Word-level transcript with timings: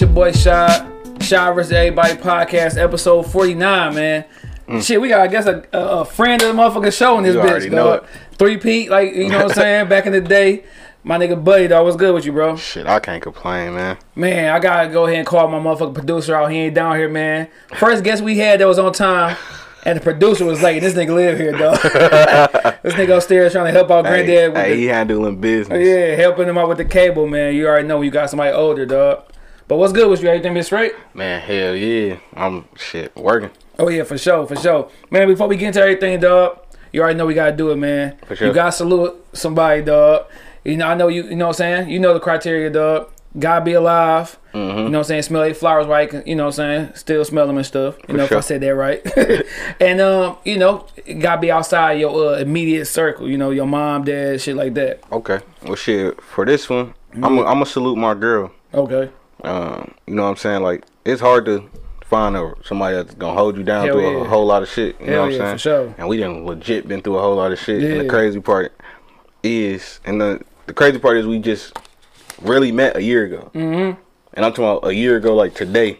your 0.00 0.10
boy 0.10 0.32
Shad. 0.32 0.90
Shad 1.22 1.54
vs. 1.54 1.72
Everybody 1.72 2.14
podcast, 2.14 2.76
episode 2.76 3.22
49, 3.22 3.94
man. 3.94 4.24
Shit, 4.80 5.00
we 5.00 5.08
got, 5.08 5.20
I 5.20 5.26
guess, 5.28 5.46
a, 5.46 5.62
a, 5.72 6.04
friend 6.04 6.40
of 6.42 6.48
the 6.54 6.60
motherfucking 6.62 6.96
show 6.96 7.18
in 7.18 7.24
this 7.24 7.36
Mm. 7.36 7.64
You 7.64 7.70
bitch, 7.70 7.74
dog. 7.74 8.06
Three 8.32 8.56
Pete, 8.56 8.90
like, 8.90 9.14
you 9.14 9.28
know 9.28 9.44
what 9.44 9.50
I'm 9.50 9.54
saying? 9.54 9.88
Back 9.88 10.06
in 10.06 10.12
the 10.12 10.20
day, 10.20 10.64
my 11.02 11.18
nigga 11.18 11.42
Buddy, 11.42 11.68
dog, 11.68 11.84
what's 11.84 11.96
good 11.96 12.14
with 12.14 12.24
you, 12.24 12.32
bro? 12.32 12.56
Shit, 12.56 12.86
I 12.86 12.98
can't 12.98 13.22
complain, 13.22 13.74
man. 13.74 13.98
Man, 14.16 14.52
I 14.52 14.58
gotta 14.58 14.88
go 14.88 15.04
ahead 15.04 15.18
and 15.18 15.26
call 15.26 15.48
my 15.48 15.58
motherfucking 15.58 15.94
producer 15.94 16.34
out. 16.34 16.50
He 16.50 16.58
ain't 16.58 16.74
down 16.74 16.96
here, 16.96 17.08
man. 17.08 17.48
First 17.76 18.02
guest 18.04 18.22
we 18.22 18.38
had 18.38 18.60
that 18.60 18.66
was 18.66 18.78
on 18.78 18.92
time, 18.92 19.36
and 19.84 19.98
the 19.98 20.02
producer 20.02 20.46
was 20.46 20.62
like, 20.62 20.80
This 20.80 20.94
nigga 20.94 21.14
live 21.14 21.38
here, 21.38 21.52
dog. 21.52 21.78
this 22.82 22.94
nigga 22.94 23.16
upstairs 23.18 23.52
trying 23.52 23.66
to 23.66 23.72
help 23.72 23.90
out 23.90 24.06
Hey, 24.06 24.24
granddad 24.24 24.52
with 24.54 24.62
hey, 24.62 24.70
the, 24.70 24.76
he 24.76 24.86
handling 24.86 25.40
business. 25.40 25.86
yeah, 25.86 26.14
helping 26.16 26.48
him 26.48 26.56
out 26.58 26.68
with 26.68 26.78
the 26.78 26.84
cable, 26.86 27.26
man. 27.28 27.54
You 27.54 27.66
already 27.68 27.86
know 27.86 28.00
you 28.00 28.10
got 28.10 28.30
somebody 28.30 28.52
older, 28.52 28.86
dog. 28.86 29.24
But 29.68 29.76
what's 29.76 29.92
good 29.92 30.08
with 30.10 30.22
you? 30.22 30.28
Everything 30.28 30.54
been 30.54 30.62
straight? 30.62 30.92
Man, 31.14 31.40
hell 31.40 31.74
yeah. 31.74 32.18
I'm 32.34 32.66
shit 32.76 33.14
working. 33.16 33.50
Oh 33.78 33.88
yeah, 33.88 34.04
for 34.04 34.18
sure, 34.18 34.46
for 34.46 34.56
sure. 34.56 34.90
Man, 35.10 35.26
before 35.28 35.48
we 35.48 35.56
get 35.56 35.68
into 35.68 35.80
everything, 35.80 36.20
dog, 36.20 36.58
you 36.92 37.00
already 37.00 37.16
know 37.16 37.26
we 37.26 37.34
gotta 37.34 37.56
do 37.56 37.70
it, 37.70 37.76
man. 37.76 38.16
For 38.26 38.36
sure. 38.36 38.48
You 38.48 38.54
gotta 38.54 38.72
salute 38.72 39.24
somebody, 39.32 39.82
dog. 39.82 40.26
You 40.64 40.76
know, 40.76 40.86
I 40.86 40.94
know 40.94 41.08
you. 41.08 41.24
You 41.24 41.36
know 41.36 41.46
what 41.46 41.60
I'm 41.60 41.84
saying? 41.84 41.90
You 41.90 41.98
know 41.98 42.14
the 42.14 42.20
criteria, 42.20 42.70
dog. 42.70 43.10
Gotta 43.38 43.64
be 43.64 43.72
alive. 43.72 44.38
Mm-hmm. 44.52 44.78
You 44.78 44.84
know 44.84 44.90
what 44.90 44.96
I'm 44.98 45.04
saying? 45.04 45.22
Smell 45.22 45.40
like 45.40 45.56
flowers 45.56 45.86
right. 45.88 46.24
You 46.26 46.36
know 46.36 46.44
what 46.44 46.58
I'm 46.60 46.84
saying? 46.84 46.94
Still 46.94 47.24
smell 47.24 47.48
them 47.48 47.56
and 47.56 47.66
stuff. 47.66 47.96
You 48.06 48.16
know 48.16 48.24
if 48.24 48.30
I 48.30 48.36
sure. 48.36 48.42
said 48.42 48.60
that 48.60 48.74
right. 48.76 49.02
and 49.80 50.00
um, 50.00 50.36
you 50.44 50.56
know, 50.56 50.86
gotta 51.18 51.40
be 51.40 51.50
outside 51.50 51.94
your 51.94 52.34
uh, 52.34 52.38
immediate 52.38 52.84
circle. 52.84 53.28
You 53.28 53.38
know, 53.38 53.50
your 53.50 53.66
mom, 53.66 54.04
dad, 54.04 54.40
shit 54.40 54.54
like 54.54 54.74
that. 54.74 55.00
Okay. 55.10 55.40
Well, 55.64 55.74
shit, 55.74 56.20
for 56.22 56.44
this 56.44 56.68
one, 56.70 56.94
Mm-hmm. 57.14 57.46
I'm 57.46 57.60
to 57.60 57.66
salute 57.66 57.96
my 57.96 58.14
girl. 58.14 58.50
Okay. 58.72 59.08
Um, 59.44 59.94
you 60.06 60.14
know 60.14 60.24
what 60.24 60.30
I'm 60.30 60.36
saying? 60.36 60.62
Like, 60.62 60.84
it's 61.04 61.20
hard 61.20 61.44
to 61.46 61.68
find 62.04 62.36
a, 62.36 62.54
somebody 62.64 62.96
that's 62.96 63.14
going 63.14 63.34
to 63.34 63.40
hold 63.40 63.56
you 63.56 63.64
down 63.64 63.86
Hell 63.86 63.96
through 63.96 64.18
yeah. 64.18 64.24
a 64.24 64.28
whole 64.28 64.46
lot 64.46 64.62
of 64.62 64.68
shit. 64.68 64.98
You 65.00 65.06
Hell 65.06 65.14
know 65.14 65.20
what 65.20 65.26
I'm 65.26 65.32
yeah, 65.32 65.38
saying? 65.38 65.54
for 65.54 65.58
sure. 65.58 65.94
And 65.98 66.08
we 66.08 66.16
done 66.18 66.46
legit 66.46 66.86
been 66.88 67.02
through 67.02 67.16
a 67.16 67.20
whole 67.20 67.36
lot 67.36 67.52
of 67.52 67.58
shit. 67.58 67.82
Yeah. 67.82 67.90
And 67.90 68.00
the 68.00 68.08
crazy 68.08 68.40
part 68.40 68.72
is, 69.42 70.00
and 70.04 70.20
the, 70.20 70.42
the 70.66 70.72
crazy 70.72 70.98
part 70.98 71.16
is 71.16 71.26
we 71.26 71.38
just 71.38 71.76
really 72.42 72.72
met 72.72 72.96
a 72.96 73.02
year 73.02 73.24
ago. 73.24 73.50
Mm-hmm. 73.54 74.00
And 74.34 74.44
I'm 74.44 74.52
talking 74.52 74.64
about 74.64 74.86
a 74.86 74.94
year 74.94 75.16
ago, 75.16 75.34
like 75.34 75.54
today. 75.54 75.98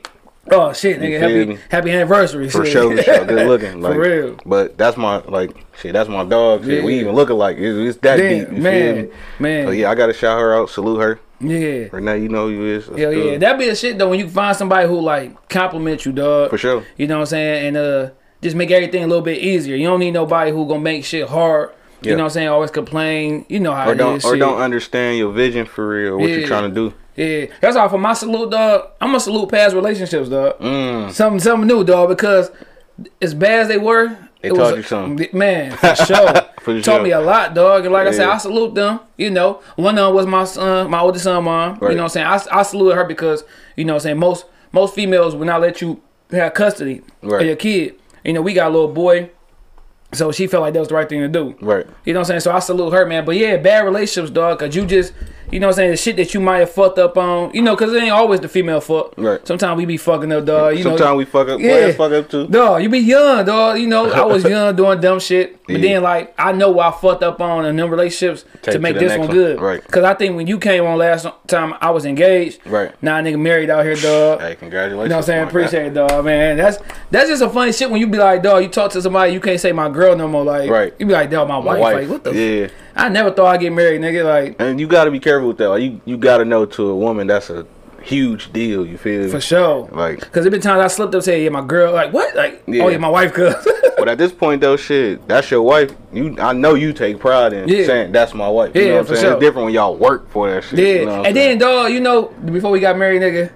Oh 0.51 0.73
shit, 0.75 1.01
nigga! 1.01 1.21
Happy 1.21 1.47
me? 1.47 1.59
happy 1.71 1.91
anniversary. 1.91 2.51
For 2.51 2.65
shit. 2.65 2.73
sure, 2.73 3.03
sure. 3.03 3.25
Good 3.25 3.47
looking. 3.49 3.81
Like, 3.81 3.95
for 3.95 4.01
real. 4.01 4.39
But 4.45 4.77
that's 4.77 4.97
my 4.97 5.19
like 5.23 5.57
shit. 5.81 5.95
That's 5.95 6.09
my 6.09 6.25
dog. 6.25 6.65
Shit. 6.65 6.85
We 6.85 7.01
even 7.01 7.15
look 7.15 7.31
alike. 7.31 7.57
It's, 7.59 7.97
it's 7.97 7.99
that 8.03 8.19
Damn, 8.19 8.45
deep. 8.45 8.57
You 8.57 8.63
man, 8.63 8.95
feel 8.95 9.05
me? 9.05 9.13
man. 9.39 9.67
So 9.69 9.71
yeah, 9.71 9.91
I 9.91 9.95
gotta 9.95 10.13
shout 10.13 10.39
her 10.39 10.55
out, 10.55 10.69
salute 10.69 10.99
her. 11.01 11.21
Yeah. 11.49 11.89
Right 11.93 12.03
now, 12.03 12.15
you 12.15 12.29
know 12.29 12.49
who 12.49 12.55
you 12.55 12.65
is. 12.77 12.87
Hell 12.87 13.13
yeah, 13.13 13.39
that 13.39 13.59
be 13.59 13.67
the 13.69 13.75
shit 13.77 13.99
though 13.99 14.09
when 14.11 14.19
you 14.19 14.29
find 14.29 14.57
somebody 14.57 14.89
who 14.89 15.01
like 15.01 15.49
compliment 15.49 16.05
you, 16.07 16.13
dog. 16.13 16.51
For 16.51 16.59
sure. 16.59 16.85
You 16.97 17.07
know 17.07 17.17
what 17.17 17.21
I'm 17.23 17.27
saying, 17.27 17.67
and 17.69 17.77
uh, 17.77 18.11
just 18.43 18.57
make 18.57 18.71
everything 18.71 19.03
a 19.05 19.07
little 19.07 19.23
bit 19.25 19.39
easier. 19.39 19.77
You 19.77 19.87
don't 19.87 20.01
need 20.01 20.13
nobody 20.13 20.51
who 20.51 20.67
gonna 20.67 20.81
make 20.81 21.05
shit 21.05 21.29
hard. 21.29 21.71
You 22.03 22.11
Yeah. 22.11 22.17
know 22.17 22.25
what 22.25 22.29
I'm 22.29 22.35
saying? 22.35 22.49
Always 22.49 22.71
complain. 22.71 23.47
You 23.49 23.61
know 23.61 23.73
how 23.73 23.89
Or 23.89 23.93
it 23.93 23.97
don't 23.97 24.17
is, 24.17 24.25
or 24.25 24.33
shit. 24.33 24.41
don't 24.41 24.61
understand 24.61 25.17
your 25.19 25.33
vision 25.33 25.65
for 25.67 25.89
real. 25.89 26.19
What 26.19 26.29
Yeah. 26.29 26.37
you're 26.37 26.47
trying 26.49 26.69
to 26.69 26.75
do. 26.75 26.93
Yeah, 27.17 27.47
that's 27.61 27.77
all 27.77 27.89
for 27.89 27.99
my 27.99 28.13
salute, 28.13 28.51
dog. 28.51 28.89
I'm 29.01 29.09
gonna 29.09 29.21
salute 29.21 29.49
past 29.49 29.75
relationships, 29.75 30.29
dog. 30.29 30.59
Mm. 30.59 31.13
Something, 31.13 31.41
something 31.41 31.67
new, 31.69 31.85
dog. 31.85 32.09
Because 32.09 32.51
as 33.23 33.35
bad 33.35 33.61
as 33.61 33.69
they 33.69 33.79
were, 33.79 34.17
They 34.45 34.51
it 34.51 34.55
taught 34.55 34.75
was, 34.75 34.77
you 34.77 34.83
something. 34.83 35.29
man. 35.33 35.73
For 35.77 35.95
sure, 36.07 36.33
For 36.61 36.75
taught 36.81 36.85
sure. 36.85 37.03
me 37.03 37.11
a 37.13 37.21
lot, 37.21 37.55
dog. 37.55 37.85
And 37.85 37.93
like 37.93 38.07
I 38.07 38.11
said, 38.11 38.29
I 38.29 38.37
salute 38.39 38.75
them. 38.75 39.01
You 39.17 39.31
know, 39.31 39.63
one 39.77 39.99
of 39.99 40.05
them 40.07 40.15
was 40.15 40.27
my 40.27 40.45
son, 40.45 40.91
my 40.91 41.01
oldest 41.01 41.25
son, 41.25 41.45
mom. 41.45 41.79
You 41.81 41.89
know 41.89 41.95
what 41.95 42.01
I'm 42.03 42.09
saying? 42.11 42.27
I, 42.27 42.41
I 42.53 42.63
salute 42.63 42.95
her 42.95 43.05
because 43.05 43.43
you 43.77 43.85
know 43.85 43.95
what 43.95 44.01
I'm 44.03 44.03
saying 44.03 44.19
most 44.19 44.45
most 44.73 44.95
females 44.95 45.35
will 45.35 45.47
not 45.47 45.61
let 45.61 45.81
you 45.81 46.01
have 46.31 46.53
custody 46.55 47.01
Right. 47.23 47.41
of 47.43 47.47
your 47.47 47.57
kid. 47.57 47.95
You 48.25 48.33
know, 48.35 48.43
we 48.43 48.53
got 48.55 48.69
a 48.69 48.75
little 48.75 48.89
boy, 48.93 49.31
so 50.13 50.33
she 50.33 50.47
felt 50.47 50.63
like 50.63 50.75
that 50.75 50.81
was 50.81 50.89
the 50.89 50.95
right 50.95 51.09
thing 51.09 51.21
to 51.21 51.29
do. 51.29 51.55
Right. 51.61 51.87
You 52.05 52.13
know 52.13 52.21
what 52.21 52.25
I'm 52.25 52.29
saying? 52.29 52.41
So 52.41 52.53
I 52.53 52.59
salute 52.59 52.91
her, 52.93 53.07
man. 53.07 53.25
But 53.25 53.37
yeah, 53.37 53.57
bad 53.57 53.85
relationships, 53.85 54.31
dog. 54.31 54.59
Cause 54.59 54.75
you 54.77 54.85
just, 54.87 55.13
you 55.55 55.61
know 55.61 55.69
what 55.69 55.75
I'm 55.75 55.77
saying? 55.77 55.91
The 55.93 55.97
shit 55.97 56.17
that 56.17 56.35
you 56.35 56.41
might 56.41 56.59
have 56.59 56.73
fucked 56.73 56.99
up 56.99 57.17
on, 57.17 57.55
you 57.55 57.63
know, 57.63 57.77
cause 57.77 57.93
it 57.93 58.03
ain't 58.03 58.11
always 58.11 58.41
the 58.41 58.49
female 58.49 58.81
fuck. 58.81 59.15
Right. 59.17 59.47
Sometimes 59.47 59.79
we 59.79 59.85
be 59.87 59.97
fucking 59.97 60.33
up, 60.33 60.45
dog. 60.47 60.77
You 60.77 60.83
Sometimes 60.83 61.01
know, 61.01 61.15
we 61.15 61.25
fuck 61.25 61.47
up. 61.47 61.61
Yeah. 61.61 61.93
Fuck 61.93 62.11
up 62.11 62.29
too. 62.29 62.49
Dog, 62.49 62.83
you 62.83 62.89
be 62.89 62.99
young, 62.99 63.45
dog. 63.45 63.79
You 63.79 63.87
know, 63.87 64.11
I 64.11 64.25
was 64.25 64.43
young 64.49 64.75
doing 64.75 65.01
dumb 65.01 65.21
shit. 65.21 65.57
But 65.67 65.77
Yeah. 65.81 65.95
then, 65.95 66.03
like, 66.03 66.35
I 66.39 66.53
know 66.53 66.79
I 66.79 66.91
fucked 66.91 67.23
up 67.23 67.41
on 67.41 67.65
in 67.65 67.77
them 67.77 67.91
relationships 67.91 68.45
Take 68.55 68.63
to 68.65 68.73
to 68.73 68.79
make 68.81 68.95
the 68.95 69.01
this 69.01 69.13
one 69.13 69.29
one. 69.29 69.31
good. 69.37 69.61
Right. 69.63 69.83
Because 69.83 70.05
I 70.05 70.13
think 70.13 70.37
when 70.37 70.47
you 70.47 70.59
came 70.59 70.85
on 70.85 70.99
last 70.99 71.27
time, 71.47 71.75
I 71.81 71.91
was 71.91 72.05
engaged. 72.05 72.61
Right. 72.67 72.93
Now, 73.01 73.19
nigga 73.23 73.39
married 73.41 73.71
out 73.71 73.83
here, 73.85 73.95
dog. 73.97 74.41
Hey, 74.43 74.57
congratulations. 74.57 75.05
You 75.05 75.09
know 75.09 75.17
what 75.17 75.23
I'm 75.23 75.23
saying? 75.27 75.49
Appreciate 75.49 75.87
it, 75.87 75.95
dog, 75.95 76.23
man. 76.25 76.59
That's 76.59 76.79
that's 77.11 77.31
just 77.31 77.43
a 77.43 77.49
funny 77.49 77.73
shit 77.73 77.91
when 77.91 77.99
you 78.01 78.07
be 78.07 78.19
like, 78.19 78.43
dog, 78.43 78.63
you 78.63 78.69
talk 78.69 78.91
to 78.93 79.01
somebody, 79.01 79.33
you 79.33 79.41
can't 79.41 79.59
say 79.59 79.73
my 79.73 79.89
girl 79.89 80.15
no 80.15 80.29
more. 80.29 80.45
Like, 80.45 80.69
Right. 80.69 80.93
you 80.99 81.07
be 81.07 81.13
like, 81.15 81.31
dog, 81.31 81.49
my, 81.49 81.59
My 81.61 81.65
wife. 81.65 81.81
wife. 81.81 81.95
Like, 81.97 82.09
what 82.11 82.25
the? 82.25 82.35
yeah. 82.35 82.65
F- 82.67 82.71
I 82.97 83.09
never 83.09 83.31
thought 83.31 83.47
I'd 83.47 83.61
get 83.61 83.73
married, 83.73 84.03
nigga. 84.03 84.23
Like, 84.25 84.57
And 84.61 84.79
you 84.79 84.87
got 84.87 85.05
to 85.05 85.11
be 85.11 85.19
careful 85.19 85.49
with 85.49 85.57
that. 85.59 85.69
Like, 85.71 85.83
you 85.83 86.01
you 86.05 86.17
got 86.19 86.39
to 86.39 86.45
know 86.45 86.67
to 86.67 86.91
a 86.91 86.95
woman 86.95 87.27
that's 87.27 87.49
a 87.49 87.65
huge 88.05 88.53
deal. 88.53 88.87
You 88.87 88.99
feel 88.99 89.29
for 89.31 89.41
sure. 89.41 89.89
Like, 89.93 90.21
Cause 90.33 90.45
there 90.45 90.51
been 90.51 90.61
times 90.61 90.81
I 90.83 90.89
slipped 90.89 91.15
up, 91.15 91.23
say, 91.23 91.43
yeah, 91.45 91.51
my 91.51 91.65
girl. 91.65 91.93
Like, 91.93 92.13
what? 92.13 92.35
Like, 92.37 92.63
oh, 92.69 92.73
Yeah. 92.73 92.85
oh 92.85 92.89
yeah, 92.89 92.99
my 92.99 93.09
wife. 93.09 93.33
Cause 93.33 93.55
but 93.97 94.09
at 94.09 94.19
this 94.19 94.33
point 94.33 94.61
though, 94.61 94.77
shit, 94.77 95.27
that's 95.29 95.51
your 95.51 95.63
wife. 95.63 95.93
You, 96.13 96.37
I 96.39 96.53
know 96.53 96.75
you 96.75 96.93
take 96.93 97.19
pride 97.19 97.53
in 97.53 97.69
Yeah. 97.69 97.87
saying 97.87 98.13
that's 98.13 98.35
my 98.35 98.49
wife. 98.49 98.75
You 98.75 98.83
Yeah, 98.83 98.87
know 98.89 98.95
what 98.95 99.01
I'm 99.01 99.07
for 99.07 99.15
saying? 99.17 99.25
sure. 99.25 99.33
It's 99.35 99.41
different 99.41 99.65
when 99.67 99.75
y'all 99.75 99.97
work 99.97 100.29
for 100.31 100.51
that 100.51 100.65
shit. 100.65 100.79
yeah. 100.79 100.85
You 100.87 101.07
know 101.07 101.25
and 101.25 101.35
saying? 101.35 101.35
then, 101.35 101.59
dog, 101.59 101.93
you 101.93 102.01
know, 102.01 102.27
before 102.45 102.71
we 102.71 102.81
got 102.81 102.97
married, 102.99 103.23
nigga, 103.23 103.51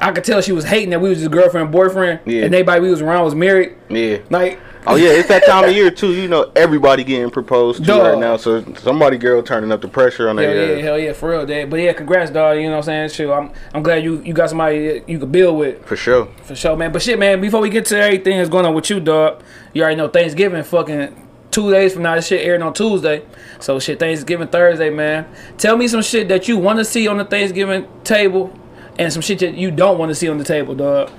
I 0.00 0.12
could 0.12 0.24
tell 0.24 0.40
she 0.40 0.52
was 0.52 0.64
hating 0.64 0.90
that 0.90 1.00
we 1.00 1.10
was 1.10 1.18
just 1.18 1.30
girlfriend 1.30 1.70
boyfriend, 1.70 2.20
Yeah. 2.24 2.44
and 2.44 2.54
everybody 2.54 2.80
we 2.80 2.90
was 2.90 3.02
around 3.02 3.24
was 3.24 3.34
married. 3.34 3.74
yeah. 3.88 4.18
Like, 4.30 4.58
Oh 4.86 4.96
yeah, 4.96 5.10
it's 5.10 5.28
that 5.28 5.44
time 5.44 5.64
of 5.68 5.72
year 5.76 5.90
too. 5.90 6.14
You 6.14 6.26
know, 6.26 6.50
everybody 6.56 7.04
getting 7.04 7.30
proposed 7.30 7.84
to 7.84 7.92
right 7.92 8.18
now. 8.18 8.38
So 8.38 8.64
somebody 8.76 9.18
girl 9.18 9.42
turning 9.42 9.70
up 9.72 9.82
the 9.82 9.88
pressure 9.88 10.26
on 10.30 10.38
hell 10.38 10.46
their 10.46 10.76
yeah, 10.78 10.82
hell 10.82 10.98
yeah, 10.98 11.12
for 11.12 11.28
real, 11.28 11.44
dad. 11.44 11.68
But 11.68 11.80
yeah, 11.80 11.92
congrats, 11.92 12.30
dog. 12.30 12.56
You 12.56 12.62
know 12.64 12.70
what 12.70 12.76
I'm 12.78 12.82
saying? 12.84 13.08
Shit, 13.10 13.28
I'm 13.28 13.52
I'm 13.74 13.82
glad 13.82 14.02
you 14.02 14.22
you 14.22 14.32
got 14.32 14.48
somebody 14.48 15.02
you 15.06 15.18
could 15.18 15.30
build 15.30 15.58
with. 15.58 15.84
For 15.84 15.96
sure. 15.96 16.28
For 16.44 16.56
sure, 16.56 16.76
man. 16.78 16.92
But 16.92 17.02
shit, 17.02 17.18
man, 17.18 17.42
before 17.42 17.60
we 17.60 17.68
get 17.68 17.84
to 17.86 18.00
everything 18.00 18.38
that's 18.38 18.48
going 18.48 18.64
on 18.64 18.72
with 18.72 18.88
you, 18.88 19.00
dog, 19.00 19.42
you 19.74 19.82
already 19.82 19.96
know 19.96 20.08
Thanksgiving 20.08 20.62
fucking 20.62 21.14
two 21.50 21.70
days 21.70 21.92
from 21.92 22.04
now. 22.04 22.14
This 22.14 22.28
shit 22.28 22.40
airing 22.46 22.62
on 22.62 22.72
Tuesday. 22.72 23.22
So 23.58 23.78
shit, 23.80 23.98
Thanksgiving 23.98 24.48
Thursday, 24.48 24.88
man. 24.88 25.26
Tell 25.58 25.76
me 25.76 25.88
some 25.88 26.00
shit 26.00 26.28
that 26.28 26.48
you 26.48 26.56
want 26.56 26.78
to 26.78 26.86
see 26.86 27.06
on 27.06 27.18
the 27.18 27.26
Thanksgiving 27.26 27.86
table 28.02 28.58
and 29.00 29.10
some 29.10 29.22
shit 29.22 29.38
that 29.38 29.54
you 29.54 29.70
don't 29.70 29.98
want 29.98 30.10
to 30.10 30.14
see 30.14 30.28
on 30.28 30.36
the 30.36 30.44
table, 30.44 30.74
dog. 30.74 31.10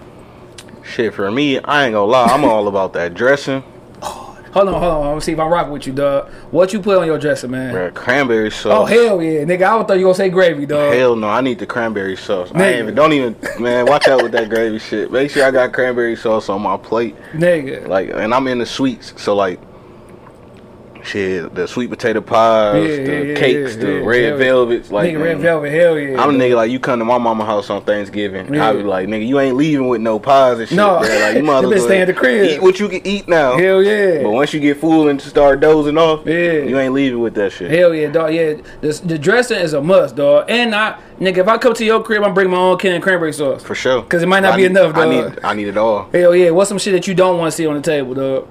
Shit, 0.84 1.14
for 1.16 1.30
me, 1.32 1.60
I 1.60 1.86
ain't 1.86 1.94
gonna 1.94 2.06
lie. 2.06 2.26
I'm 2.28 2.46
all 2.46 2.68
about 2.68 2.94
that 2.94 3.16
dressing. 3.16 3.64
Hold 4.02 4.68
on, 4.68 4.74
hold 4.74 4.84
on. 4.84 5.02
I'm 5.04 5.12
gonna 5.12 5.22
see 5.22 5.32
if 5.32 5.40
I'm 5.40 5.52
rocking 5.52 5.72
with 5.72 5.88
you, 5.88 5.94
dog. 5.94 6.30
What 6.52 6.74
you 6.74 6.82
put 6.82 6.98
on 6.98 7.06
your 7.08 7.18
dresser, 7.18 7.48
man? 7.48 7.74
Bruh, 7.74 7.94
cranberry 7.94 8.52
sauce. 8.52 8.82
Oh 8.82 8.86
hell 8.86 9.22
yeah, 9.22 9.44
nigga. 9.46 9.62
I 9.62 9.84
thought 9.84 9.94
you 9.94 10.04
gonna 10.04 10.14
say 10.14 10.30
gravy, 10.30 10.66
dog. 10.66 10.94
Hell 10.94 11.16
no, 11.16 11.30
I 11.30 11.42
need 11.42 11.58
the 11.58 11.66
cranberry 11.66 12.18
sauce. 12.18 12.52
I 12.52 12.56
Nigga. 12.56 12.66
ain't 12.66 12.80
even, 12.80 12.96
don't 12.96 13.14
even, 13.14 13.36
man, 13.60 13.86
watch 13.86 14.08
out 14.10 14.22
with 14.22 14.34
that 14.34 14.50
gravy 14.50 14.78
shit. 14.78 15.10
Make 15.12 15.32
sure 15.32 15.46
I 15.46 15.52
got 15.52 15.72
cranberry 15.72 16.18
sauce 16.18 16.50
on 16.50 16.62
my 16.62 16.76
plate. 16.78 17.16
Nigga. 17.32 17.88
Like, 17.88 18.10
and 18.10 18.34
I'm 18.34 18.46
in 18.48 18.60
the 18.60 18.66
sweets, 18.66 19.14
so 19.16 19.36
like, 19.36 19.60
shit, 21.06 21.54
the 21.56 21.68
sweet 21.68 21.90
potato 21.90 22.22
pies, 22.22 22.76
Yeah, 23.00 23.04
the 23.06 23.26
yeah, 23.28 23.36
cakes, 23.36 23.76
yeah, 23.76 23.82
the 23.84 24.02
red 24.04 24.38
velvets. 24.38 24.92
Like, 24.92 25.12
nigga, 25.14 25.22
red 25.24 25.40
velvet, 25.40 25.72
hell 25.72 25.98
yeah. 26.00 26.22
I'm 26.22 26.30
a 26.30 26.34
nigga 26.34 26.56
like 26.56 26.72
you 26.72 26.80
come 26.80 27.00
to 27.00 27.06
my 27.06 27.18
mama 27.18 27.46
house 27.46 27.70
on 27.70 27.84
Thanksgiving. 27.84 28.48
I 28.60 28.74
be 28.74 28.84
like, 28.84 29.08
nigga, 29.08 29.28
you 29.28 29.40
ain't 29.40 29.56
leaving 29.56 29.88
with 29.88 30.02
no 30.02 30.20
pies 30.20 30.60
and 30.60 30.68
shit. 30.70 30.76
No. 30.76 31.00
bruh. 31.00 31.22
like 31.22 31.36
you 31.38 31.44
might 31.44 31.56
as 31.58 31.62
been 31.62 31.70
well 31.72 31.80
staying 31.80 32.02
at 32.02 32.06
the 32.08 32.14
crib. 32.14 32.50
Eat 32.50 32.62
what 32.62 32.80
you 32.80 32.90
can 32.90 33.06
eat 33.06 33.28
now. 33.28 33.58
Hell 33.58 33.82
yeah. 33.84 34.24
But 34.24 34.32
once 34.32 34.54
you 34.54 34.60
get 34.60 34.78
full 34.78 35.08
and 35.10 35.22
start 35.22 35.60
dozing 35.60 35.98
off, 35.98 36.26
Yeah. 36.26 36.64
you 36.64 36.78
ain't 36.80 36.94
leaving 36.94 37.20
with 37.20 37.34
that 37.36 37.52
shit. 37.52 37.72
Hell 37.72 37.94
yeah, 37.94 38.10
dog. 38.10 38.34
Yeah, 38.34 38.56
the, 38.82 39.02
the 39.06 39.18
dressing 39.18 39.60
is 39.60 39.74
a 39.74 39.82
must, 39.82 40.16
dog. 40.16 40.46
And 40.50 40.74
I, 40.76 41.00
nigga, 41.20 41.38
if 41.38 41.48
I 41.48 41.58
come 41.58 41.74
to 41.76 41.86
your 41.86 42.02
crib, 42.04 42.24
I'm 42.24 42.34
bringing 42.34 42.52
my 42.52 42.58
own 42.58 42.78
can 42.78 42.96
of 42.96 43.02
cranberry 43.02 43.34
sauce. 43.34 43.64
For 43.64 43.76
sure. 43.76 44.02
Cause 44.04 44.24
it 44.24 44.28
might 44.28 44.42
not 44.42 44.54
I 44.54 44.58
be 44.58 44.62
need- 44.64 44.72
enough, 44.72 44.96
I 44.96 45.10
need, 45.10 45.40
I 45.44 45.54
need 45.54 45.68
it 45.68 45.78
all. 45.78 46.10
Hell 46.12 46.36
yeah. 46.36 46.50
What's 46.52 46.70
some 46.70 46.78
shit 46.78 46.94
that 46.94 47.08
you 47.08 47.14
don't 47.14 47.38
want 47.38 47.52
to 47.52 47.56
see 47.56 47.66
on 47.68 47.76
the 47.76 47.82
table, 47.82 48.14
dog? 48.14 48.48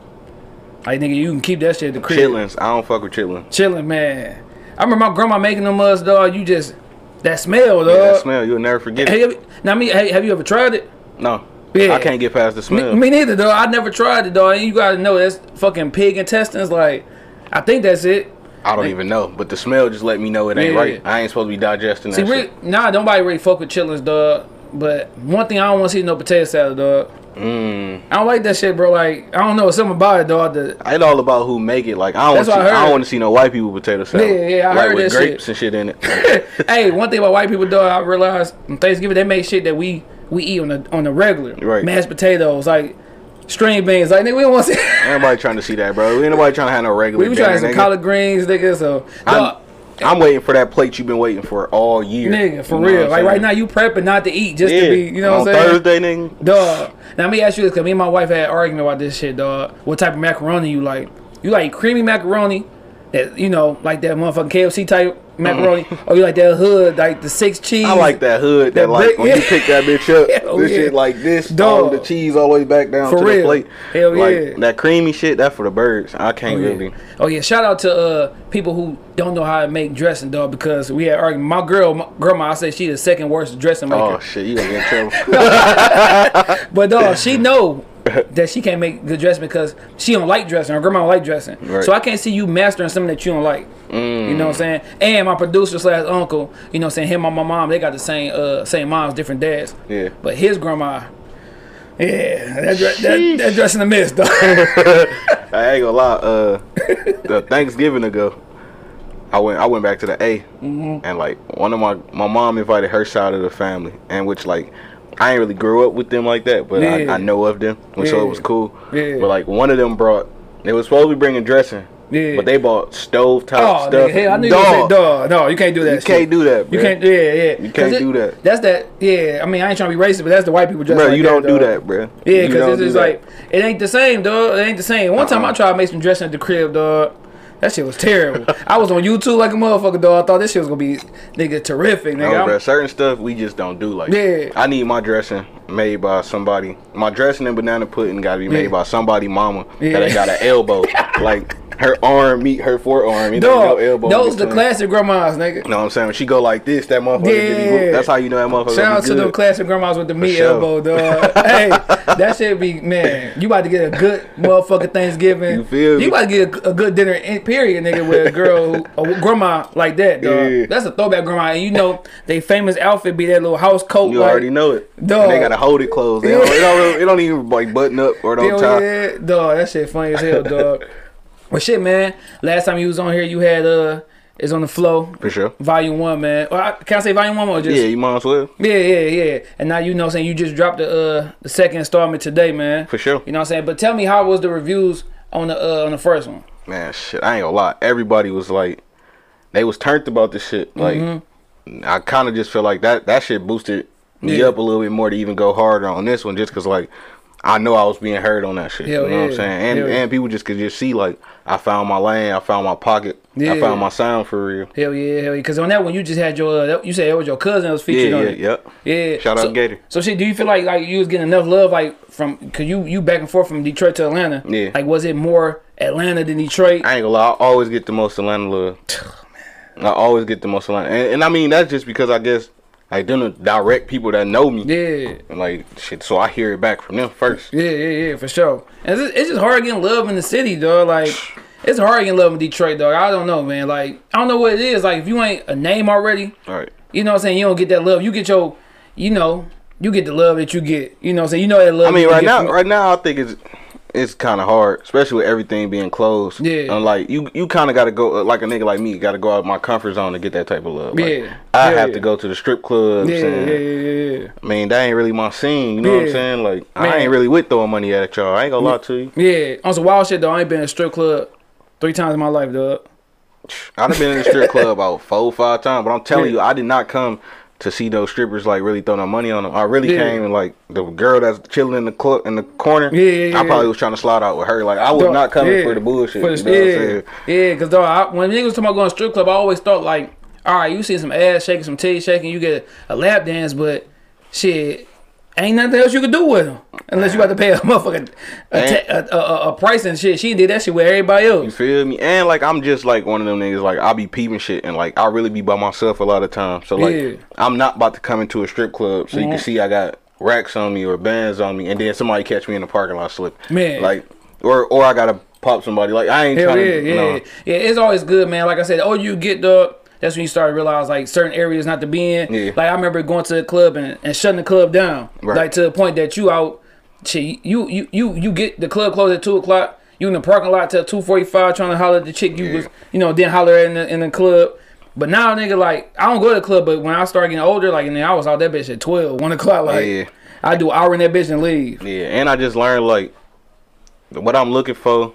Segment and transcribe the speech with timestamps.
[0.86, 2.18] Like nigga, you can keep that shit at the crib.
[2.18, 2.56] Chitlins.
[2.60, 3.50] I don't fuck with chitlins.
[3.50, 4.42] Chilling, man.
[4.78, 6.34] I remember my grandma making them us, dog.
[6.34, 6.74] You just
[7.22, 7.88] that smell, dog.
[7.88, 9.64] Yeah, that smell, you'll never forget Hey, it.
[9.64, 10.90] now me, hey, have you ever tried it?
[11.18, 11.44] No.
[11.74, 11.92] Yeah.
[11.94, 12.96] I can't get past the smell.
[12.96, 13.50] me neither, dog.
[13.68, 14.56] I never tried it, dog.
[14.56, 16.70] And you gotta know that's fucking pig intestines.
[16.70, 17.04] Like,
[17.52, 18.32] I think that's it.
[18.64, 19.28] I don't even know.
[19.28, 20.78] But the smell just let me know it ain't Yeah.
[20.78, 21.02] right.
[21.04, 22.62] I ain't supposed to be digesting See, that really, shit.
[22.64, 24.46] nah, nobody really fuck with chillins, dog.
[24.72, 27.10] But one thing I don't want to see no potato salad, dog.
[27.34, 28.02] Mm.
[28.10, 28.90] I don't like that shit, bro.
[28.90, 30.54] Like I don't know something about it, dog.
[30.54, 31.96] The, It's all about who make it.
[31.96, 33.52] Like I don't, That's want to I see, I don't want to see no white
[33.52, 34.28] people potato salad.
[34.28, 35.96] Yeah, yeah, I like heard with that grapes and shit in it.
[36.68, 39.76] hey, one thing about white people, dog, I realized on Thanksgiving they make shit that
[39.76, 41.54] we we eat on the on the regular.
[41.54, 41.84] Right.
[41.84, 42.96] Mashed potatoes, like
[43.46, 44.10] string beans.
[44.10, 44.80] Like nigga, we don't want to see.
[45.04, 46.22] Everybody trying to see that, bro.
[46.22, 47.22] Ain't nobody trying to have no regular.
[47.22, 47.74] we was trying dinner, some nigga.
[47.74, 48.76] collard greens, nigga.
[48.76, 49.59] So, I'm, dog,
[50.02, 52.30] I'm waiting for that plate you've been waiting for all year.
[52.30, 53.08] nigga, for You know real.
[53.10, 54.82] Like right now, you prepping not to eat, just yeah.
[54.82, 55.02] to be.
[55.04, 55.70] You know on what I'm saying?
[55.70, 56.44] Thursday, nigga.
[56.44, 56.94] Dog.
[57.16, 58.98] Now let me ask you this, cause me and my wife had an argument about
[58.98, 59.76] this shit, dog.
[59.84, 61.08] What type of macaroni you like?
[61.42, 62.64] You like creamy macaroni,
[63.12, 67.22] that you know, like that motherfucking KFC type macaroni, or you like that hood, like
[67.22, 67.86] the six cheese?
[67.86, 68.74] I like that hood.
[68.74, 70.76] That, That like brick- when you pick that bitch up, Hell this yeah.
[70.76, 71.92] shit like this, Dog.
[71.92, 73.36] the cheese all the way back down For to real.
[73.38, 73.66] the plate.
[73.92, 74.50] Hell like, yeah.
[74.58, 76.14] That creamy shit, that for the birds.
[76.14, 76.68] I can't Oh yeah.
[76.68, 76.94] really.
[77.18, 80.50] oh yeah, shout out to uh people who don't know how to make dressing, dog.
[80.50, 81.48] Because we had argument.
[81.48, 84.02] My girl, my grandma, I say she the second worst dressing maker.
[84.02, 86.66] Oh shit, you gonna get in trouble.
[86.72, 87.84] But dog, she know
[88.32, 90.74] that she can't make good dressing because she don't like dressing.
[90.74, 91.56] Her grandma don't like dressing.
[91.60, 91.84] Right.
[91.84, 93.66] So I can't see you mastering something that you don't like.
[93.92, 94.80] You know what I'm saying?
[95.00, 97.08] And my producer slash uncle, you know what I'm saying?
[97.08, 99.74] Him and my mom, they got the same uh same moms, different dads.
[99.88, 100.10] Yeah.
[100.22, 101.04] But his grandma,
[101.98, 104.28] yeah, that, dre- that, that dressing a miss, dog.
[105.52, 106.14] I ain't gonna lie.
[106.14, 106.60] Uh,
[107.24, 108.40] the Thanksgiving ago,
[109.32, 109.58] I went.
[109.58, 111.04] I went back to the A, Mm-hmm.
[111.04, 114.46] and like one of my my mom invited her side of the family, and which
[114.46, 114.72] like
[115.18, 116.94] I ain't really grew up with them like that, but Yeah.
[117.12, 118.74] I, I know of them, and so it was cool.
[118.92, 119.18] Yeah.
[119.20, 120.28] But like one of them brought.
[120.62, 122.36] They was supposed to be bringing dressing, Yeah.
[122.36, 124.10] but they bought stove top Oh, stuff.
[124.10, 125.30] nigga, hell, I knew you would say dog.
[125.30, 125.94] No, you can't do that.
[125.94, 126.06] You shit.
[126.06, 127.02] can't do that, You can't.
[127.02, 127.62] Yeah, yeah.
[127.62, 128.42] You can't it- do that.
[128.42, 128.86] That's that.
[129.00, 129.40] Yeah.
[129.42, 131.08] I mean, I ain't trying to be racist, but that's the white people dress Bro,
[131.08, 131.60] like you that, don't do dog.
[131.60, 132.10] that, bro.
[132.26, 133.00] Yeah, because it's just that.
[133.00, 134.58] like it ain't the same, dog.
[134.58, 135.14] It ain't the same.
[135.14, 135.54] One time I Uh-uh.
[135.54, 137.12] tried to make some dressing at the crib, dog.
[137.60, 138.46] That shit was terrible.
[138.66, 140.18] I was on YouTube like a motherfucker, though.
[140.18, 140.96] I thought this shit was gonna be
[141.34, 142.32] nigga terrific, nigga.
[142.32, 143.88] No, bro, certain stuff we just don't do.
[143.88, 144.50] Like, Yeah.
[144.56, 146.76] I need my dressing made by somebody.
[146.94, 148.68] My dressing and banana pudding got to be made Yeah.
[148.70, 149.92] by somebody mama Yeah.
[149.92, 150.82] that ain't got an elbow.
[151.20, 153.32] like her arm meet her forearm.
[153.32, 154.10] It ain't Dog, elbow.
[154.10, 155.64] those the classic grandmas, nigga.
[155.64, 156.06] You know what I'm saying?
[156.08, 157.26] When she go like this, that motherfucker.
[157.26, 157.92] Yeah.
[157.92, 158.76] That's how you know that motherfucker.
[158.76, 160.48] Shout out to them classic grandmas with the meat sure.
[160.48, 161.32] elbow, dog.
[161.46, 163.40] hey, that shit be man.
[163.40, 165.60] You about to get a good motherfucking Thanksgiving.
[165.60, 166.04] You feel me?
[166.04, 169.20] You about to get a, a good dinner, in, period, nigga, with a girl, a
[169.20, 170.52] grandma like that, dog.
[170.52, 170.66] Yeah.
[170.66, 174.12] That's a throwback grandma, and you know they famous outfit be that little house coat.
[174.12, 174.94] You like, already know it.
[175.06, 175.22] Dog.
[175.22, 176.26] And they gotta hold it closed.
[176.26, 178.82] They don't, it, don't, it don't even like button up or don't tie.
[178.82, 179.56] yeah, dog.
[179.56, 180.84] That shit funny as hell, dog.
[181.50, 182.14] But shit, man.
[182.42, 184.00] Last time you was on here, you had uh,
[184.38, 185.12] is on the Flo.
[185.20, 185.52] For sure.
[185.60, 186.48] Volume one, man.
[186.50, 188.48] Well, I- can I say volume one or just Yeah, you might as well.
[188.58, 189.38] Yeah, yeah, yeah.
[189.58, 192.22] And now you know what I'm saying you just dropped the uh the second installment
[192.22, 192.86] today, man.
[192.86, 193.22] For sure.
[193.26, 193.64] You know what I'm saying?
[193.66, 196.44] But tell me how was the reviews on the uh on the first one?
[196.66, 197.74] Man, shit, I ain't gonna lie.
[197.82, 198.82] Everybody was like,
[199.52, 200.74] they was turned about this shit.
[200.76, 201.22] Like,
[201.84, 203.88] I kind of just feel like that that shit boosted
[204.22, 204.46] me Yeah.
[204.46, 206.88] up a little bit more to even go harder on this one, just cause like
[207.42, 208.86] I know I was being heard on that shit.
[208.86, 209.62] Hell you know what I'm saying?
[209.62, 209.94] And Hell yeah.
[209.96, 213.22] and people just could just see like I found my lane, I found my pocket,
[213.34, 213.54] Yeah.
[213.54, 214.68] I found my sound for real.
[214.76, 215.38] Hell yeah, hell yeah.
[215.38, 217.68] Because on that one you just had your uh, you said it was your cousin
[217.68, 218.38] that was featured yeah, on it.
[218.38, 218.70] Yeah, yep.
[218.84, 219.18] Yeah.
[219.18, 219.80] Shout out so, Gator.
[219.88, 222.66] So shit, do you feel like like you was getting enough love like from cause
[222.66, 224.42] you you back and forth from Detroit to Atlanta?
[224.46, 224.70] Yeah.
[224.74, 226.84] Like was it more Atlanta than Detroit?
[226.84, 228.78] I ain't gonna lie, I always get the most Atlanta love.
[229.78, 232.50] I always get the most Atlanta, and, and I mean that's just because I guess
[232.90, 234.62] like them the direct people that know me.
[234.64, 235.14] yeah.
[235.28, 237.52] And like shit, so I hear it back from them first.
[237.52, 238.64] Yeah, yeah, yeah, for sure.
[238.84, 240.88] And it's, it's just hard getting love in the city, dog.
[240.88, 241.14] Like,
[241.64, 242.94] it's hard getting love in Detroit, dog.
[242.94, 243.68] I don't know, man.
[243.68, 244.82] Like, I don't know what it is.
[244.84, 246.70] Like, if you ain't a name already, All right.
[246.92, 247.38] you know what I'm saying?
[247.38, 248.02] You don't get that love.
[248.02, 248.56] You get your,
[248.96, 249.46] you know,
[249.80, 250.96] you get the love that you get.
[251.00, 251.42] You know what I'm saying?
[251.42, 251.88] You know that love.
[251.88, 253.36] I mean, right now, from- right now, I think it's
[253.94, 256.40] it's kind of hard, especially with everything being closed.
[256.40, 256.74] Yeah.
[256.74, 258.98] And like you, you kind of got to go uh, like a nigga like me,
[258.98, 260.94] got to go out my comfort zone to get that type of love.
[260.94, 261.36] Like, Yeah.
[261.54, 261.94] I Yeah, have yeah.
[261.94, 263.10] to go to the strip clubs.
[263.10, 264.28] Yeah, and, yeah, yeah, yeah, yeah.
[264.42, 265.76] I mean, that ain't really my scene.
[265.76, 266.42] You know what I'm saying?
[266.42, 268.36] Like, I ain't really with throwing money at y'all.
[268.36, 269.12] I ain't gonna lie to you.
[269.16, 270.30] Yeah, on some wild shit though.
[270.30, 271.28] I ain't been in a strip club
[271.80, 272.86] three times in my life, dog.
[273.76, 276.32] I've been in the strip club about four, five times, but I'm telling Yeah.
[276.32, 277.18] you, I did not come
[277.60, 279.54] to see those strippers like really throw no money on them.
[279.54, 280.02] I really Yeah.
[280.02, 282.90] came and like the girl that's chilling in the club in the corner.
[282.92, 283.40] Yeah, yeah, yeah.
[283.40, 284.64] I probably was trying to slide out with her.
[284.64, 286.22] Like I was Dog, not coming for the bullshit.
[286.22, 287.02] For you the- know yeah, saying?
[287.26, 289.82] yeah, because dog, I, when niggas talking about going to strip club, I always thought
[289.84, 290.12] like,
[290.46, 293.52] all right, you see some ass shaking, some titty shaking, you get a lap dance,
[293.54, 293.86] but
[294.32, 294.88] shit,
[295.42, 298.08] ain't nothing else you can do with them unless you got to pay a motherfucking
[298.50, 300.18] a, ta- a, a, a, price and shit.
[300.18, 301.44] She did that shit with everybody else.
[301.44, 301.98] You feel me?
[301.98, 303.62] And like I'm just like one of them niggas.
[303.62, 306.30] Like I'll be peeping shit, and like I really be by myself a lot of
[306.30, 306.66] times.
[306.66, 307.00] So like Yeah.
[307.00, 307.22] Mm-hmm.
[307.38, 309.98] I'm not about to come into a strip club so you can see I got
[310.18, 312.96] racks on me or bands on me, and then somebody catch me in the parking
[312.96, 313.36] lot slip.
[313.50, 313.82] Man.
[313.82, 314.06] like
[314.42, 315.92] or or I gotta pop somebody.
[315.92, 316.88] Like I ain't Hell trying yeah, to.
[316.88, 317.14] yeah, no.
[317.46, 317.54] yeah.
[317.54, 318.46] It's always good, man.
[318.46, 319.76] Like I said, oh, you get the.
[320.00, 322.32] That's when you start to realize like certain areas not to be in.
[322.32, 322.46] Yeah.
[322.56, 325.36] Like I remember going to the club and, and shutting the club down, Right.
[325.36, 326.60] like to the point that you out
[327.04, 329.78] shit, you you you you get the club closed at two o'clock.
[329.98, 332.38] You in the parking lot till two forty five trying to holler at the chick
[332.38, 334.52] you was you know then holler at in the in the club.
[334.96, 337.38] But now nigga like I don't go to the club, but when I start getting
[337.38, 339.66] older, like and then I was out that bitch at 12, 1 o'clock.
[339.66, 340.04] Like Yeah.
[340.42, 341.82] I do hour in that bitch and leave.
[341.82, 343.14] Yeah, and I just learned like
[344.10, 345.12] what I'm looking for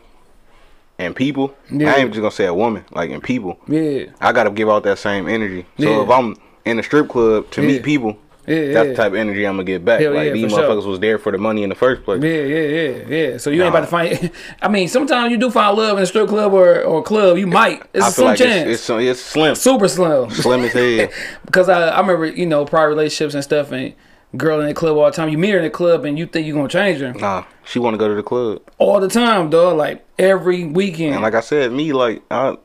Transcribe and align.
in 0.99 1.13
people. 1.13 1.53
Yeah. 1.69 1.91
I 1.93 1.95
ain't 1.97 2.11
just 2.11 2.21
gonna 2.21 2.31
say 2.31 2.45
a 2.45 2.53
woman, 2.53 2.85
like 2.91 3.09
in 3.09 3.21
people. 3.21 3.59
Yeah. 3.67 4.05
I 4.21 4.31
gotta 4.31 4.49
give 4.51 4.69
out 4.69 4.83
that 4.83 4.97
same 4.99 5.27
energy. 5.27 5.65
So 5.79 5.89
Yeah. 5.89 6.03
if 6.03 6.09
I'm 6.09 6.35
in 6.65 6.79
a 6.79 6.83
strip 6.83 7.09
club 7.09 7.49
to 7.51 7.61
Yeah. 7.61 7.67
meet 7.67 7.83
people, 7.83 8.17
Yeah, 8.47 8.73
that's 8.73 8.89
the 8.89 8.95
type 8.95 9.07
of 9.13 9.15
energy 9.15 9.43
I'm 9.43 9.55
gonna 9.55 9.63
get 9.63 9.83
back. 9.83 9.99
Hell 10.01 10.13
like 10.13 10.31
these 10.33 10.43
for 10.43 10.49
sure. 10.59 10.59
motherfuckers 10.69 10.85
was 10.85 10.99
there 10.99 11.17
for 11.17 11.31
the 11.31 11.39
money 11.39 11.63
in 11.63 11.69
the 11.69 11.75
first 11.75 12.03
place. 12.03 12.21
Yeah, 12.21 12.29
yeah, 12.29 12.67
yeah, 12.67 12.91
yeah. 13.31 13.37
So 13.37 13.49
you 13.49 13.63
ain't 13.63 13.69
about 13.69 13.81
to 13.81 13.87
find. 13.87 14.29
I 14.61 14.67
mean, 14.67 14.87
sometimes 14.87 15.31
you 15.31 15.37
do 15.37 15.49
find 15.49 15.75
love 15.75 15.97
in 15.97 16.03
a 16.03 16.05
strip 16.05 16.27
club 16.29 16.53
or 16.53 16.81
or 16.83 17.01
club. 17.01 17.37
You 17.39 17.47
might. 17.47 17.81
It's 17.93 18.05
I 18.05 18.07
a 18.07 18.11
some 18.11 18.25
like 18.25 18.37
chance. 18.37 18.69
it's, 18.69 18.87
it's 18.87 19.01
it's 19.01 19.19
slim, 19.21 19.55
Super 19.55 19.87
slim. 19.87 20.29
slim 20.29 20.63
as 20.63 20.73
hell. 20.73 21.07
Because 21.45 21.69
I, 21.69 21.87
I 21.89 21.99
remember, 21.99 22.27
you 22.27 22.45
know, 22.45 22.65
prior 22.65 22.87
relationships 22.87 23.33
and 23.33 23.43
stuff, 23.43 23.71
and 23.71 23.93
girl 24.37 24.59
in 24.61 24.67
the 24.67 24.73
club 24.73 24.97
all 24.97 25.05
the 25.05 25.11
time. 25.11 25.29
You 25.29 25.37
meet 25.37 25.51
her 25.51 25.57
in 25.57 25.63
the 25.63 25.69
club, 25.69 26.05
and 26.05 26.17
you 26.19 26.25
think 26.25 26.45
you're 26.47 26.55
gonna 26.55 26.67
change 26.69 26.99
her 27.01 27.13
Nah, 27.13 27.43
she 27.63 27.79
want 27.79 27.93
to 27.93 27.97
go 27.97 28.07
to 28.07 28.15
the 28.15 28.23
club, 28.23 28.61
all 28.77 28.99
the 28.99 29.07
time, 29.07 29.49
dog. 29.49 29.77
Like 29.77 30.05
every 30.19 30.65
weekend. 30.65 31.13
and 31.13 31.21
like 31.23 31.35
I 31.35 31.41
said, 31.41 31.71
me 31.71 31.93
like 31.93 32.21
I. 32.31 32.57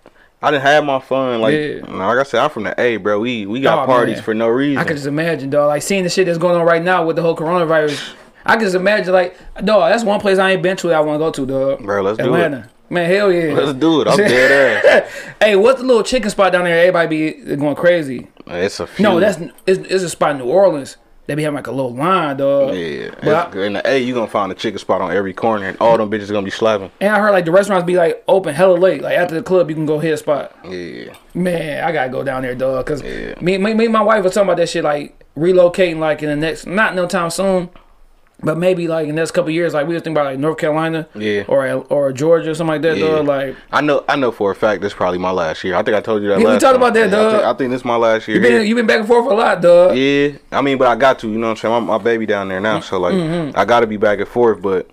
I 0.42 0.50
didn't 0.50 0.62
have 0.62 0.84
my 0.86 1.00
fun, 1.00 1.42
like 1.42 1.52
Yeah. 1.52 1.80
like 1.84 2.18
I 2.18 2.22
said, 2.22 2.40
I'm 2.42 2.48
from 2.48 2.62
the 2.62 2.74
A, 2.80 2.96
bro. 2.96 3.20
We 3.20 3.44
we 3.44 3.60
got 3.60 3.80
Oh, 3.82 3.84
parties 3.86 4.16
man. 4.16 4.22
for 4.24 4.32
no 4.32 4.48
reason. 4.48 4.78
I 4.78 4.84
could 4.84 4.96
just 4.96 5.06
imagine, 5.06 5.50
dog. 5.50 5.68
Like 5.68 5.82
seeing 5.82 6.02
the 6.02 6.08
shit 6.08 6.24
that's 6.24 6.38
going 6.38 6.56
on 6.58 6.64
right 6.64 6.82
now 6.82 7.04
with 7.04 7.16
the 7.16 7.20
whole 7.22 7.36
coronavirus. 7.36 8.14
I 8.46 8.54
can 8.54 8.64
just 8.64 8.74
imagine, 8.74 9.12
like, 9.12 9.36
dog. 9.66 9.92
That's 9.92 10.02
one 10.02 10.18
place 10.18 10.38
I 10.38 10.52
ain't 10.52 10.62
been 10.62 10.78
to 10.78 10.86
that 10.88 10.96
I 10.96 11.00
want 11.00 11.16
to 11.16 11.18
go 11.18 11.30
to, 11.30 11.44
dog. 11.76 11.84
Bro, 11.84 12.00
let's 12.04 12.16
do 12.16 12.24
Atlanta. 12.24 12.70
it. 12.88 12.90
Man, 12.90 13.10
hell 13.10 13.30
yeah. 13.30 13.52
Let's 13.52 13.78
do 13.78 14.00
it. 14.00 14.08
I'm 14.08 14.16
dead 14.16 14.86
ass. 15.04 15.12
hey, 15.42 15.56
what's 15.56 15.78
the 15.82 15.86
little 15.86 16.02
chicken 16.02 16.30
spot 16.30 16.52
down 16.52 16.64
there? 16.64 16.86
Everybody 16.86 17.32
be 17.34 17.56
going 17.56 17.76
crazy. 17.76 18.28
It's 18.46 18.80
a 18.80 18.86
few. 18.86 19.02
No, 19.02 19.20
that's 19.20 19.38
it's, 19.66 19.78
it's 19.90 20.02
a 20.04 20.08
spot 20.08 20.30
in 20.30 20.38
New 20.38 20.44
Orleans. 20.46 20.96
They 21.30 21.36
be 21.36 21.44
having 21.44 21.54
like 21.54 21.68
a 21.68 21.70
little 21.70 21.94
line, 21.94 22.38
dog. 22.38 22.74
yeah. 22.74 23.10
But 23.22 23.54
I- 23.56 23.64
in 23.64 23.74
the 23.74 23.88
A, 23.88 23.98
you 23.98 24.14
gonna 24.14 24.26
find 24.26 24.50
a 24.50 24.54
chicken 24.56 24.80
spot 24.80 25.00
on 25.00 25.12
every 25.12 25.32
corner, 25.32 25.68
and 25.68 25.78
all 25.80 25.96
them 25.96 26.10
bitches 26.10 26.28
gonna 26.32 26.42
be 26.42 26.50
slapping. 26.50 26.90
and 27.00 27.14
I 27.14 27.20
heard 27.20 27.30
like 27.30 27.44
the 27.44 27.52
restaurants 27.52 27.86
be 27.86 27.94
like 27.94 28.24
open 28.26 28.52
hella 28.52 28.74
late. 28.76 29.00
Like 29.00 29.16
after 29.16 29.36
the 29.36 29.42
club, 29.44 29.68
you 29.70 29.76
can 29.76 29.86
go 29.86 30.00
hit 30.00 30.12
a 30.12 30.16
spot. 30.16 30.56
Yeah. 30.68 31.14
Man, 31.32 31.84
I 31.84 31.92
gotta 31.92 32.08
go 32.10 32.24
down 32.24 32.42
there, 32.42 32.56
dog. 32.56 32.84
Cause 32.84 33.00
Yeah. 33.00 33.34
me, 33.40 33.58
me, 33.58 33.74
me, 33.74 33.84
and 33.84 33.92
my 33.92 34.02
wife 34.02 34.24
was 34.24 34.34
talking 34.34 34.48
about 34.48 34.56
that 34.56 34.68
shit, 34.70 34.82
like 34.82 35.14
relocating, 35.38 36.00
like 36.00 36.20
in 36.24 36.30
the 36.30 36.34
next, 36.34 36.66
not 36.66 36.96
no 36.96 37.06
time 37.06 37.30
soon, 37.30 37.68
but 38.42 38.56
maybe 38.58 38.88
like 38.88 39.02
in 39.08 39.14
the 39.14 39.20
next 39.20 39.32
couple 39.32 39.50
years. 39.50 39.74
Like 39.74 39.86
we 39.86 39.94
was 39.94 40.02
thinking 40.02 40.16
about 40.16 40.26
like 40.30 40.38
North 40.38 40.58
Carolina, 40.58 41.06
Yeah. 41.14 41.44
or 41.48 41.66
or 41.90 42.12
Georgia 42.12 42.50
or 42.50 42.54
something 42.54 42.72
like 42.72 42.82
that, 42.82 42.96
Yeah. 42.96 43.06
dog. 43.08 43.26
Like 43.26 43.56
I 43.70 43.80
know. 43.80 44.04
I 44.08 44.16
know 44.16 44.30
for 44.32 44.50
a 44.50 44.54
fact 44.54 44.80
this 44.82 44.94
probably 44.94 45.18
my 45.18 45.30
last 45.30 45.62
year. 45.64 45.74
I 45.76 45.82
think 45.82 45.96
I 45.96 46.00
told 46.00 46.22
you 46.22 46.28
that. 46.30 46.40
Yeah, 46.40 46.46
we 46.46 46.58
talked 46.58 46.62
time. 46.62 46.76
about 46.76 46.94
that, 46.94 47.10
Yeah, 47.10 47.26
I 47.26 47.30
think, 47.32 47.44
I 47.44 47.52
think 47.54 47.70
this 47.70 47.80
is 47.80 47.84
my 47.84 47.96
last 47.96 48.26
year. 48.28 48.36
you 48.38 48.42
been 48.42 48.66
you 48.66 48.74
been 48.74 48.86
back 48.86 49.00
and 49.00 49.08
forth 49.08 49.30
a 49.30 49.34
lot, 49.34 49.60
dog. 49.60 49.96
yeah. 49.96 50.30
I 50.52 50.62
mean, 50.62 50.78
but 50.78 50.88
I 50.88 50.96
got 50.96 51.18
to. 51.20 51.28
You 51.30 51.38
know 51.38 51.48
what 51.48 51.50
I'm 51.52 51.56
saying? 51.58 51.86
My, 51.86 51.98
my 51.98 52.02
baby 52.02 52.26
down 52.26 52.48
there 52.48 52.60
now, 52.60 52.80
so 52.80 52.98
like 52.98 53.14
Mm-hmm. 53.14 53.58
I 53.58 53.64
got 53.64 53.80
to 53.80 53.86
be 53.86 53.96
back 53.96 54.18
and 54.20 54.28
forth. 54.28 54.62
But 54.62 54.88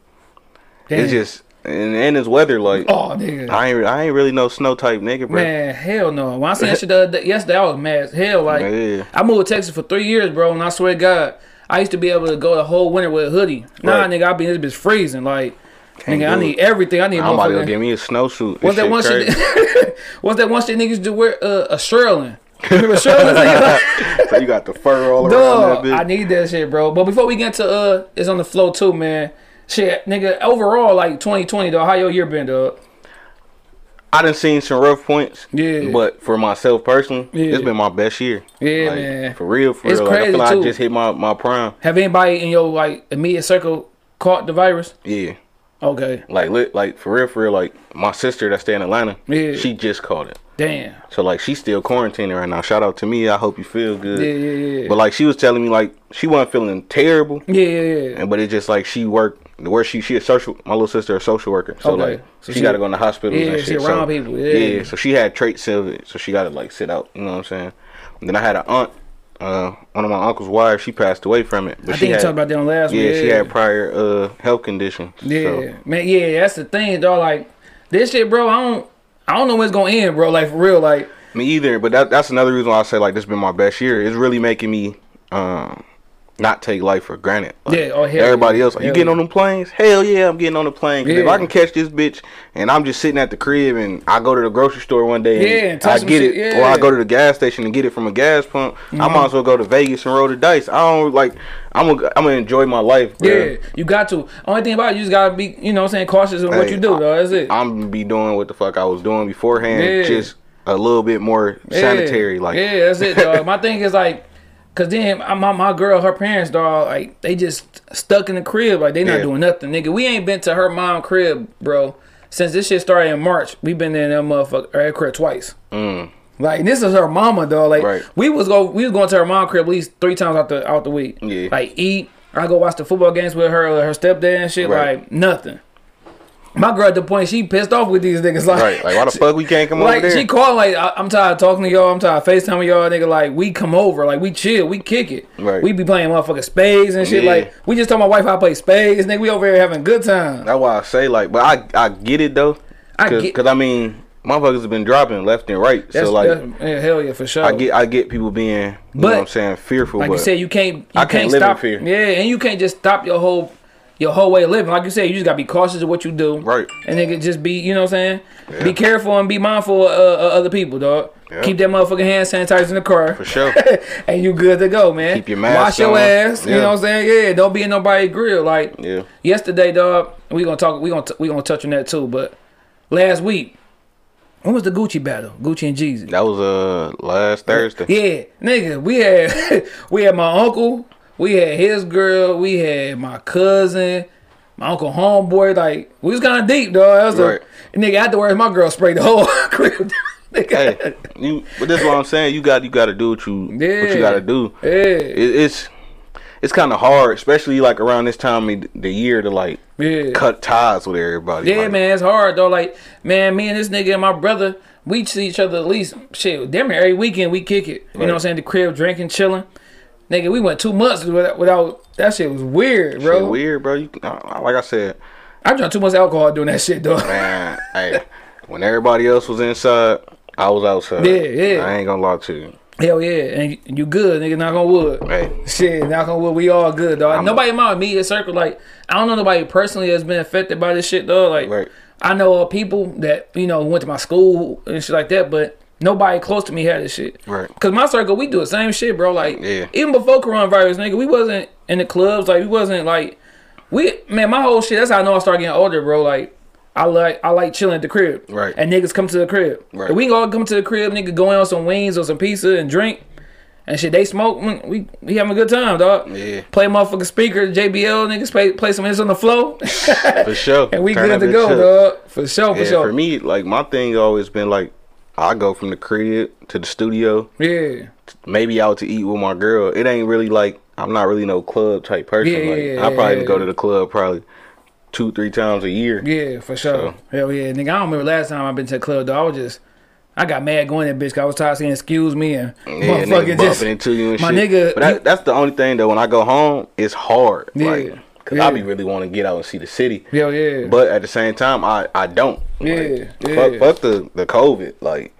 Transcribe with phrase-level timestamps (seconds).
[0.89, 1.01] Damn.
[1.01, 2.59] it's just and, and it's weather.
[2.59, 3.49] Like oh nigga.
[3.49, 3.85] I ain't.
[3.85, 5.41] I ain't really no snow type nigga, bro.
[5.41, 6.37] Man, hell no.
[6.37, 8.43] When I seen that shit the yesterday, I was mad as hell.
[8.43, 9.05] Like, Yeah.
[9.13, 11.35] I moved to Texas for three years, bro, and I swear to God,
[11.69, 13.65] I used to be able to go the whole winter with a hoodie.
[13.83, 14.09] Nah, Right.
[14.09, 15.23] nigga, I be in this bitch freezing.
[15.23, 15.57] Like,
[15.99, 16.61] Can't nigga, I need it.
[16.61, 17.01] everything.
[17.01, 18.61] I need I'm about to go get me a snowsuit.
[18.61, 19.33] What's that one shit?
[20.21, 21.37] What's that one shit niggas do wear?
[21.43, 22.37] Uh, a Sherlin.
[22.71, 23.35] Remember Sherlin?
[23.35, 24.29] nigga?
[24.29, 25.99] so you got the fur all around Dog, that bitch.
[25.99, 26.91] I need that shit, bro.
[26.91, 29.31] But before we get to uh, it's on the Flo too, man.
[29.67, 30.39] Shit, nigga.
[30.41, 31.83] Overall, like 2020, though.
[31.83, 32.79] How your year been, dog?
[34.17, 35.47] I done seen some rough points.
[35.53, 35.89] Yeah.
[35.91, 37.55] But for myself personally, Yeah.
[37.55, 38.43] it's been my best year.
[38.59, 39.33] Yeah, Like, man.
[39.35, 40.09] For real, for It's real.
[40.09, 40.57] Like, I crazy, feel like.
[40.57, 41.73] I just hit my, my prime.
[41.81, 44.93] Have anybody in your like immediate circle caught the virus?
[45.03, 45.33] Yeah.
[45.83, 46.23] Okay.
[46.27, 49.53] Like like for real, for real, like my sister that stay in Atlanta, Yeah.
[49.55, 50.39] she just caught it.
[50.57, 50.95] Damn.
[51.11, 52.61] So like she's still quarantining right now.
[52.61, 53.29] Shout out to me.
[53.29, 54.19] I hope you feel good.
[54.19, 54.87] Yeah, yeah, yeah.
[54.87, 57.43] But like she was telling me like she wasn't feeling terrible.
[57.45, 58.15] Yeah, yeah, yeah.
[58.21, 61.15] And but it's just like she worked where she she a social my little sister
[61.15, 61.75] a social worker.
[61.79, 62.13] So Okay.
[62.17, 63.77] like So she, she- gotta go in the hospitals Yeah, and she shit.
[63.77, 64.83] around so, people, yeah.
[64.83, 66.07] So she had traits of it.
[66.07, 67.71] So she gotta like sit out, you know what I'm saying?
[68.19, 68.91] And then I had an aunt,
[69.39, 71.77] uh one of my uncle's wives, she passed away from it.
[71.83, 73.15] But I she think you talked about that on last Yeah, week.
[73.15, 75.13] Yeah she had prior uh health conditions.
[75.21, 76.07] Yeah, So, man.
[76.07, 77.49] Yeah, that's the thing, though Like
[77.89, 78.47] this shit, bro.
[78.49, 78.89] I don't,
[79.27, 80.29] I don't know when it's gonna end, bro.
[80.29, 83.13] Like for real, like me either, but that that's another reason why I say like
[83.13, 84.01] this been my best year.
[84.01, 84.95] It's really making me
[85.31, 85.83] um
[86.39, 87.55] not take life for granted.
[87.65, 88.63] Like, Yeah, oh, hell everybody yeah.
[88.65, 89.11] else, like, you getting yeah.
[89.11, 89.69] on them planes?
[89.69, 91.07] Hell yeah, I'm getting on the plane.
[91.07, 91.27] if.
[91.27, 92.21] I can catch this bitch
[92.55, 95.23] and I'm just sitting at the crib and I go to the grocery store one
[95.23, 96.35] day Yeah, and I get it.
[96.35, 96.59] Mm-hmm.
[96.59, 99.07] or I go to the gas station and get it from a gas pump, I
[99.07, 100.69] might as well go to Vegas and roll the dice.
[100.69, 101.33] I don't like.
[101.73, 103.29] I'm gonna I'm gonna enjoy my life, bro.
[103.29, 104.27] yeah, you got to.
[104.45, 106.49] Only thing about it, you just gotta be, you know, what I'm saying cautious in
[106.49, 107.15] what you do, though.
[107.17, 107.51] That's it.
[107.51, 111.21] I'm gonna be doing what the fuck I was doing beforehand, just a little bit
[111.21, 112.39] more sanitary.
[112.39, 113.45] Like, yeah, that's it, dog.
[113.45, 114.26] my thing is like,
[114.77, 118.79] cause then my my, girl, her parents, dog, like they just stuck in the crib,
[118.81, 119.23] like they not Yeah.
[119.23, 119.91] doing nothing, nigga.
[119.91, 121.95] We ain't been to her mom crib, bro,
[122.29, 123.57] since this shit started in March.
[123.61, 125.55] We been in that motherfucker her crib twice.
[125.71, 127.69] mm, Like this is her mama, dog.
[127.71, 128.03] Like Right.
[128.15, 130.49] we was go we was going to her mom crib at least three times out
[130.49, 131.17] the out the week.
[131.21, 131.49] Yeah.
[131.51, 132.09] Like eat.
[132.33, 134.69] I go watch the football games with her, her stepdad and shit.
[134.69, 134.99] Right.
[134.99, 135.59] Like nothing.
[136.57, 138.45] My girl at the point she pissed off with these niggas.
[138.45, 138.83] Like, right?
[138.83, 140.17] Like, why the fuck we can't come like over there?
[140.19, 141.91] she called like I, I'm tired of talking to y'all.
[141.93, 143.07] I'm tired of with y'all, nigga.
[143.07, 145.27] Like we come over, like we chill, we kick it.
[145.37, 145.61] Right.
[145.61, 147.23] We be playing motherfucking spades and shit.
[147.23, 147.29] Yeah.
[147.29, 149.19] Like we just told my wife I play spades, nigga.
[149.19, 150.45] We over here having a good time.
[150.45, 151.43] That's why I say like, but
[151.75, 152.57] I I get it though,
[152.97, 155.89] I cause, get- 'cause, I mean, motherfuckers have been dropping left and right.
[155.91, 156.27] That's, so like,
[156.59, 157.43] yeah, hell yeah for sure.
[157.45, 159.99] I get I get people being, you But, know what I'm saying, fearful.
[159.99, 160.77] like but you said, you can't.
[160.77, 161.59] You I can't, can't live in stop.
[161.59, 161.81] fear.
[161.81, 163.51] Yeah, and you can't just stop your whole
[163.99, 164.71] your whole way of living.
[164.71, 166.39] Like you said, you just gotta be cautious of what you do.
[166.39, 166.67] Right.
[166.85, 168.19] And nigga, just be you know what I'm saying.
[168.51, 168.63] Yeah.
[168.63, 171.11] Be careful and be mindful of uh, other people, dog.
[171.31, 171.41] Yeah.
[171.41, 173.15] Keep that motherfucking hand sanitizer in the car.
[173.15, 173.53] for sure.
[174.07, 175.17] and you good to go, man.
[175.17, 175.97] Keep your mask Wash your on.
[175.97, 176.45] ass.
[176.45, 177.25] You know what I'm saying?
[177.27, 177.33] Yeah.
[177.33, 178.43] Don't be in nobody's grill.
[178.43, 180.13] Like yeah, yesterday, dog.
[180.31, 180.81] We gonna talk.
[180.81, 182.07] We gonna t- we gonna touch on that too.
[182.07, 182.37] But
[182.89, 183.57] last week,
[184.43, 185.33] when was the Gucci battle?
[185.41, 186.09] Gucci and Jeezy.
[186.11, 187.85] that was uh last Thursday.
[187.89, 190.85] Yeah, nigga, we had we had my uncle,
[191.17, 194.05] we had his girl, we had my cousin,
[194.57, 195.55] my uncle homeboy.
[195.55, 197.05] Like we was kind of deep, dog.
[197.05, 197.41] Was Right.
[197.73, 198.35] a nigga afterwards.
[198.35, 199.91] My girl sprayed the whole crib.
[200.33, 201.43] Hey, you.
[201.59, 202.35] But that's what I'm saying.
[202.35, 204.53] You got you got to do what you what you got to do.
[204.61, 205.69] Yeah, It, it's
[206.41, 210.11] it's kind of hard, especially like around this time of the year to like yeah.
[210.11, 211.49] cut ties with everybody.
[211.49, 212.47] Yeah, like, man, it's hard though.
[212.49, 214.55] Like, man, me and this nigga and my brother,
[214.85, 216.51] we see each other at least shit.
[216.51, 217.87] Damn every weekend we kick it.
[217.93, 218.35] You know what I'm saying?
[218.35, 219.43] The crib, drinking, chilling.
[220.09, 223.19] Nigga, we went two months without, without that shit was weird, bro.
[223.21, 223.73] Shit weird, bro.
[223.73, 224.95] You, uh, like I said,
[225.43, 226.99] I drank too much alcohol doing that shit, dog.
[227.01, 227.59] man.
[227.73, 227.99] hey,
[228.47, 229.99] when everybody else was inside,
[230.37, 231.05] I was outside.
[231.05, 231.65] Yeah, yeah.
[231.65, 232.57] I ain't gonna lie to you.
[232.79, 234.37] Hell yeah, and you- good, nigga.
[234.37, 235.03] Knock on wood.
[235.07, 236.35] Hey, Shit, knock on wood.
[236.35, 237.15] We all good, dog.
[237.15, 240.59] I'm- nobody in my immediate circle, like, I don't know nobody personally that's been affected
[240.59, 241.31] by this shit, dog.
[241.31, 241.67] Like, Right.
[242.03, 245.57] I know people that you know went to my school and shit like that, but
[245.81, 247.21] nobody close to me had this shit.
[247.27, 247.49] Right.
[247.59, 249.11] Cause my circle, we do the same shit, bro.
[249.13, 249.67] Like, Yeah.
[249.73, 252.27] even before coronavirus, nigga, we wasn't in the clubs.
[252.27, 253.19] Like, we wasn't like,
[253.71, 254.79] we man, my whole shit.
[254.79, 256.03] That's how I know I started getting older, bro.
[256.03, 256.33] Like.
[256.75, 258.53] I like I like chilling at the crib, Right.
[258.55, 259.63] And niggas come to the crib.
[259.73, 259.89] Right.
[259.89, 262.19] If we can all come to the crib, nigga, going on some wings or some
[262.19, 263.01] pizza and drink,
[263.65, 263.91] and shit.
[263.91, 264.37] They smoke.
[264.37, 266.15] mm, We we having a good time, dog.
[266.15, 266.41] Yeah.
[266.51, 269.57] Play motherfucking speaker, JBL, niggas play play some hits on the Flo,
[270.23, 270.69] for sure.
[270.71, 271.45] and we Turn good to go,
[271.87, 271.95] up.
[271.95, 272.09] dog.
[272.11, 272.87] For sure, for Yeah, sure.
[272.89, 274.71] for me, like my thing always been like,
[275.17, 277.87] I go from the crib to the studio, yeah,
[278.25, 279.71] maybe out to eat with my girl.
[279.75, 282.33] It ain't really like I'm not really no club type person.
[282.43, 284.23] Yeah, like yeah, I probably yeah, go to the club probably
[284.91, 286.03] two three times a year.
[286.05, 286.93] yeah, for sure.
[287.11, 287.61] Hell yeah, nigga.
[287.73, 289.19] I don't remember last time I've been to the club, though.
[289.19, 289.59] I was just.
[290.19, 291.13] I got mad going that bitch.
[291.13, 293.91] 'cause I was tired of saying excuse me and Yeah, motherfucking nigga just bumping into
[293.93, 294.49] you and my shit.
[294.49, 295.89] nigga, But that, that's the only thing though.
[295.89, 297.51] When I go home, it's hard.
[297.53, 298.47] Yeah, Like, cause yeah.
[298.47, 300.05] I be really want to get out and see the city.
[300.11, 300.67] Yeah, yeah.
[300.67, 302.39] But at the same time, I I don't.
[302.59, 303.35] Yeah, Like, yeah.
[303.35, 304.75] Fuck, fuck the the COVID.
[304.81, 305.15] Like,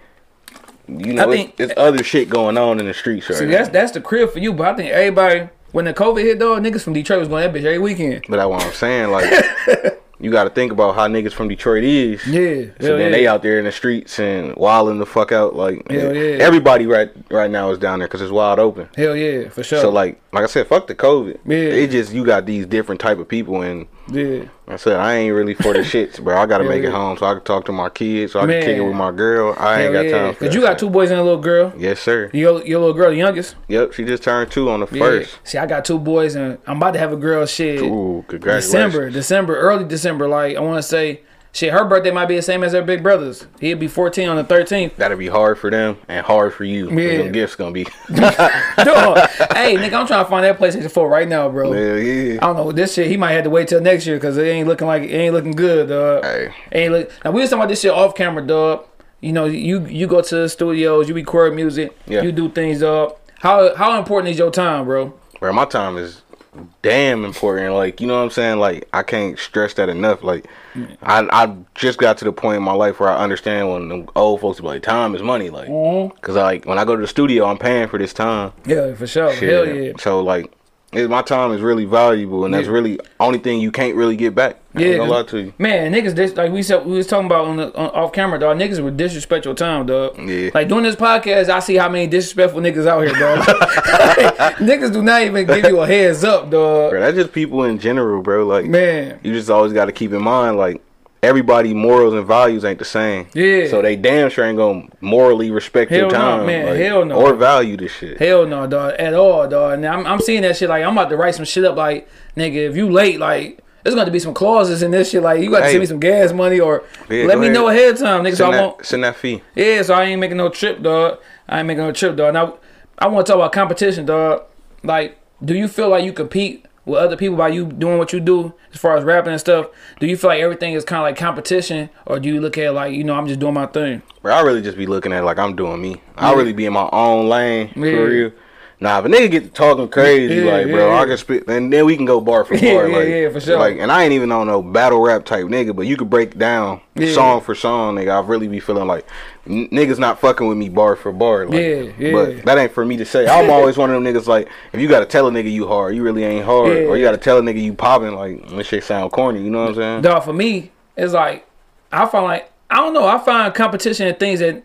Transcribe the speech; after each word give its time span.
you 0.87 1.13
know, 1.13 1.31
I 1.31 1.35
it's, 1.35 1.53
it's 1.59 1.73
other 1.77 2.03
shit 2.03 2.29
going 2.29 2.57
on 2.57 2.79
in 2.79 2.85
the 2.85 2.93
streets 2.93 3.29
right 3.29 3.39
See, 3.39 3.45
now. 3.45 3.51
that's 3.51 3.69
that's 3.69 3.91
the 3.93 4.01
crib 4.01 4.31
for 4.31 4.39
you, 4.39 4.53
but 4.53 4.67
I 4.67 4.75
think 4.75 4.91
everybody 4.91 5.49
when 5.71 5.85
the 5.85 5.93
COVID 5.93 6.21
hit, 6.23 6.39
though, 6.39 6.59
niggas 6.59 6.81
from 6.83 6.93
Detroit 6.93 7.19
was 7.19 7.27
going 7.27 7.43
that 7.43 7.53
bitch 7.57 7.65
every 7.65 7.79
weekend. 7.79 8.25
But 8.29 8.37
that's 8.37 8.49
what 8.49 8.63
I'm 8.63 8.73
saying. 8.73 9.11
Like, 9.11 9.29
you 10.19 10.31
got 10.31 10.45
to 10.45 10.49
think 10.49 10.71
about 10.71 10.95
how 10.95 11.07
niggas 11.07 11.33
from 11.33 11.47
Detroit 11.47 11.83
is. 11.83 12.25
Yeah, 12.25 12.71
So 12.79 12.97
then 12.97 12.99
yeah. 12.99 13.09
they 13.09 13.27
out 13.27 13.43
there 13.43 13.59
in 13.59 13.65
the 13.65 13.71
streets 13.71 14.19
and 14.19 14.55
wilding 14.55 14.97
the 14.99 15.05
fuck 15.05 15.31
out. 15.31 15.55
Like, 15.55 15.89
Hell 15.89 16.15
yeah. 16.15 16.37
everybody 16.43 16.87
right 16.87 17.11
right 17.29 17.49
now 17.51 17.69
is 17.71 17.77
down 17.77 17.99
there 17.99 18.07
because 18.07 18.21
it's 18.21 18.31
wide 18.31 18.59
open. 18.59 18.89
Hell 18.95 19.15
yeah, 19.15 19.49
for 19.49 19.63
sure. 19.63 19.79
So 19.79 19.89
like, 19.89 20.19
like 20.33 20.43
I 20.43 20.47
said, 20.47 20.67
fuck 20.67 20.87
the 20.87 20.95
COVID. 20.95 21.39
Yeah. 21.45 21.57
It 21.57 21.91
just 21.91 22.13
you 22.13 22.25
got 22.25 22.45
these 22.45 22.65
different 22.65 22.99
type 23.01 23.19
of 23.19 23.27
people, 23.27 23.61
and 23.61 23.87
yeah. 24.09 24.45
I 24.67 24.75
said 24.75 24.97
I 24.97 25.15
ain't 25.15 25.33
really 25.33 25.53
for 25.53 25.73
the 25.73 25.79
shits, 25.79 26.21
bro. 26.21 26.37
I 26.37 26.45
got 26.45 26.57
to 26.59 26.63
Hell 26.63 26.73
make 26.73 26.83
yeah. 26.83 26.89
it 26.89 26.93
home 26.93 27.17
so 27.17 27.25
I 27.25 27.33
can 27.33 27.43
talk 27.43 27.65
to 27.65 27.71
my 27.71 27.89
kids, 27.89 28.33
so 28.33 28.39
I 28.39 28.45
can 28.45 28.61
kick 28.61 28.77
it 28.77 28.81
with 28.81 28.95
my 28.95 29.11
girl. 29.11 29.55
I 29.57 29.83
ain't 29.83 29.93
got 29.93 30.05
yeah. 30.05 30.11
time 30.11 30.33
for 30.33 30.39
Cause 30.39 30.47
that 30.49 30.55
you 30.55 30.61
got 30.61 30.79
two 30.79 30.89
boys 30.89 31.11
and 31.11 31.19
a 31.19 31.23
little 31.23 31.39
girl. 31.39 31.73
Yes, 31.77 31.99
sir. 31.99 32.29
Your 32.33 32.65
your 32.65 32.79
little 32.79 32.95
girl, 32.95 33.09
the 33.09 33.17
youngest. 33.17 33.55
Yep, 33.67 33.93
she 33.93 34.03
just 34.03 34.23
turned 34.23 34.51
two 34.51 34.69
on 34.69 34.81
the 34.81 34.87
first. 34.87 35.39
See, 35.43 35.57
I 35.57 35.65
got 35.65 35.85
two 35.85 35.99
boys 35.99 36.35
and 36.35 36.57
I'm 36.67 36.77
about 36.77 36.91
to 36.91 36.99
have 36.99 37.13
a 37.13 37.17
girl. 37.17 37.45
Shit, 37.45 37.81
Ooh, 37.81 38.25
congratulations. 38.27 38.71
December, 38.71 39.09
December, 39.09 39.57
early 39.57 39.85
December. 39.85 40.27
Like 40.27 40.57
I 40.57 40.59
want 40.59 40.77
to 40.77 40.83
say, 40.83 41.21
shit, 41.57 41.73
her 41.73 41.83
birthday 41.85 42.11
might 42.11 42.27
be 42.27 42.35
the 42.35 42.41
same 42.41 42.63
as 42.63 42.73
her 42.73 42.81
big 42.83 43.01
brother's. 43.01 43.47
He'll 43.59 43.77
be 43.77 43.87
14 43.87 44.29
on 44.29 44.37
the 44.37 44.43
13th. 44.43 44.95
That'll 44.95 45.17
be 45.17 45.27
hard 45.27 45.57
for 45.57 45.71
them 45.71 45.97
and 46.07 46.25
hard 46.25 46.53
for 46.53 46.63
you. 46.63 46.89
Yeah. 46.91 47.11
Yeah. 47.11 47.17
Them 47.23 47.31
gifts 47.31 47.55
gonna 47.55 47.71
be. 47.71 47.83
Hey, 49.57 49.75
nigga, 49.75 49.93
I'm 49.99 50.07
trying 50.07 50.23
to 50.23 50.29
find 50.29 50.45
that 50.45 50.57
PlayStation 50.59 50.89
4 50.91 51.09
right 51.09 51.27
now, 51.27 51.49
bro. 51.49 51.71
Hell 51.71 51.97
yeah. 51.97 52.35
I 52.41 52.45
don't 52.47 52.55
know 52.55 52.71
this 52.71 52.93
shit. 52.93 53.07
He 53.07 53.17
might 53.17 53.31
have 53.31 53.43
to 53.45 53.49
wait 53.49 53.67
till 53.67 53.81
next 53.81 54.05
year 54.05 54.17
because 54.17 54.37
it 54.37 54.43
ain't 54.43 54.67
looking 54.67 54.87
like 54.87 55.03
it 55.03 55.11
ain't 55.13 55.33
looking 55.33 55.51
good, 55.53 55.89
dog. 55.89 56.23
Hey. 56.23 56.53
Ain't 56.71 56.93
look. 56.93 57.11
Now 57.25 57.31
we 57.31 57.41
was 57.41 57.49
talking 57.49 57.61
about 57.63 57.69
this 57.69 57.81
shit 57.81 57.91
off 57.91 58.15
camera, 58.15 58.45
dog. 58.45 58.85
You 59.19 59.33
know, 59.33 59.45
you 59.45 59.85
you 59.87 60.05
go 60.07 60.21
to 60.21 60.35
the 60.35 60.49
studios, 60.49 61.09
you 61.09 61.15
record 61.15 61.55
music, 61.55 61.97
Yeah. 62.05 62.21
you 62.21 62.31
do 62.31 62.49
things, 62.49 62.81
dog. 62.81 63.15
How 63.39 63.75
how 63.75 63.97
important 63.97 64.31
is 64.31 64.37
your 64.37 64.51
time, 64.51 64.85
bro? 64.85 65.13
Bro, 65.39 65.53
my 65.53 65.65
time 65.65 65.97
is 65.97 66.21
damn 66.81 67.25
important. 67.25 67.73
Like, 67.75 67.99
you 68.01 68.07
know 68.07 68.17
what 68.17 68.23
I'm 68.23 68.29
saying? 68.29 68.59
Like, 68.59 68.87
I 68.93 69.03
can't 69.03 69.37
stress 69.37 69.73
that 69.75 69.89
enough. 69.89 70.23
Like, 70.23 70.45
I 71.01 71.27
I 71.31 71.55
just 71.75 71.97
got 71.99 72.17
to 72.19 72.25
the 72.25 72.31
point 72.31 72.57
in 72.57 72.63
my 72.63 72.73
life 72.73 72.99
where 72.99 73.09
I 73.09 73.17
understand 73.17 73.69
when 73.69 73.89
them 73.89 74.09
old 74.15 74.41
folks 74.41 74.59
be 74.59 74.67
like, 74.67 74.83
time 74.83 75.15
is 75.15 75.21
money. 75.21 75.49
Like, 75.49 75.67
Mm-hmm. 75.69 76.17
cause 76.21 76.35
like 76.35 76.65
when 76.65 76.77
I 76.79 76.85
go 76.85 76.95
to 76.95 77.01
the 77.01 77.07
studio, 77.07 77.45
I'm 77.45 77.57
paying 77.57 77.87
for 77.87 77.97
this 77.97 78.13
time. 78.13 78.53
Yeah, 78.65 78.93
for 78.95 79.07
sure. 79.07 79.33
Shit. 79.33 79.49
Hell 79.49 79.67
yeah. 79.67 79.93
So 79.99 80.21
like, 80.21 80.51
it, 80.97 81.09
my 81.09 81.21
time 81.21 81.51
is 81.51 81.61
really 81.61 81.85
valuable, 81.85 82.45
and 82.45 82.53
that's 82.53 82.67
really 82.67 82.99
only 83.19 83.39
thing 83.39 83.59
you 83.59 83.71
can't 83.71 83.95
really 83.95 84.15
get 84.15 84.33
back. 84.33 84.57
I 84.75 84.81
Yeah, 84.81 84.87
ain't 84.87 85.07
gonna 85.07 85.23
to 85.23 85.39
you. 85.39 85.53
Man, 85.57 85.91
niggas, 85.93 86.15
dis- 86.15 86.35
like 86.35 86.51
we 86.51 86.61
said, 86.63 86.85
we 86.85 86.97
was 86.97 87.07
talking 87.07 87.25
about 87.25 87.45
on 87.45 87.57
the 87.57 87.75
on, 87.75 87.89
off 87.89 88.13
camera, 88.13 88.39
dog. 88.39 88.57
Niggas 88.57 88.83
would 88.83 88.97
disrespect 88.97 89.45
your 89.45 89.53
time, 89.53 89.85
dog. 89.85 90.17
Yeah. 90.19 90.51
Like 90.53 90.67
doing 90.67 90.83
this 90.83 90.95
podcast, 90.95 91.49
I 91.49 91.59
see 91.59 91.75
how 91.75 91.89
many 91.89 92.07
disrespectful 92.07 92.61
niggas 92.61 92.87
out 92.87 93.01
here, 93.01 93.13
dog. 93.13 93.39
niggas 94.57 94.93
do 94.93 95.01
not 95.01 95.21
even 95.23 95.45
give 95.47 95.65
you 95.65 95.79
a 95.79 95.87
heads 95.87 96.23
up, 96.23 96.49
dog. 96.49 96.91
Bro, 96.91 96.99
that's 96.99 97.15
just 97.15 97.31
people 97.33 97.63
in 97.63 97.79
general, 97.79 98.21
bro. 98.21 98.45
Like, 98.45 98.65
Man, 98.65 99.19
you 99.23 99.33
just 99.33 99.49
always 99.49 99.73
got 99.73 99.85
to 99.85 99.91
keep 99.91 100.13
in 100.13 100.21
mind, 100.21 100.57
like, 100.57 100.81
everybody 101.23 101.73
morals 101.73 102.13
and 102.13 102.25
values 102.25 102.63
ain't 102.65 102.79
the 102.79 102.85
same. 102.85 103.27
Yeah. 103.33 103.67
So 103.67 103.81
they 103.81 103.95
damn 103.95 104.29
sure 104.29 104.45
ain't 104.45 104.57
gonna 104.57 104.87
morally 105.01 105.51
respect 105.51 105.89
Hell 105.91 105.99
your 106.01 106.11
no, 106.11 106.15
time, 106.17 106.45
man, 106.45 106.65
like, 106.67 106.75
hell 106.77 107.05
no. 107.05 107.15
or 107.15 107.33
value 107.35 107.77
this 107.77 107.91
shit. 107.91 108.17
hell 108.19 108.45
no, 108.45 108.67
dog, 108.67 108.93
at 108.99 109.13
all, 109.13 109.47
dog. 109.47 109.73
And 109.73 109.85
I'm 109.85 110.05
I'm 110.05 110.19
seeing 110.19 110.41
that 110.43 110.55
shit. 110.57 110.69
Like 110.69 110.83
I'm 110.83 110.93
about 110.97 111.09
to 111.09 111.17
write 111.17 111.35
some 111.35 111.45
shit 111.45 111.65
up. 111.65 111.75
Like 111.75 112.07
nigga, 112.35 112.55
if 112.69 112.75
you 112.75 112.89
late, 112.89 113.19
like. 113.19 113.59
There's 113.83 113.95
going 113.95 114.07
to 114.07 114.11
be 114.11 114.19
some 114.19 114.33
clauses 114.33 114.83
in 114.83 114.91
this 114.91 115.11
shit. 115.11 115.23
Like, 115.23 115.39
you 115.41 115.49
got 115.49 115.59
to 115.59 115.65
Hey. 115.65 115.71
send 115.71 115.79
me 115.79 115.85
some 115.85 115.99
gas 116.01 116.33
money 116.33 116.59
or 116.59 116.83
Yeah, 117.09 117.23
let 117.23 117.37
me 117.39 117.45
ahead. 117.45 117.53
know 117.53 117.69
ahead 117.69 117.93
of 117.93 117.99
time, 117.99 118.21
nigga. 118.25 118.31
So 118.35 118.43
Send 118.43 118.55
I 118.55 118.61
won't. 118.61 118.85
send 118.85 119.03
that 119.05 119.15
fee. 119.15 119.41
Yeah, 119.55 119.81
so 119.81 119.93
I 119.93 120.03
ain't 120.03 120.19
making 120.19 120.35
no 120.35 120.49
trip, 120.49 120.81
dog. 120.81 121.19
I 121.47 121.59
ain't 121.59 121.67
making 121.67 121.85
no 121.85 121.93
trip, 121.93 122.17
dog. 122.17 122.33
Now, 122.33 122.57
I 122.99 123.07
want 123.07 123.25
to 123.25 123.31
talk 123.31 123.39
about 123.39 123.53
competition, 123.53 124.05
dog. 124.05 124.41
Like, 124.83 125.17
do 125.45 125.53
you 125.55 125.69
feel 125.69 125.87
like 125.87 126.03
you 126.03 126.11
compete 126.11 126.65
with 126.87 126.99
other 126.99 127.17
people 127.17 127.35
by 127.35 127.49
you 127.49 127.65
doing 127.65 127.97
what 127.97 128.13
you 128.13 128.19
do 128.19 128.53
as 128.73 128.79
far 128.79 128.97
as 128.97 129.03
rapping 129.03 129.33
and 129.33 129.39
stuff? 129.39 129.67
Do 129.99 130.07
you 130.07 130.17
feel 130.17 130.29
like 130.29 130.41
everything 130.41 130.73
is 130.73 130.83
kind 130.83 130.99
of 130.99 131.03
like 131.03 131.17
competition, 131.17 131.89
or 132.05 132.19
do 132.19 132.29
you 132.29 132.41
look 132.41 132.57
at 132.57 132.63
it 132.63 132.71
like, 132.71 132.93
you 132.93 133.03
know, 133.03 133.13
I'm 133.13 133.27
just 133.27 133.39
doing 133.39 133.53
my 133.53 133.67
thing? 133.67 134.01
Bro, 134.21 134.33
I 134.33 134.41
really 134.41 134.61
just 134.61 134.77
be 134.77 134.87
looking 134.87 135.13
at 135.13 135.21
it 135.21 135.25
like 135.25 135.37
I'm 135.37 135.55
doing 135.55 135.81
me. 135.81 136.01
I 136.15 136.33
really 136.33 136.53
be 136.53 136.65
in 136.65 136.73
my 136.73 136.89
own 136.91 137.29
lane 137.29 137.73
for 137.73 137.81
real. 137.81 138.31
Nah, 138.79 138.99
a 138.99 139.01
nigga 139.03 139.31
get 139.31 139.43
to 139.45 139.49
talking 139.49 139.87
crazy, 139.89 140.35
Yeah, 140.35 140.51
like, 140.51 140.67
bro, 140.67 140.89
yeah, 140.93 140.99
I 141.01 141.05
can 141.07 141.17
spit, 141.17 141.47
and 141.47 141.73
then 141.73 141.83
we 141.87 141.95
can 141.97 142.05
go 142.05 142.21
bar 142.21 142.45
for 142.45 142.53
bar. 142.59 142.61
Yeah, 142.61 142.85
yeah, 142.85 142.97
like, 142.97 143.07
yeah, 143.07 143.29
for 143.29 143.39
sure. 143.39 143.57
Like, 143.57 143.79
and 143.79 143.91
I 143.91 144.03
ain't 144.03 144.13
even 144.13 144.31
on 144.31 144.45
no 144.45 144.61
battle 144.61 145.01
rap 145.01 145.25
type 145.25 145.45
nigga, 145.47 145.75
but 145.75 145.87
you 145.87 145.97
could 145.97 146.11
break 146.11 146.37
down 146.37 146.81
Yeah. 146.93 147.11
song 147.11 147.41
for 147.41 147.55
song, 147.55 147.95
nigga. 147.95 148.11
I 148.23 148.27
really 148.27 148.47
be 148.47 148.59
feeling 148.59 148.85
like 148.87 149.07
n- 149.49 149.67
niggas 149.69 149.97
not 149.97 150.19
fucking 150.21 150.47
with 150.47 150.59
me 150.59 150.69
bar 150.69 150.95
for 150.95 151.11
bar. 151.11 151.45
Like, 151.47 151.53
Yeah, 151.59 151.83
yeah. 151.97 152.11
But 152.11 152.45
that 152.45 152.57
ain't 152.59 152.71
for 152.71 152.85
me 152.85 152.97
to 152.97 153.05
say. 153.05 153.25
I'm 153.27 153.49
always 153.49 153.77
one 153.77 153.89
of 153.91 154.01
them 154.03 154.13
niggas 154.13 154.27
like, 154.27 154.47
if 154.73 154.79
you 154.79 154.87
gotta 154.87 155.07
tell 155.07 155.25
a 155.27 155.31
nigga 155.31 155.51
you 155.51 155.67
hard, 155.67 155.95
you 155.95 156.03
really 156.03 156.23
ain't 156.23 156.45
hard, 156.45 156.67
Yeah. 156.77 156.83
or 156.83 156.97
you 156.97 157.03
gotta 157.03 157.17
tell 157.17 157.39
a 157.39 157.41
nigga 157.41 157.59
you 157.59 157.73
popping, 157.73 158.13
like, 158.13 158.47
this 158.49 158.67
shit 158.67 158.83
sound 158.83 159.11
corny. 159.11 159.41
You 159.41 159.49
know 159.49 159.61
what 159.61 159.69
I'm 159.69 159.75
saying? 159.75 160.01
Dog, 160.03 160.23
for 160.23 160.33
me, 160.33 160.69
it's 160.95 161.13
like, 161.13 161.47
I 161.91 162.05
find 162.05 162.25
like, 162.25 162.51
I 162.69 162.75
don't 162.75 162.93
know, 162.93 163.07
I 163.07 163.17
find 163.17 163.51
competition 163.55 164.07
and 164.07 164.19
things 164.19 164.39
that 164.41 164.61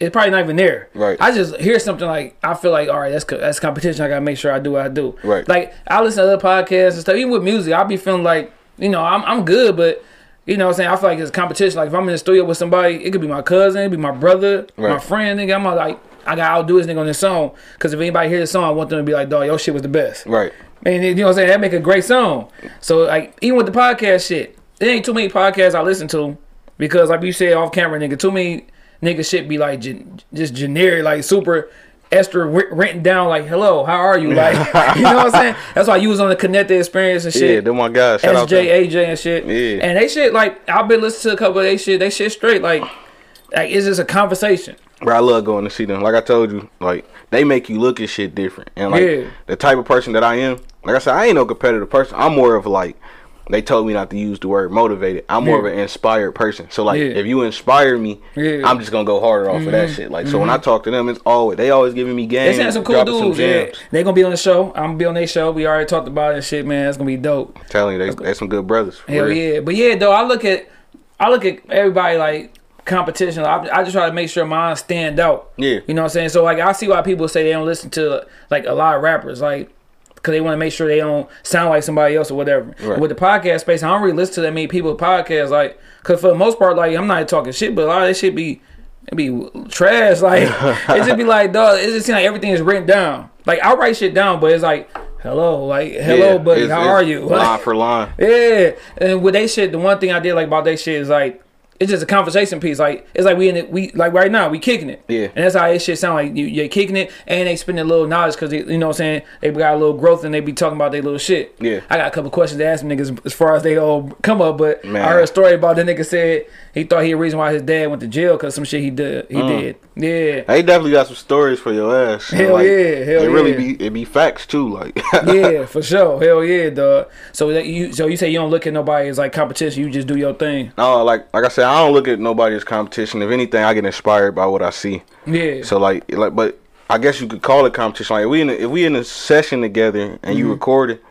it's 0.00 0.12
probably 0.12 0.30
not 0.30 0.40
even 0.44 0.56
there. 0.56 0.88
Right. 0.94 1.16
I 1.20 1.30
just 1.32 1.56
hear 1.56 1.78
something 1.78 2.06
like 2.06 2.36
I 2.42 2.54
feel 2.54 2.70
like 2.72 2.88
all 2.88 2.98
right, 2.98 3.10
that's 3.10 3.24
that's 3.24 3.60
competition. 3.60 4.02
I 4.04 4.08
gotta 4.08 4.20
make 4.22 4.38
sure 4.38 4.50
I 4.52 4.58
do 4.58 4.72
what 4.72 4.82
I 4.84 4.88
do. 4.88 5.16
Right. 5.22 5.46
Like 5.46 5.74
I 5.86 6.00
listen 6.02 6.24
to 6.24 6.32
other 6.32 6.42
podcasts 6.42 6.92
and 6.92 7.00
stuff. 7.02 7.16
Even 7.16 7.30
with 7.30 7.42
music, 7.42 7.72
I'll 7.74 7.84
be 7.84 7.96
feeling 7.96 8.22
like 8.24 8.52
you 8.78 8.88
know 8.88 9.02
I'm 9.02 9.22
I'm 9.24 9.44
good, 9.44 9.76
but 9.76 10.02
you 10.46 10.56
know 10.56 10.64
what 10.66 10.70
I'm 10.72 10.76
saying 10.78 10.90
I 10.90 10.96
feel 10.96 11.10
like 11.10 11.18
it's 11.18 11.30
competition. 11.30 11.76
Like 11.76 11.88
if 11.88 11.94
I'm 11.94 12.02
in 12.04 12.12
the 12.12 12.18
studio 12.18 12.44
with 12.44 12.56
somebody, 12.56 13.04
it 13.04 13.10
could 13.12 13.20
be 13.20 13.28
my 13.28 13.42
cousin, 13.42 13.82
it 13.82 13.84
could 13.84 13.90
be 13.92 13.96
my 13.98 14.10
brother, 14.10 14.66
my 14.76 14.84
Right. 14.84 15.02
friend, 15.02 15.38
friend. 15.38 15.40
Nigga, 15.40 15.54
I'm 15.54 15.64
like 15.64 15.98
I 16.26 16.34
gotta 16.34 16.60
outdo 16.60 16.78
this 16.78 16.86
nigga 16.86 16.98
on 17.00 17.06
this 17.06 17.18
song 17.18 17.52
because 17.74 17.92
if 17.92 18.00
anybody 18.00 18.28
hear 18.30 18.40
this 18.40 18.50
song, 18.52 18.64
I 18.64 18.70
want 18.70 18.90
them 18.90 18.98
to 18.98 19.04
be 19.04 19.12
like, 19.12 19.28
dog, 19.28 19.44
your 19.46 19.58
shit 19.58 19.74
was 19.74 19.82
the 19.82 19.88
best. 19.88 20.26
Right. 20.26 20.52
And 20.86 21.04
you 21.04 21.14
know 21.14 21.24
what 21.24 21.28
I'm 21.30 21.34
saying? 21.36 21.48
That 21.48 21.60
make 21.60 21.72
a 21.74 21.78
great 21.78 22.04
song. 22.04 22.50
So 22.80 23.00
like 23.04 23.36
even 23.42 23.56
with 23.58 23.66
the 23.66 23.72
podcast 23.72 24.26
shit, 24.28 24.56
there 24.78 24.88
ain't 24.88 25.04
too 25.04 25.12
many 25.12 25.28
podcasts 25.28 25.74
I 25.74 25.82
listen 25.82 26.08
to 26.08 26.38
because 26.78 27.10
like 27.10 27.22
you 27.22 27.32
said 27.32 27.52
off 27.52 27.70
camera, 27.72 28.00
nigga, 28.00 28.18
too 28.18 28.30
many 28.30 28.66
nigga 29.02 29.28
shit 29.28 29.48
be 29.48 29.58
like 29.58 29.80
gen- 29.80 30.20
just 30.32 30.54
generic, 30.54 31.04
like 31.04 31.24
super 31.24 31.70
extra 32.12 32.44
written 32.44 33.02
down 33.04 33.28
like 33.28 33.46
hello, 33.46 33.84
how 33.84 33.94
are 33.96 34.18
you? 34.18 34.30
Like 34.34 34.96
you 34.96 35.02
know 35.02 35.16
what 35.16 35.26
I'm 35.26 35.30
saying? 35.32 35.56
That's 35.74 35.88
why 35.88 35.96
you 35.98 36.08
was 36.08 36.18
on 36.20 36.28
the 36.28 36.36
connected 36.36 36.78
experience 36.78 37.24
and 37.24 37.32
shit. 37.32 37.50
Yeah, 37.56 37.60
them 37.60 37.76
my 37.76 37.88
guys. 37.88 38.20
Shout 38.20 38.34
out 38.34 38.48
to 38.48 38.54
them. 38.56 38.64
SJ, 38.66 38.88
AJ, 38.90 39.04
and 39.08 39.18
shit. 39.18 39.44
Yeah. 39.46 39.86
And 39.86 39.96
they 39.98 40.08
shit 40.08 40.32
like 40.32 40.68
I've 40.68 40.88
been 40.88 41.00
listening 41.00 41.30
to 41.30 41.34
a 41.36 41.38
couple 41.38 41.58
of 41.60 41.64
they 41.64 41.76
shit. 41.76 42.00
They 42.00 42.10
shit 42.10 42.32
straight 42.32 42.62
like 42.62 42.82
like 43.52 43.70
it's 43.70 43.86
just 43.86 44.00
a 44.00 44.04
conversation. 44.04 44.76
Bro, 45.02 45.16
I 45.16 45.20
love 45.20 45.44
going 45.46 45.64
to 45.64 45.70
see 45.70 45.86
them. 45.86 46.02
Like 46.02 46.14
I 46.14 46.20
told 46.20 46.50
you, 46.52 46.68
like 46.80 47.08
they 47.30 47.42
make 47.44 47.68
you 47.68 47.78
look 47.78 48.00
at 48.00 48.08
shit 48.10 48.34
different. 48.34 48.70
And 48.76 48.90
like 48.90 49.02
Yeah. 49.02 49.30
the 49.46 49.56
type 49.56 49.78
of 49.78 49.84
person 49.86 50.12
that 50.12 50.22
I 50.24 50.34
am, 50.36 50.60
like 50.84 50.96
I 50.96 50.98
said, 50.98 51.14
I 51.14 51.26
ain't 51.26 51.36
no 51.36 51.46
competitive 51.46 51.88
person. 51.88 52.16
I'm 52.18 52.34
more 52.34 52.54
of 52.56 52.66
like 52.66 52.96
they 53.50 53.62
told 53.62 53.86
me 53.86 53.92
not 53.92 54.10
to 54.10 54.16
use 54.18 54.38
the 54.38 54.48
word 54.48 54.70
motivated. 54.72 55.24
I'm 55.28 55.44
more 55.44 55.56
Yeah. 55.62 55.66
of 55.68 55.72
an 55.74 55.78
inspired 55.80 56.32
person. 56.32 56.68
So 56.70 56.84
like 56.84 56.98
Yeah. 57.00 57.06
if 57.06 57.26
you 57.26 57.42
inspire 57.42 57.96
me, 57.98 58.20
Yeah. 58.34 58.42
Mm-hmm. 58.44 58.66
I'm 58.66 58.78
just 58.78 58.90
gonna 58.92 59.04
go 59.04 59.20
harder 59.20 59.50
off 59.50 59.60
of 59.64 59.72
that 59.72 59.90
shit. 59.90 60.10
Like 60.10 60.26
so 60.26 60.38
when 60.38 60.50
I 60.50 60.58
talk 60.58 60.84
to 60.84 60.90
them, 60.90 61.08
it's 61.08 61.20
always 61.26 61.56
they 61.56 61.70
always 61.70 61.94
giving 61.94 62.14
me 62.16 62.26
games. 62.26 62.56
They 62.56 62.70
some 62.70 62.84
cool 62.84 62.94
dropping 62.96 63.14
some 63.18 63.32
dudes. 63.32 63.38
yeah. 63.38 63.66
They 63.90 64.02
gonna 64.02 64.14
be 64.14 64.24
on 64.24 64.30
the 64.30 64.36
show. 64.36 64.72
I'm 64.74 64.82
gonna 64.84 64.96
be 64.96 65.04
on 65.04 65.14
their 65.14 65.26
show. 65.26 65.50
We 65.50 65.66
already 65.66 65.86
talked 65.86 66.08
about 66.08 66.32
it 66.32 66.36
and 66.36 66.44
shit, 66.44 66.64
man. 66.66 66.88
It's 66.88 66.96
gonna 66.96 67.06
be 67.08 67.16
dope. 67.16 67.58
telling 67.68 68.00
you, 68.00 68.12
they 68.14 68.24
they 68.24 68.34
some 68.34 68.48
good 68.48 68.66
brothers. 68.66 69.00
Hell 69.08 69.24
real. 69.26 69.36
yeah. 69.54 69.60
But 69.60 69.74
yeah, 69.76 69.94
though 69.96 70.12
I 70.12 70.24
look 70.24 70.44
at 70.44 70.68
I 71.18 71.28
look 71.30 71.44
at 71.44 71.58
everybody 71.70 72.16
like 72.18 72.54
competition. 72.84 73.44
I, 73.44 73.68
I 73.72 73.82
just 73.82 73.92
try 73.92 74.06
to 74.08 74.12
make 74.12 74.28
sure 74.30 74.44
mine 74.46 74.74
stand 74.76 75.20
out. 75.20 75.50
Yeah. 75.56 75.80
You 75.86 75.94
know 75.94 76.02
what 76.02 76.06
I'm 76.06 76.10
saying? 76.10 76.28
So 76.30 76.42
like 76.42 76.58
I 76.58 76.72
see 76.72 76.88
why 76.88 77.02
people 77.02 77.28
say 77.28 77.42
they 77.42 77.50
don't 77.52 77.66
listen 77.66 77.90
to 77.90 78.26
like 78.50 78.64
a 78.66 78.72
lot 78.72 78.96
of 78.96 79.02
rappers 79.02 79.40
like 79.40 79.70
because 80.20 80.32
they 80.32 80.40
want 80.40 80.52
to 80.54 80.58
make 80.58 80.72
sure 80.72 80.86
they 80.86 80.98
don't 80.98 81.28
sound 81.42 81.70
like 81.70 81.82
somebody 81.82 82.14
else 82.16 82.30
or 82.30 82.34
whatever. 82.34 82.74
Right. 82.82 82.98
With 83.00 83.08
the 83.10 83.14
podcast 83.14 83.60
space, 83.60 83.82
I 83.82 83.88
don't 83.88 84.02
really 84.02 84.16
listen 84.16 84.34
to 84.36 84.40
that 84.42 84.52
many 84.52 84.66
people 84.66 84.94
podcasts 84.96 85.50
like 85.50 85.78
because 86.02 86.20
for 86.20 86.28
the 86.28 86.34
most 86.34 86.58
part 86.58 86.76
like 86.76 86.96
I'm 86.96 87.06
not 87.06 87.26
talking 87.28 87.52
shit, 87.52 87.74
but 87.74 87.84
a 87.84 87.88
lot 87.88 88.02
of 88.02 88.08
this 88.08 88.18
shit 88.18 88.34
be 88.34 88.60
it 89.10 89.16
be 89.16 89.48
trash. 89.70 90.20
Like 90.22 90.42
it 90.42 91.04
just 91.06 91.16
be 91.16 91.24
like 91.24 91.52
dog. 91.52 91.78
It 91.80 91.86
just 91.86 92.06
seems 92.06 92.14
like 92.16 92.24
everything 92.26 92.50
is 92.50 92.60
written 92.60 92.86
down. 92.86 93.30
Like 93.46 93.62
I 93.62 93.74
write 93.74 93.96
shit 93.96 94.12
down, 94.14 94.40
but 94.40 94.52
it's 94.52 94.62
like 94.62 94.90
hello, 95.22 95.64
like 95.66 95.92
hello, 95.92 96.32
Yeah, 96.32 96.38
buddy, 96.38 96.62
it's- 96.62 96.70
how 96.76 96.82
it's 96.82 96.88
are 96.90 97.02
you? 97.02 97.20
Line 97.26 97.58
for 97.60 97.74
line. 97.74 98.12
Yeah, 98.18 98.72
and 98.98 99.22
with 99.22 99.34
they 99.34 99.46
shit, 99.48 99.72
the 99.72 99.78
one 99.78 99.98
thing 99.98 100.12
I 100.12 100.20
did 100.20 100.34
like 100.34 100.46
about 100.48 100.64
they 100.64 100.76
shit 100.76 101.00
is 101.00 101.08
like 101.08 101.42
it's 101.80 101.90
just 101.90 102.02
a 102.02 102.06
conversation 102.06 102.60
piece. 102.60 102.78
Like 102.78 103.08
it's 103.14 103.24
like 103.24 103.38
we 103.38 103.48
in 103.48 103.56
it, 103.56 103.70
we 103.70 103.90
like 103.92 104.12
right 104.12 104.30
now 104.30 104.50
we 104.50 104.58
kicking 104.58 104.90
it. 104.90 105.02
Yeah. 105.08 105.28
and 105.34 105.44
that's 105.44 105.54
how 105.54 105.66
it 105.66 105.80
shit 105.80 105.98
sound 105.98 106.14
like 106.14 106.36
you, 106.36 106.44
you're 106.44 106.68
kicking 106.68 106.96
it, 106.96 107.10
and 107.26 107.48
they 107.48 107.56
spending 107.56 107.82
a 107.84 107.88
little 107.88 108.06
knowledge 108.06 108.34
because 108.34 108.52
you 108.52 108.78
know 108.78 108.88
what 108.88 108.96
I'm 108.96 108.98
saying 108.98 109.22
they 109.40 109.50
got 109.50 109.74
a 109.74 109.78
little 109.78 109.96
growth 109.96 110.22
and 110.22 110.34
they 110.34 110.40
be 110.40 110.52
talking 110.52 110.76
about 110.76 110.92
their 110.92 111.00
little 111.02 111.18
shit. 111.18 111.56
Yeah. 111.58 111.80
I 111.88 111.96
got 111.96 112.08
a 112.08 112.10
couple 112.10 112.30
questions 112.30 112.58
to 112.58 112.66
ask 112.66 112.86
them 112.86 112.90
niggas 112.90 113.24
as 113.24 113.32
far 113.32 113.56
as 113.56 113.62
they 113.62 113.78
all 113.78 114.10
come 114.22 114.42
up, 114.42 114.58
but 114.58 114.84
Man. 114.84 115.02
I 115.02 115.08
heard 115.08 115.24
a 115.24 115.26
story 115.26 115.54
about 115.54 115.76
the 115.76 115.82
nigga 115.82 116.04
said 116.04 116.46
he 116.74 116.84
thought 116.84 117.04
he 117.04 117.12
a 117.12 117.16
reason 117.16 117.38
why 117.38 117.52
his 117.52 117.62
dad 117.62 117.88
went 117.88 118.00
to 118.02 118.08
jail 118.08 118.36
because 118.36 118.54
some 118.54 118.64
shit 118.64 118.80
he 118.82 118.90
did. 118.90 119.26
He 119.28 119.40
did. 119.42 119.76
Yeah. 119.96 120.42
They 120.42 120.62
definitely 120.62 120.92
got 120.92 121.06
some 121.08 121.16
stories 121.16 121.58
for 121.58 121.72
your 121.72 121.94
ass. 121.94 122.30
Hell 122.30 122.54
Like, 122.54 122.66
yeah, 122.66 122.72
hell 123.04 123.06
yeah. 123.06 123.20
it 123.22 123.28
really 123.28 123.52
be 123.56 123.84
it 123.84 123.92
be 123.92 124.04
facts 124.04 124.46
too. 124.46 124.68
Like 124.68 124.96
yeah, 125.26 125.66
for 125.66 125.82
sure. 125.82 126.20
Hell 126.22 126.44
yeah, 126.44 126.70
dog. 126.70 127.08
So 127.32 127.52
that 127.52 127.66
you 127.66 127.92
so 127.92 128.06
you 128.06 128.16
say 128.16 128.30
you 128.30 128.38
don't 128.38 128.50
look 128.50 128.66
at 128.66 128.72
nobody 128.72 129.08
as 129.08 129.18
like 129.18 129.32
competition. 129.32 129.82
You 129.82 129.90
just 129.90 130.06
do 130.06 130.16
your 130.16 130.34
thing. 130.34 130.72
No, 130.78 131.02
like 131.04 131.32
like 131.34 131.44
I 131.44 131.48
said, 131.48 131.64
I 131.64 131.84
don't 131.84 131.92
look 131.92 132.08
at 132.08 132.18
nobody 132.20 132.54
as 132.56 132.64
competition. 132.64 133.20
If 133.22 133.30
anything, 133.30 133.62
I 133.64 133.74
get 133.74 133.84
inspired 133.84 134.32
by 134.32 134.46
what 134.46 134.62
I 134.62 134.70
see. 134.70 135.02
Yeah. 135.26 135.62
So 135.64 135.78
like 135.78 136.10
like, 136.12 136.34
but 136.34 136.58
I 136.88 136.98
guess 136.98 137.20
you 137.20 137.26
could 137.28 137.42
call 137.42 137.66
it 137.66 137.74
competition. 137.74 138.14
Like 138.16 138.24
if 138.24 138.30
we 138.30 138.40
in 138.40 138.50
a, 138.50 138.52
if 138.52 138.70
we 138.70 138.84
in 138.84 138.96
a 138.96 139.04
session 139.04 139.60
together 139.60 140.00
and 140.00 140.20
Mm-hmm. 140.22 140.38
you 140.38 140.50
record 140.50 140.90
it, 140.92 141.04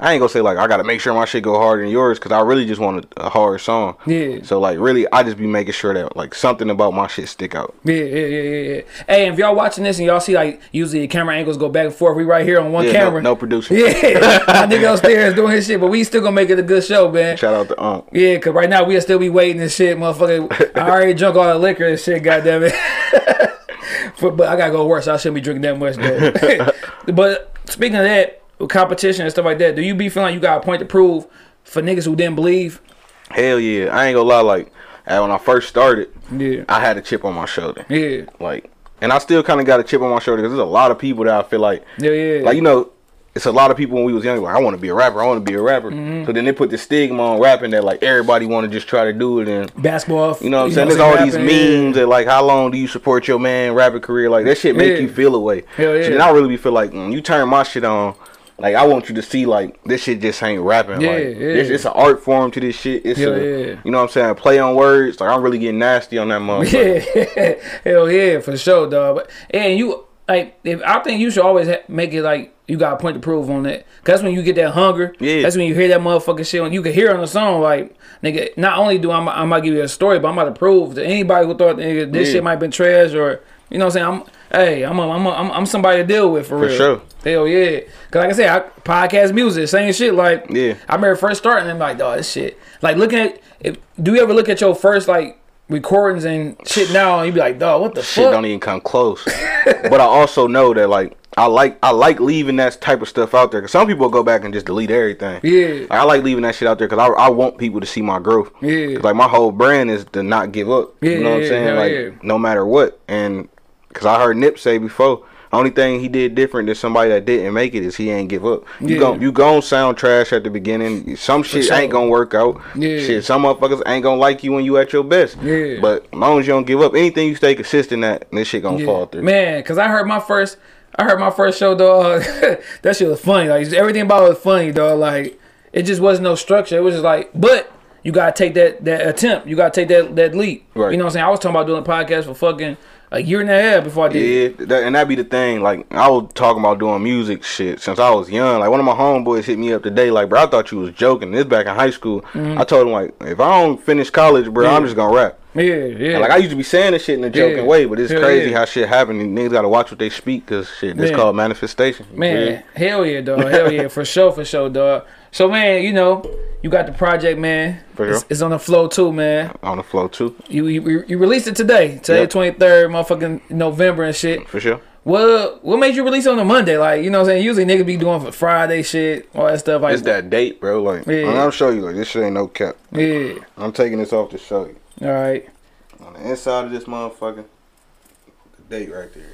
I 0.00 0.12
ain't 0.12 0.20
gonna 0.20 0.30
say 0.30 0.40
like 0.40 0.56
I 0.56 0.66
gotta 0.66 0.82
make 0.82 1.00
sure 1.00 1.12
my 1.12 1.26
shit 1.26 1.42
go 1.42 1.58
harder 1.58 1.82
than 1.82 1.90
yours 1.90 2.18
because 2.18 2.32
I 2.32 2.40
really 2.40 2.64
just 2.64 2.80
want 2.80 3.04
a, 3.16 3.26
a 3.26 3.28
hard 3.28 3.60
song. 3.60 3.96
Yeah. 4.06 4.38
So 4.42 4.58
like 4.58 4.78
really, 4.78 5.06
I 5.12 5.22
just 5.22 5.36
be 5.36 5.46
making 5.46 5.74
sure 5.74 5.92
that 5.92 6.16
like 6.16 6.34
something 6.34 6.70
about 6.70 6.94
my 6.94 7.06
shit 7.06 7.28
stick 7.28 7.54
out. 7.54 7.74
Yeah, 7.84 7.94
yeah, 7.96 8.26
yeah, 8.26 8.40
yeah. 8.76 8.80
Hey, 9.06 9.28
if 9.28 9.38
y'all 9.38 9.54
watching 9.54 9.84
this 9.84 9.98
and 9.98 10.06
y'all 10.06 10.18
see 10.20 10.34
like 10.34 10.60
usually 10.72 11.00
the 11.00 11.08
camera 11.08 11.36
angles 11.36 11.58
go 11.58 11.68
back 11.68 11.84
and 11.86 11.94
forth, 11.94 12.16
we 12.16 12.24
right 12.24 12.46
here 12.46 12.58
on 12.60 12.72
one 12.72 12.86
Yeah, 12.86 12.92
camera. 12.92 13.20
no, 13.22 13.30
no 13.30 13.36
producer. 13.36 13.74
Yeah, 13.74 13.84
my 14.46 14.66
nigga 14.66 14.94
upstairs 14.94 15.34
doing 15.34 15.52
his 15.52 15.66
shit, 15.66 15.78
but 15.78 15.88
we 15.88 16.02
still 16.04 16.22
gonna 16.22 16.32
make 16.34 16.48
it 16.48 16.58
a 16.58 16.62
good 16.62 16.82
show, 16.82 17.10
man. 17.10 17.36
Shout 17.36 17.52
out 17.52 17.68
to 17.68 17.82
Ump. 17.82 18.08
Yeah, 18.12 18.38
cause 18.38 18.54
right 18.54 18.70
now 18.70 18.84
we'll 18.84 19.00
still 19.02 19.18
be 19.18 19.28
waiting 19.28 19.60
and 19.60 19.70
shit, 19.70 19.98
motherfucker. 19.98 20.76
I 20.76 20.88
already 20.88 21.12
drunk 21.12 21.36
all 21.36 21.46
the 21.46 21.58
liquor 21.58 21.84
and 21.86 22.00
shit, 22.00 22.22
goddamn 22.22 22.62
it. 22.64 22.74
but, 24.20 24.36
but 24.36 24.48
I 24.48 24.56
gotta 24.56 24.72
go 24.72 24.86
work, 24.86 25.02
so 25.02 25.12
I 25.12 25.18
shouldn't 25.18 25.34
be 25.34 25.40
drinking 25.42 25.62
that 25.62 25.78
much 25.78 25.96
but 27.14 27.54
speaking 27.66 27.96
of 27.96 28.04
that, 28.04 28.39
competition 28.68 29.22
and 29.22 29.30
stuff 29.32 29.44
like 29.44 29.58
that, 29.58 29.76
do 29.76 29.82
you 29.82 29.94
be 29.94 30.08
feeling 30.08 30.26
like 30.28 30.34
you 30.34 30.40
got 30.40 30.58
a 30.58 30.60
point 30.60 30.80
to 30.80 30.86
prove 30.86 31.26
for 31.64 31.82
niggas 31.82 32.04
who 32.04 32.16
didn't 32.16 32.34
believe? 32.36 32.80
Hell 33.30 33.60
yeah, 33.60 33.94
I 33.96 34.06
ain't 34.06 34.16
gonna 34.16 34.28
lie. 34.28 34.40
Like 34.40 34.72
when 35.06 35.30
I 35.30 35.38
first 35.38 35.68
started, 35.68 36.08
Yeah, 36.36 36.64
I 36.68 36.80
had 36.80 36.96
a 36.96 37.02
chip 37.02 37.24
on 37.24 37.34
my 37.34 37.46
shoulder. 37.46 37.84
yeah, 37.88 38.22
Like, 38.38 38.70
and 39.00 39.12
I 39.12 39.18
still 39.18 39.42
kind 39.42 39.60
of 39.60 39.66
got 39.66 39.80
a 39.80 39.84
chip 39.84 40.00
on 40.02 40.10
my 40.10 40.18
shoulder 40.20 40.42
because 40.42 40.52
there's 40.56 40.66
a 40.66 40.70
lot 40.70 40.90
of 40.90 40.98
people 40.98 41.24
that 41.24 41.34
I 41.34 41.48
feel 41.48 41.60
like 41.60 41.84
yeah, 41.98 42.10
yeah. 42.10 42.42
like 42.44 42.54
you 42.56 42.62
know 42.62 42.90
it's 43.32 43.46
a 43.46 43.52
lot 43.52 43.70
of 43.70 43.76
people 43.76 43.94
when 43.94 44.04
we 44.04 44.12
was 44.12 44.24
young 44.24 44.42
like 44.42 44.54
I 44.54 44.58
want 44.60 44.74
to 44.76 44.80
be 44.80 44.88
a 44.88 44.94
rapper 44.94 45.22
I 45.22 45.26
want 45.26 45.44
to 45.44 45.50
be 45.52 45.56
a 45.56 45.62
rapper 45.62 45.90
Mm-hmm. 45.92 46.26
so 46.26 46.32
then 46.32 46.44
they 46.44 46.52
put 46.52 46.68
the 46.70 46.76
stigma 46.76 47.22
on 47.22 47.40
rapping 47.40 47.70
that 47.70 47.84
like 47.84 48.02
everybody 48.02 48.44
want 48.44 48.64
to 48.66 48.70
just 48.70 48.88
try 48.88 49.04
to 49.04 49.12
do 49.12 49.38
it 49.40 49.48
and 49.48 49.72
basketball. 49.82 50.36
you 50.40 50.50
know 50.50 50.58
what 50.62 50.66
I'm 50.66 50.72
saying 50.72 50.88
there's 50.88 51.00
all 51.00 51.16
these 51.24 51.34
rapping, 51.36 51.48
yeah. 51.48 51.80
memes 51.80 51.94
that 51.94 52.08
like 52.08 52.26
how 52.26 52.44
long 52.44 52.72
do 52.72 52.76
you 52.78 52.88
support 52.88 53.26
your 53.28 53.38
man 53.38 53.72
rapping 53.74 54.00
career 54.00 54.28
like 54.28 54.44
that 54.46 54.58
shit 54.58 54.74
make 54.76 54.94
Yeah. 54.94 54.98
you 54.98 55.08
feel 55.08 55.34
away 55.36 55.62
Hell 55.76 55.96
yeah. 55.96 56.02
so 56.02 56.10
then 56.10 56.20
I 56.20 56.30
really 56.30 56.48
be 56.48 56.56
feel 56.56 56.72
like 56.72 56.90
mm, 56.90 57.12
you 57.12 57.20
turn 57.22 57.48
my 57.48 57.62
shit 57.62 57.84
on 57.84 58.16
like 58.60 58.74
I 58.74 58.86
want 58.86 59.08
you 59.08 59.14
to 59.16 59.22
see 59.22 59.46
like 59.46 59.82
this 59.84 60.02
shit 60.02 60.20
just 60.20 60.42
ain't 60.42 60.62
rapping 60.62 61.00
Yeah, 61.00 61.10
like 61.10 61.24
yeah. 61.24 61.32
This, 61.34 61.70
it's 61.70 61.84
an 61.84 61.92
art 61.94 62.22
form 62.22 62.50
to 62.52 62.60
this 62.60 62.76
shit 62.76 63.04
it's 63.04 63.18
Hell 63.18 63.34
a, 63.34 63.38
yeah. 63.38 63.80
you 63.84 63.90
know 63.90 63.98
what 63.98 64.04
I'm 64.04 64.08
saying 64.10 64.34
play 64.36 64.58
on 64.58 64.74
words 64.76 65.20
like 65.20 65.30
I'm 65.30 65.42
really 65.42 65.58
getting 65.58 65.78
nasty 65.78 66.18
on 66.18 66.28
that 66.28 66.40
motherfucker 66.40 67.26
Yeah, 67.26 67.54
hell 67.90 68.10
yeah, 68.10 68.40
for 68.40 68.56
sure, 68.56 68.88
dog. 68.88 69.16
But 69.16 69.30
and 69.50 69.78
you 69.78 70.04
like, 70.28 70.58
if 70.62 70.80
I 70.84 71.00
think 71.00 71.20
you 71.20 71.30
should 71.30 71.42
always 71.44 71.66
ha- 71.66 71.82
make 71.88 72.12
it 72.12 72.22
like 72.22 72.54
you 72.68 72.76
got 72.76 72.92
a 72.92 72.96
point 72.98 73.14
to 73.14 73.20
prove 73.20 73.50
on 73.50 73.64
that. 73.64 73.80
Cause 74.04 74.12
that's 74.14 74.22
when 74.22 74.32
you 74.32 74.44
get 74.44 74.54
that 74.54 74.70
hunger. 74.70 75.12
Yeah. 75.18 75.42
That's 75.42 75.56
when 75.56 75.66
you 75.66 75.74
hear 75.74 75.88
that 75.88 76.00
motherfucking 76.00 76.46
shit. 76.46 76.62
When 76.62 76.72
you 76.72 76.82
can 76.82 76.92
hear 76.92 77.10
on 77.12 77.20
the 77.20 77.26
song, 77.26 77.60
like 77.62 77.96
nigga. 78.22 78.56
Not 78.56 78.78
only 78.78 78.96
do 78.96 79.10
I, 79.10 79.18
I 79.42 79.44
might 79.44 79.64
give 79.64 79.74
you 79.74 79.82
a 79.82 79.88
story, 79.88 80.20
but 80.20 80.28
I'm 80.28 80.38
about 80.38 80.54
to 80.54 80.56
prove 80.56 80.94
to 80.94 81.04
anybody 81.04 81.46
who 81.46 81.56
thought 81.56 81.76
nigga 81.78 82.12
this 82.12 82.28
Yeah. 82.28 82.34
shit 82.34 82.44
might 82.44 82.52
have 82.52 82.60
been 82.60 82.70
trash 82.70 83.12
or 83.12 83.40
you 83.70 83.78
know 83.78 83.86
what 83.86 83.96
I'm 83.96 84.22
saying. 84.22 84.22
I'm 84.28 84.34
hey, 84.50 84.82
I'm 84.84 84.98
a, 84.98 85.10
I'm 85.10 85.26
a, 85.26 85.30
I'm, 85.30 85.50
I'm 85.50 85.66
somebody 85.66 85.98
to 86.02 86.06
deal 86.06 86.30
with 86.32 86.46
for, 86.46 86.58
For 86.58 86.66
real. 86.66 86.76
sure. 86.76 87.02
Hell 87.24 87.46
yeah. 87.48 87.80
Cause 88.10 88.20
like 88.20 88.30
I 88.30 88.32
said, 88.32 88.48
I, 88.48 88.68
podcast 88.82 89.34
music, 89.34 89.68
same 89.68 89.92
shit. 89.92 90.14
Like 90.14 90.46
Yeah. 90.50 90.74
I 90.88 90.94
remember 90.96 91.16
first 91.16 91.40
starting, 91.40 91.62
and 91.64 91.72
I'm 91.72 91.78
like, 91.78 91.98
dog, 91.98 92.18
this 92.18 92.30
shit. 92.30 92.58
Like 92.82 92.96
looking 92.96 93.18
at, 93.18 93.40
if, 93.60 93.76
do 94.02 94.14
you 94.14 94.22
ever 94.22 94.32
look 94.34 94.48
at 94.48 94.60
your 94.60 94.74
first 94.74 95.06
like 95.08 95.38
recordings 95.68 96.24
and 96.24 96.56
shit 96.66 96.92
now, 96.92 97.18
and 97.18 97.26
you 97.26 97.32
be 97.32 97.40
like, 97.40 97.58
dog, 97.58 97.82
what 97.82 97.94
the 97.94 98.02
shit 98.02 98.24
fuck? 98.24 98.32
don't 98.32 98.46
even 98.46 98.60
come 98.60 98.80
close. 98.80 99.22
but 99.64 100.00
I 100.00 100.04
also 100.04 100.46
know 100.46 100.72
that 100.74 100.88
like 100.88 101.16
I 101.36 101.46
like 101.46 101.78
I 101.82 101.92
like 101.92 102.18
leaving 102.18 102.56
that 102.56 102.80
type 102.80 103.02
of 103.02 103.08
stuff 103.08 103.34
out 103.34 103.52
there 103.52 103.60
because 103.60 103.70
some 103.70 103.86
people 103.86 104.08
go 104.08 104.22
back 104.24 104.42
and 104.44 104.52
just 104.52 104.66
delete 104.66 104.90
everything. 104.90 105.40
Yeah. 105.44 105.82
Like, 105.82 105.90
I 105.92 106.02
like 106.02 106.22
leaving 106.24 106.42
that 106.42 106.54
shit 106.56 106.66
out 106.66 106.78
there 106.78 106.88
because 106.88 106.98
I, 106.98 107.06
I 107.12 107.28
want 107.28 107.56
people 107.58 107.78
to 107.80 107.86
see 107.86 108.02
my 108.02 108.18
growth. 108.18 108.50
Yeah. 108.62 108.94
'Cause, 108.94 109.04
Like 109.04 109.14
my 109.14 109.28
whole 109.28 109.52
brand 109.52 109.90
is 109.90 110.04
to 110.12 110.22
not 110.24 110.50
give 110.52 110.68
up. 110.70 110.94
Yeah, 111.02 111.10
you 111.10 111.22
know 111.22 111.30
what 111.34 111.42
I'm 111.42 111.48
saying? 111.48 111.66
hell 111.66 111.76
Like 111.76 111.92
yeah. 111.92 112.08
no 112.22 112.36
matter 112.38 112.66
what. 112.66 112.98
And 113.06 113.48
because 113.90 114.06
I 114.06 114.18
heard 114.22 114.36
Nip 114.38 114.58
say 114.58 114.78
before. 114.78 115.24
Only 115.52 115.70
thing 115.70 115.98
he 115.98 116.06
did 116.06 116.36
different 116.36 116.66
than 116.66 116.76
somebody 116.76 117.10
that 117.10 117.24
didn't 117.24 117.52
make 117.54 117.74
it 117.74 117.82
is 117.82 117.96
he 117.96 118.08
ain't 118.08 118.28
give 118.28 118.46
up. 118.46 118.62
You 118.80 118.94
Yeah. 118.94 119.00
gon' 119.00 119.20
you 119.20 119.32
gon' 119.32 119.62
sound 119.62 119.96
trash 119.96 120.32
at 120.32 120.44
the 120.44 120.50
beginning. 120.50 121.16
Some 121.16 121.42
shit 121.42 121.64
sure. 121.64 121.74
ain't 121.74 121.90
gonna 121.90 122.06
work 122.08 122.34
out. 122.34 122.60
Yeah. 122.76 122.98
Shit, 123.00 123.24
some 123.24 123.42
motherfuckers 123.42 123.82
ain't 123.84 124.04
gonna 124.04 124.20
like 124.20 124.44
you 124.44 124.52
when 124.52 124.64
you 124.64 124.76
at 124.78 124.92
your 124.92 125.02
best. 125.02 125.36
Yeah. 125.42 125.78
But 125.82 126.06
as 126.12 126.18
long 126.18 126.38
as 126.38 126.46
you 126.46 126.52
don't 126.52 126.66
give 126.68 126.80
up, 126.80 126.94
anything 126.94 127.26
you 127.26 127.34
stay 127.34 127.56
consistent 127.56 128.04
at, 128.04 128.30
this 128.30 128.46
shit 128.46 128.62
gonna 128.62 128.78
Yeah. 128.78 128.86
fall 128.86 129.06
through. 129.06 129.22
Man, 129.22 129.60
cause 129.64 129.76
I 129.76 129.88
heard 129.88 130.06
my 130.06 130.20
first, 130.20 130.56
I 130.94 131.02
heard 131.02 131.18
my 131.18 131.30
first 131.30 131.58
show, 131.58 131.74
dog. 131.74 132.22
Uh, 132.22 132.56
that 132.82 132.94
shit 132.96 133.08
was 133.08 133.20
funny. 133.20 133.48
Like 133.48 133.72
everything 133.72 134.02
about 134.02 134.22
it 134.26 134.28
was 134.28 134.38
funny, 134.38 134.70
dog. 134.70 135.00
Like 135.00 135.36
it 135.72 135.82
just 135.82 136.00
wasn't 136.00 136.22
no 136.24 136.36
structure. 136.36 136.76
It 136.76 136.82
was 136.84 136.94
just 136.94 137.04
like, 137.04 137.28
but 137.34 137.72
you 138.04 138.12
gotta 138.12 138.30
take 138.32 138.54
that 138.54 138.84
that 138.84 139.04
attempt. 139.04 139.48
You 139.48 139.56
gotta 139.56 139.72
take 139.74 139.88
that 139.88 140.14
that 140.14 140.36
leap. 140.36 140.64
Right. 140.76 140.92
You 140.92 140.96
know 140.96 141.06
what 141.06 141.08
I'm 141.10 141.14
saying? 141.14 141.26
I 141.26 141.28
was 141.30 141.40
talking 141.40 141.56
about 141.56 141.66
doing 141.66 141.82
a 141.82 141.84
podcast 141.84 142.26
for 142.26 142.34
fucking 142.34 142.76
a 143.12 143.20
year 143.20 143.40
and 143.40 143.50
a 143.50 143.60
half 143.60 143.84
before 143.84 144.06
I 144.06 144.08
did. 144.08 144.56
Yeah, 144.60 144.66
that, 144.66 144.82
and 144.84 144.94
that 144.94 145.08
be 145.08 145.14
the 145.16 145.24
thing. 145.24 145.60
Like 145.62 145.86
I 145.92 146.08
was 146.08 146.30
talking 146.34 146.60
about 146.60 146.78
doing 146.78 147.02
music 147.02 147.42
shit 147.44 147.80
since 147.80 147.98
I 147.98 148.10
was 148.10 148.30
young. 148.30 148.60
Like 148.60 148.70
one 148.70 148.80
of 148.80 148.86
my 148.86 148.94
homeboys 148.94 149.44
hit 149.44 149.58
me 149.58 149.72
up 149.72 149.82
today. 149.82 150.10
Like, 150.10 150.28
bro, 150.28 150.44
I 150.44 150.46
thought 150.46 150.70
you 150.70 150.78
was 150.78 150.92
joking. 150.92 151.32
This 151.32 151.44
back 151.44 151.66
in 151.66 151.74
high 151.74 151.90
school. 151.90 152.24
I 152.34 152.64
told 152.64 152.86
him 152.86 152.92
like, 152.92 153.14
if 153.22 153.40
I 153.40 153.62
don't 153.62 153.82
finish 153.82 154.10
college, 154.10 154.48
bro, 154.52 154.66
I'm 154.66 154.80
Mm-hmm. 154.80 154.84
Just 154.86 154.96
gonna 154.96 155.14
rap. 155.14 155.38
Yeah, 155.54 155.62
yeah. 155.64 156.10
And, 156.12 156.20
like 156.20 156.30
I 156.30 156.36
used 156.36 156.50
to 156.50 156.56
be 156.56 156.62
saying 156.62 156.92
this 156.92 157.04
shit 157.04 157.18
in 157.18 157.24
a 157.24 157.30
joking 157.30 157.58
Yeah. 157.58 157.64
way, 157.64 157.84
but 157.84 157.98
it's 157.98 158.12
Hell 158.12 158.22
crazy 158.22 158.50
yeah. 158.50 158.58
how 158.58 158.64
shit 158.64 158.88
happen. 158.88 159.20
And 159.20 159.36
niggas 159.36 159.50
gotta 159.50 159.68
watch 159.68 159.90
what 159.90 159.98
they 159.98 160.08
speak 160.10 160.46
because 160.46 160.70
shit, 160.78 160.98
it's 160.98 161.14
called 161.14 161.34
manifestation. 161.34 162.06
Man, 162.14 162.62
hell 162.76 163.04
yeah, 163.04 163.20
dog. 163.20 163.40
Hell 163.40 163.72
yeah, 163.72 163.88
for 163.88 164.04
sure, 164.04 164.30
for 164.30 164.44
sure, 164.44 164.68
dog. 164.70 165.06
So 165.32 165.48
man, 165.48 165.82
you 165.82 165.92
know, 165.92 166.28
you 166.62 166.70
got 166.70 166.86
the 166.86 166.92
project, 166.92 167.38
man. 167.38 167.80
For 167.94 168.10
It's, 168.10 168.24
it's 168.28 168.42
on 168.42 168.50
the 168.50 168.58
Flo 168.58 168.88
too, 168.88 169.12
man. 169.12 169.56
on 169.62 169.76
the 169.78 169.82
Flo 169.82 170.08
too, 170.08 170.34
You 170.48 170.66
you, 170.66 171.04
you 171.06 171.18
released 171.18 171.46
it 171.46 171.56
today, 171.56 171.98
today 172.02 172.20
Yep. 172.22 172.30
twenty 172.30 172.58
third, 172.58 172.90
motherfucking 172.90 173.50
November 173.50 174.04
and 174.04 174.14
shit. 174.14 174.48
for 174.48 174.60
sure. 174.60 174.80
What 175.02 175.64
what 175.64 175.78
made 175.78 175.96
you 175.96 176.04
release 176.04 176.26
on 176.26 176.38
a 176.38 176.44
Monday? 176.44 176.76
Like, 176.76 177.02
you 177.02 177.08
know 177.10 177.18
what 177.20 177.22
I'm 177.28 177.36
saying? 177.36 177.44
Usually 177.44 177.64
niggas 177.64 177.86
be 177.86 177.96
doing 177.96 178.20
for 178.20 178.32
Friday 178.32 178.82
shit, 178.82 179.28
all 179.34 179.46
that 179.46 179.60
stuff. 179.60 179.80
Like 179.80 179.94
It's 179.94 180.02
that 180.02 180.28
date, 180.28 180.60
bro. 180.60 180.82
Like, 180.82 181.06
Yeah. 181.06 181.28
I'll 181.40 181.50
show 181.50 181.70
you. 181.70 181.80
Like, 181.80 181.94
this 181.94 182.08
shit 182.08 182.22
ain't 182.22 182.34
no 182.34 182.48
cap. 182.48 182.76
Yeah. 182.92 183.34
I'm 183.56 183.72
taking 183.72 183.98
this 183.98 184.12
off 184.12 184.28
to 184.30 184.38
show 184.38 184.66
you. 184.66 184.76
All 185.08 185.14
right. 185.14 185.48
On 186.04 186.12
the 186.12 186.28
inside 186.28 186.66
of 186.66 186.70
this 186.70 186.84
motherfucker, 186.84 187.44
the 188.56 188.62
date 188.78 188.92
right 188.92 189.12
there. 189.14 189.24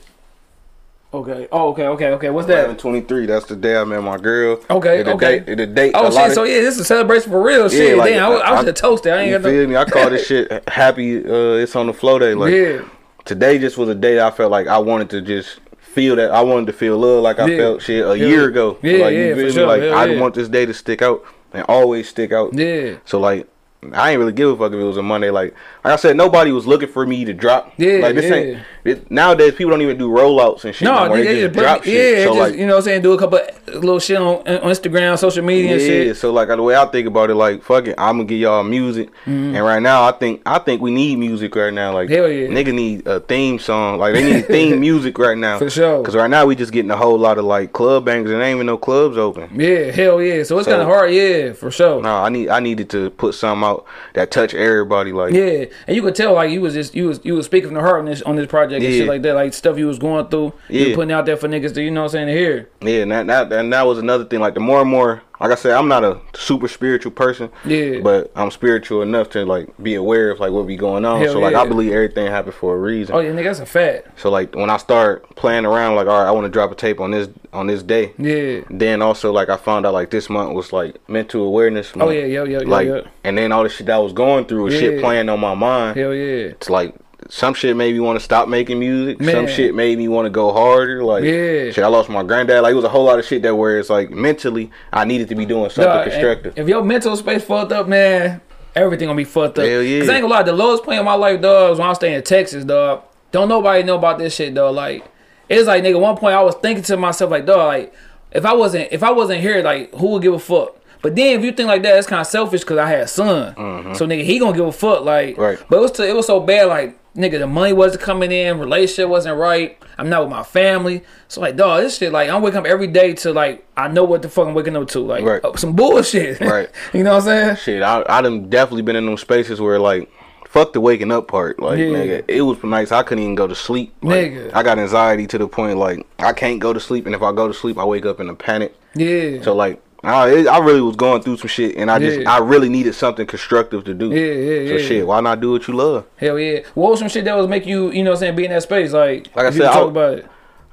Okay. 1.16 1.48
Oh, 1.50 1.68
okay, 1.70 1.86
okay, 1.86 2.08
okay. 2.10 2.30
What's 2.30 2.46
that? 2.48 2.68
1123. 2.68 3.26
That's 3.26 3.46
the 3.46 3.56
day 3.56 3.76
I 3.76 3.84
met 3.84 4.02
my 4.02 4.18
girl. 4.18 4.60
Okay, 4.68 5.02
the 5.02 5.14
okay. 5.14 5.38
Date, 5.40 5.56
the 5.56 5.66
date. 5.66 5.92
Oh 5.94 6.10
shit! 6.10 6.26
of- 6.28 6.32
So 6.34 6.42
yeah, 6.44 6.60
this 6.60 6.74
is 6.74 6.80
a 6.80 6.84
celebration 6.84 7.30
for 7.30 7.42
real 7.42 7.68
shit. 7.70 7.96
like, 7.96 8.10
Damn, 8.12 8.24
I, 8.24 8.28
was- 8.28 8.42
I 8.42 8.52
was 8.52 8.64
just 8.66 8.76
toasted. 8.76 9.12
I 9.12 9.20
ain't 9.22 9.30
you 9.30 9.38
got 9.38 9.42
no. 9.44 9.50
feel 9.50 9.66
me? 9.68 9.76
I 9.76 9.84
call 9.86 10.10
this 10.10 10.26
shit 10.28 10.68
happy. 10.68 11.18
Uh, 11.24 11.54
it's 11.62 11.74
on 11.74 11.86
the 11.86 11.94
Flo 11.94 12.18
day. 12.18 12.34
Like 12.34 12.52
yeah, 12.52 12.82
today, 13.24 13.58
just 13.58 13.78
was 13.78 13.88
a 13.88 13.94
day 13.94 14.20
I 14.20 14.30
felt 14.30 14.50
like 14.50 14.66
I 14.66 14.76
wanted 14.78 15.08
to 15.10 15.22
just 15.22 15.60
feel 15.78 16.16
that 16.16 16.30
I 16.32 16.42
wanted 16.42 16.66
to 16.66 16.72
feel 16.74 16.98
love 16.98 17.22
like 17.22 17.38
I 17.38 17.46
Yeah. 17.46 17.56
felt 17.56 17.82
shit 17.82 18.06
a 18.06 18.18
Yeah. 18.18 18.26
year 18.26 18.48
ago. 18.48 18.76
Yeah, 18.82 18.98
like, 19.04 19.14
yeah, 19.14 19.18
you 19.28 19.30
for 19.30 19.36
feel 19.36 19.46
me? 19.46 19.52
sure. 19.52 19.66
Like 19.68 19.82
Hell 19.82 19.94
I 19.94 20.04
yeah. 20.06 20.20
want 20.20 20.34
this 20.34 20.48
day 20.50 20.66
to 20.66 20.74
stick 20.74 21.00
out 21.00 21.24
and 21.54 21.64
always 21.66 22.08
stick 22.10 22.30
out. 22.32 22.52
yeah, 22.52 22.96
So 23.06 23.18
like. 23.18 23.46
I 23.92 24.10
ain't 24.10 24.18
really 24.18 24.32
give 24.32 24.48
a 24.50 24.56
fuck 24.56 24.72
if 24.72 24.80
it 24.80 24.82
was 24.82 24.96
a 24.96 25.02
Monday. 25.02 25.30
Like, 25.30 25.54
like 25.84 25.92
I 25.92 25.96
said, 25.96 26.16
nobody 26.16 26.50
was 26.50 26.66
looking 26.66 26.88
for 26.88 27.06
me 27.06 27.24
to 27.24 27.32
drop. 27.32 27.72
Yeah, 27.76 27.98
like 27.98 28.16
this 28.16 28.24
yeah. 28.24 28.34
ain't. 28.34 28.58
It, 28.88 29.10
nowadays, 29.10 29.54
people 29.54 29.70
don't 29.70 29.82
even 29.82 29.98
do 29.98 30.08
rollouts 30.08 30.64
and 30.64 30.74
shit. 30.74 30.84
no, 30.86 31.06
no 31.08 31.14
they, 31.16 31.24
They, 31.24 31.40
just 31.42 31.54
drop 31.58 31.78
put, 31.78 31.86
yeah. 31.88 32.24
So 32.24 32.24
just 32.24 32.38
like, 32.38 32.54
you 32.54 32.66
know, 32.66 32.74
what 32.74 32.78
I'm 32.78 32.82
saying 32.84 33.02
do 33.02 33.12
a 33.12 33.18
couple 33.18 33.40
little 33.66 33.98
shit 33.98 34.16
on, 34.16 34.36
on 34.46 34.70
Instagram, 34.70 35.18
social 35.18 35.44
media 35.44 35.72
and 35.72 35.80
yeah, 35.80 35.86
shit. 35.86 36.16
so 36.16 36.32
like 36.32 36.48
the 36.48 36.62
way 36.62 36.76
I 36.76 36.86
think 36.86 37.06
about 37.06 37.30
it, 37.30 37.34
like 37.34 37.62
fuck 37.62 37.86
it, 37.88 37.94
I'm 37.98 38.16
gonna 38.18 38.24
give 38.24 38.38
y'all 38.40 38.62
music. 38.62 39.08
And 39.26 39.54
right 39.64 39.80
now, 39.82 40.04
I 40.04 40.12
think 40.12 40.42
I 40.46 40.58
think 40.58 40.80
we 40.80 40.90
need 40.90 41.18
music 41.18 41.54
right 41.54 41.72
now. 41.72 41.92
Like 41.92 42.06
Mm-hmm. 42.08 42.14
Hell 42.14 42.28
yeah. 42.30 42.48
nigga 42.48 42.72
need 42.74 43.06
a 43.06 43.20
theme 43.20 43.58
song. 43.58 43.98
Like 43.98 44.14
they 44.14 44.22
need 44.32 44.46
theme 44.46 44.80
music 44.80 45.18
right 45.18 45.36
now. 45.36 45.58
For 45.58 45.68
sure. 45.68 46.02
Cause 46.04 46.14
right 46.14 46.30
now 46.30 46.46
we 46.46 46.54
just 46.54 46.72
getting 46.72 46.90
a 46.90 46.96
whole 46.96 47.18
lot 47.18 47.36
of 47.38 47.44
like 47.44 47.72
club 47.72 48.04
bangers 48.04 48.30
and 48.32 48.40
ain't 48.42 48.56
even 48.56 48.66
no 48.66 48.78
clubs 48.78 49.16
open. 49.18 49.50
Yeah, 49.58 49.90
hell 49.90 50.22
yeah. 50.22 50.42
So 50.44 50.58
it's 50.58 50.66
So- 50.66 50.70
kind 50.72 50.82
of 50.82 50.88
hard, 50.88 51.12
yeah, 51.12 51.52
for 51.52 51.70
sure. 51.70 52.00
No, 52.02 52.16
I 52.16 52.28
need 52.28 52.48
I 52.48 52.60
needed 52.60 52.88
to 52.90 53.10
put 53.10 53.34
something 53.34 53.64
out 53.66 53.84
that 54.14 54.30
touch 54.30 54.54
everybody. 54.54 55.12
Like 55.12 55.34
Yeah, 55.34 55.64
and 55.86 55.96
you 55.96 56.02
could 56.02 56.14
tell 56.14 56.34
like 56.34 56.50
you 56.50 56.60
was 56.60 56.74
just 56.74 56.94
you 56.94 57.08
was 57.08 57.20
you 57.24 57.34
was 57.34 57.44
speaking 57.46 57.68
from 57.68 57.74
the 57.74 57.80
heart 57.80 57.98
on 58.00 58.06
this 58.06 58.22
on 58.22 58.36
this 58.36 58.46
project 58.46 58.75
and 58.82 58.92
shit 58.92 59.04
Yeah. 59.04 59.08
like 59.10 59.22
that, 59.22 59.34
like 59.34 59.54
stuff 59.54 59.78
you 59.78 59.86
was 59.86 59.98
going 59.98 60.26
through. 60.28 60.52
You 60.68 60.80
Yeah. 60.80 60.88
were 60.90 60.94
putting 60.94 61.12
out 61.12 61.26
there 61.26 61.36
for 61.36 61.48
niggas 61.48 61.74
to 61.74 61.82
you 61.82 61.90
know 61.90 62.02
what 62.02 62.06
I'm 62.06 62.12
saying 62.12 62.26
to 62.28 62.32
hear. 62.32 62.68
Yeah, 62.80 63.02
and 63.02 63.10
that, 63.12 63.26
that 63.26 63.52
and 63.52 63.72
that 63.72 63.86
was 63.86 63.98
another 63.98 64.24
thing. 64.24 64.40
Like 64.40 64.54
the 64.54 64.60
more 64.60 64.80
and 64.80 64.90
more, 64.90 65.22
like 65.40 65.50
I 65.50 65.54
said, 65.54 65.72
I'm 65.72 65.88
not 65.88 66.02
a 66.02 66.18
super 66.34 66.66
spiritual 66.68 67.12
person. 67.12 67.50
Yeah. 67.64 67.98
But 68.00 68.30
I'm 68.34 68.50
spiritual 68.50 69.02
enough 69.02 69.28
to 69.30 69.44
like 69.44 69.68
be 69.82 69.94
aware 69.94 70.30
of 70.30 70.40
like 70.40 70.52
what 70.52 70.66
be 70.66 70.76
going 70.76 71.04
on. 71.04 71.20
Hell 71.20 71.34
so 71.34 71.38
like 71.40 71.52
yeah. 71.52 71.60
I 71.62 71.66
believe 71.66 71.92
everything 71.92 72.26
happened 72.28 72.54
for 72.54 72.74
a 72.74 72.78
reason. 72.78 73.14
Oh 73.14 73.18
yeah, 73.20 73.30
nigga, 73.32 73.44
that's 73.44 73.60
a 73.60 73.66
fact. 73.66 74.18
So 74.18 74.30
like 74.30 74.54
when 74.54 74.70
I 74.70 74.76
start 74.78 75.28
playing 75.36 75.66
around, 75.66 75.96
like 75.96 76.06
all 76.06 76.18
right, 76.22 76.28
I 76.28 76.30
want 76.30 76.44
to 76.46 76.50
drop 76.50 76.70
a 76.70 76.74
tape 76.74 77.00
on 77.00 77.10
this 77.10 77.28
on 77.52 77.66
this 77.66 77.82
day. 77.82 78.12
Yeah. 78.18 78.60
Then 78.70 79.02
also 79.02 79.32
like 79.32 79.48
I 79.50 79.56
found 79.56 79.84
out 79.86 79.92
like 79.94 80.10
this 80.10 80.28
month 80.30 80.54
was 80.54 80.72
like 80.72 80.96
mental 81.08 81.42
awareness. 81.44 81.92
Oh 81.98 82.08
yeah, 82.10 82.20
yeah, 82.20 82.26
yeah, 82.26 82.44
yo 82.44 82.60
yo 82.60 82.68
Like 82.68 82.86
yo. 82.86 83.04
and 83.24 83.36
then 83.36 83.52
all 83.52 83.62
the 83.62 83.68
shit 83.68 83.86
that 83.86 83.94
I 83.96 83.98
was 83.98 84.12
going 84.12 84.44
through 84.46 84.64
was 84.64 84.74
Yeah. 84.74 84.80
shit 84.80 85.00
playing 85.00 85.28
on 85.28 85.40
my 85.40 85.54
mind. 85.54 85.96
Hell 85.98 86.14
yeah. 86.14 86.52
It's 86.56 86.70
like 86.70 86.94
some 87.28 87.54
shit 87.54 87.76
made 87.76 87.94
me 87.94 88.00
want 88.00 88.18
to 88.18 88.24
stop 88.24 88.48
making 88.48 88.78
music. 88.78 89.20
Man. 89.20 89.34
Some 89.34 89.46
shit 89.46 89.74
made 89.74 89.98
me 89.98 90.08
want 90.08 90.26
to 90.26 90.30
go 90.30 90.52
harder. 90.52 91.02
Like 91.02 91.24
Yeah. 91.24 91.70
shit, 91.70 91.78
I 91.84 91.88
lost 91.88 92.08
my 92.08 92.22
granddad. 92.22 92.62
Like 92.62 92.72
it 92.72 92.76
was 92.76 92.84
a 92.84 92.88
whole 92.88 93.04
lot 93.04 93.18
of 93.18 93.24
shit 93.24 93.42
that 93.42 93.54
where 93.54 93.78
it's 93.78 93.90
like 93.90 94.10
mentally 94.10 94.70
I 94.92 95.04
needed 95.04 95.28
to 95.28 95.34
be 95.34 95.46
doing 95.46 95.70
something 95.70 95.92
and 95.92 96.10
constructive. 96.10 96.58
If 96.58 96.68
your 96.68 96.82
mental 96.82 97.16
space 97.16 97.44
fucked 97.44 97.72
up, 97.72 97.88
man, 97.88 98.40
everything 98.74 99.08
gonna 99.08 99.16
be 99.16 99.24
fucked 99.24 99.58
up. 99.58 99.66
Hell 99.66 99.82
yeah. 99.82 100.00
Cause 100.00 100.08
I 100.08 100.14
ain't 100.14 100.22
gonna 100.22 100.34
lie, 100.34 100.42
the 100.42 100.52
lowest 100.52 100.84
point 100.84 100.98
of 100.98 101.04
my 101.04 101.14
life, 101.14 101.40
dog, 101.40 101.70
was 101.70 101.78
when 101.78 101.86
I 101.86 101.90
was 101.90 101.98
staying 101.98 102.14
in 102.14 102.22
Texas, 102.22 102.64
dog. 102.64 103.02
Don't 103.32 103.48
nobody 103.48 103.82
know 103.82 103.96
about 103.96 104.18
this 104.18 104.34
shit, 104.34 104.54
dog. 104.54 104.74
Like, 104.74 105.04
it's 105.48 105.66
like 105.66 105.82
nigga, 105.82 106.00
one 106.00 106.16
point 106.16 106.34
I 106.34 106.42
was 106.42 106.54
thinking 106.56 106.84
to 106.84 106.96
myself, 106.96 107.30
like, 107.30 107.46
dog, 107.46 107.66
like, 107.66 107.94
if 108.32 108.44
I 108.44 108.52
wasn't 108.52 108.92
if 108.92 109.02
I 109.02 109.10
wasn't 109.12 109.40
here, 109.40 109.62
like, 109.62 109.94
who 109.94 110.08
would 110.08 110.22
give 110.22 110.34
a 110.34 110.38
fuck? 110.38 110.76
But 111.02 111.14
then 111.14 111.38
if 111.38 111.44
you 111.44 111.52
think 111.52 111.68
like 111.68 111.82
that, 111.82 111.96
it's 111.98 112.06
kind 112.06 112.20
of 112.20 112.26
selfish 112.26 112.62
because 112.62 112.78
I 112.78 112.88
had 112.88 113.00
a 113.00 113.06
son. 113.06 113.54
So 113.94 114.06
nigga, 114.06 114.24
he 114.24 114.38
gonna 114.38 114.56
give 114.56 114.66
a 114.66 114.72
fuck, 114.72 115.04
like. 115.04 115.34
Mm-hmm. 115.34 115.40
Right. 115.40 115.58
But 115.68 115.76
it 115.76 115.80
was 115.80 115.92
to, 115.92 116.08
it 116.08 116.14
was 116.16 116.26
so 116.26 116.40
bad, 116.40 116.66
like 116.66 116.98
nigga, 117.16 117.38
the 117.38 117.46
money 117.46 117.72
wasn't 117.72 118.02
coming 118.02 118.30
in, 118.30 118.58
relationship 118.58 119.08
wasn't 119.08 119.36
right. 119.38 119.76
I'm 119.98 120.08
not 120.10 120.22
with 120.22 120.30
my 120.30 120.42
family, 120.42 121.02
so 121.28 121.40
like, 121.40 121.56
dog, 121.56 121.82
this 121.82 121.96
shit, 121.98 122.12
like, 122.12 122.28
I'm 122.28 122.42
waking 122.42 122.58
up 122.58 122.66
every 122.66 122.86
day 122.86 123.14
to 123.14 123.32
like, 123.32 123.66
I 123.76 123.88
know 123.88 124.04
what 124.04 124.22
the 124.22 124.28
fuck 124.28 124.46
I'm 124.46 124.54
waking 124.54 124.76
up 124.76 124.88
to, 124.88 125.00
like, 125.00 125.24
Right. 125.24 125.42
uh, 125.44 125.56
some 125.56 125.74
bullshit. 125.74 126.40
Right. 126.46 126.68
you 126.92 127.02
know 127.02 127.12
what 127.14 127.22
I'm 127.28 127.56
saying? 127.56 127.56
Shit, 127.56 127.82
I 127.82 128.04
I 128.08 128.20
done 128.22 128.50
definitely 128.50 128.82
been 128.82 128.96
in 128.96 129.06
them 129.06 129.16
spaces 129.16 129.60
where 129.60 129.78
like 129.78 130.10
fuck 130.48 130.72
the 130.72 130.80
waking 130.80 131.10
up 131.12 131.28
part. 131.28 131.58
Like 131.60 131.78
Yeah. 131.78 131.86
nigga, 131.86 132.24
it 132.28 132.42
was 132.42 132.62
nice. 132.64 132.92
I 132.92 133.02
couldn't 133.02 133.24
even 133.24 133.34
go 133.34 133.46
to 133.46 133.54
sleep. 133.54 133.94
Like, 134.02 134.32
Nigga. 134.32 134.50
I 134.54 134.62
got 134.62 134.78
anxiety 134.78 135.26
to 135.28 135.38
the 135.38 135.48
point 135.48 135.78
like 135.78 136.06
I 136.18 136.32
can't 136.32 136.60
go 136.60 136.72
to 136.72 136.80
sleep, 136.80 137.06
and 137.06 137.14
if 137.14 137.22
I 137.22 137.32
go 137.32 137.48
to 137.48 137.54
sleep, 137.54 137.78
I 137.78 137.84
wake 137.84 138.06
up 138.06 138.20
in 138.20 138.28
a 138.28 138.34
panic. 138.34 138.74
Yeah. 138.94 139.42
So 139.42 139.54
like. 139.54 139.80
I, 140.04 140.28
it, 140.30 140.46
I 140.46 140.58
really 140.58 140.80
was 140.80 140.94
going 140.96 141.22
through 141.22 141.38
some 141.38 141.48
shit, 141.48 141.76
and 141.76 141.90
I 141.90 141.98
just 141.98 142.20
Yeah. 142.20 142.30
I 142.30 142.38
really 142.38 142.68
needed 142.68 142.94
something 142.94 143.26
constructive 143.26 143.84
to 143.84 143.94
do. 143.94 144.10
Yeah, 144.10 144.16
yeah, 144.32 144.68
So 144.68 144.76
yeah. 144.76 144.86
shit, 144.88 145.06
why 145.06 145.20
not 145.20 145.40
do 145.40 145.52
what 145.52 145.66
you 145.66 145.74
love? 145.74 146.04
Hell 146.16 146.38
yeah. 146.38 146.60
What 146.74 146.90
was 146.92 146.98
some 147.00 147.08
shit 147.08 147.24
that 147.24 147.36
was 147.36 147.48
make 147.48 147.66
you, 147.66 147.90
you 147.90 148.04
know 148.04 148.10
what 148.10 148.16
I'm 148.18 148.20
saying, 148.20 148.36
be 148.36 148.44
in 148.44 148.50
that 148.52 148.62
space? 148.62 148.92
Like, 148.92 149.28
Like 149.34 149.46
I 149.46 149.50
said, 149.50 149.72
talk 149.72 149.86
I- 149.86 149.90
about 149.90 150.18
it. 150.18 150.26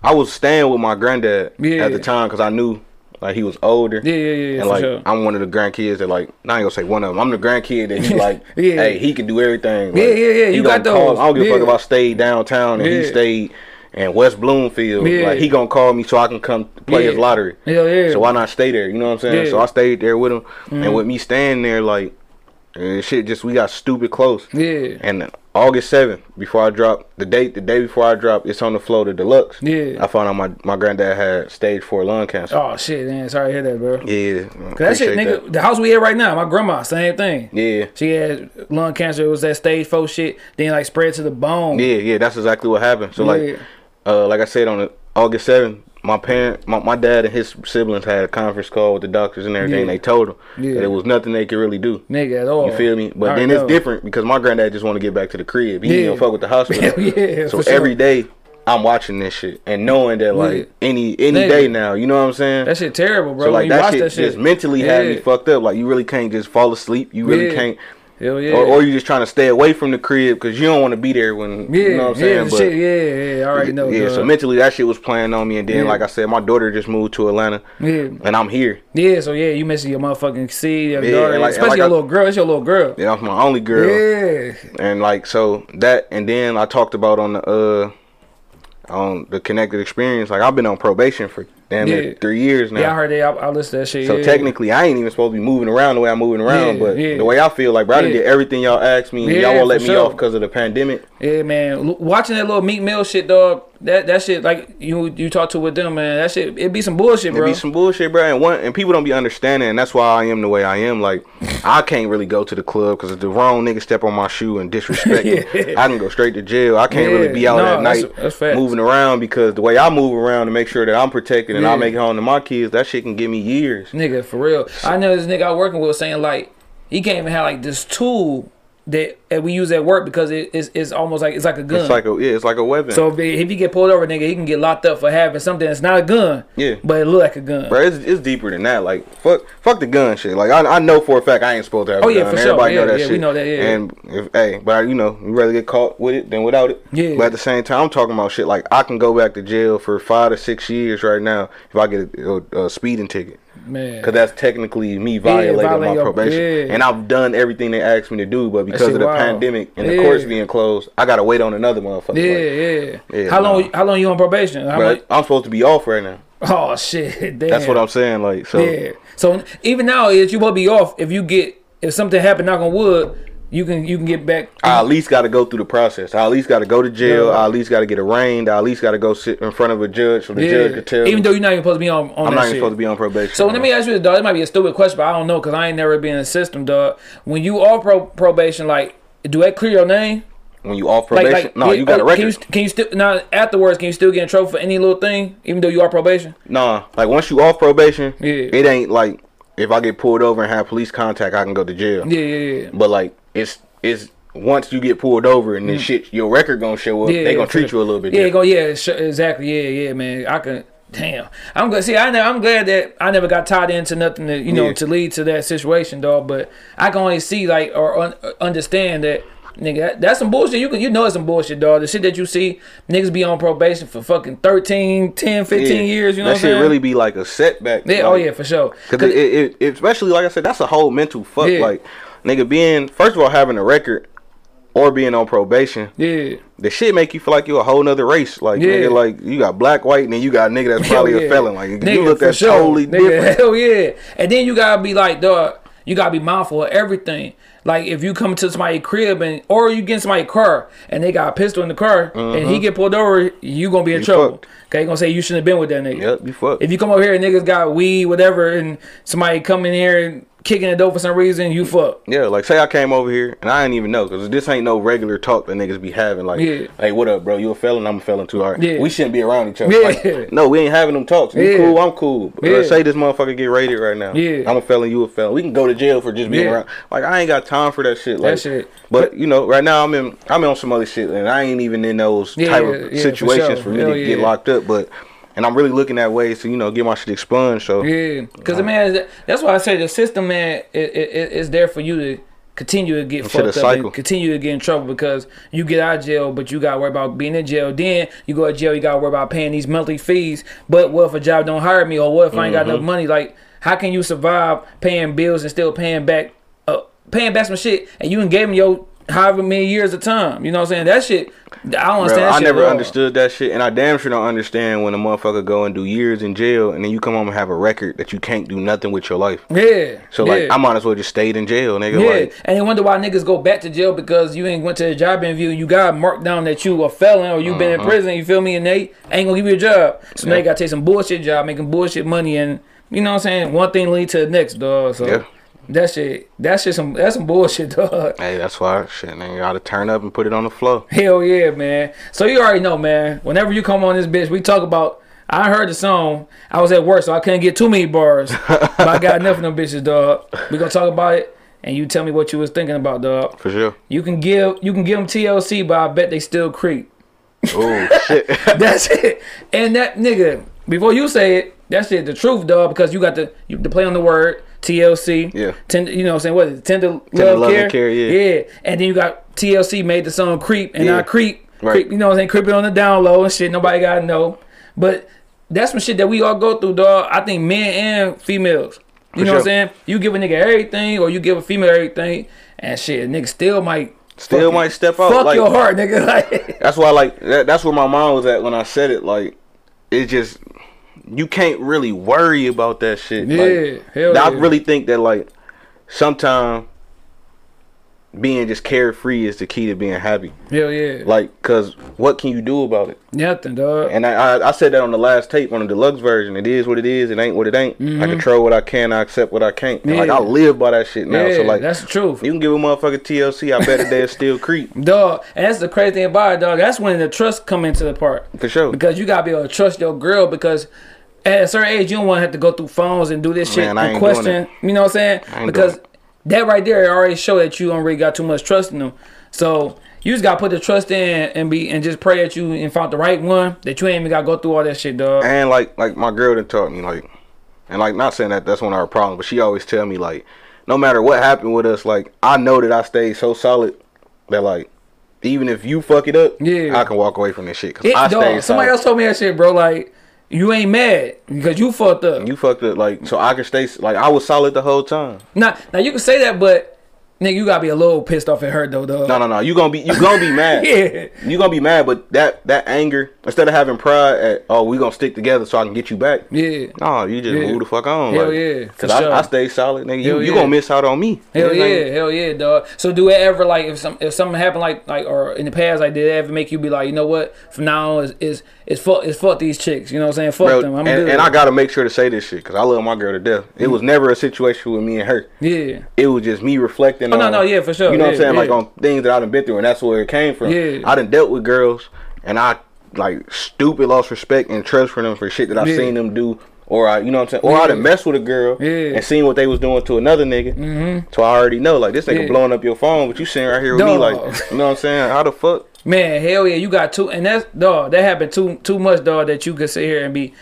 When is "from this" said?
447.32-447.56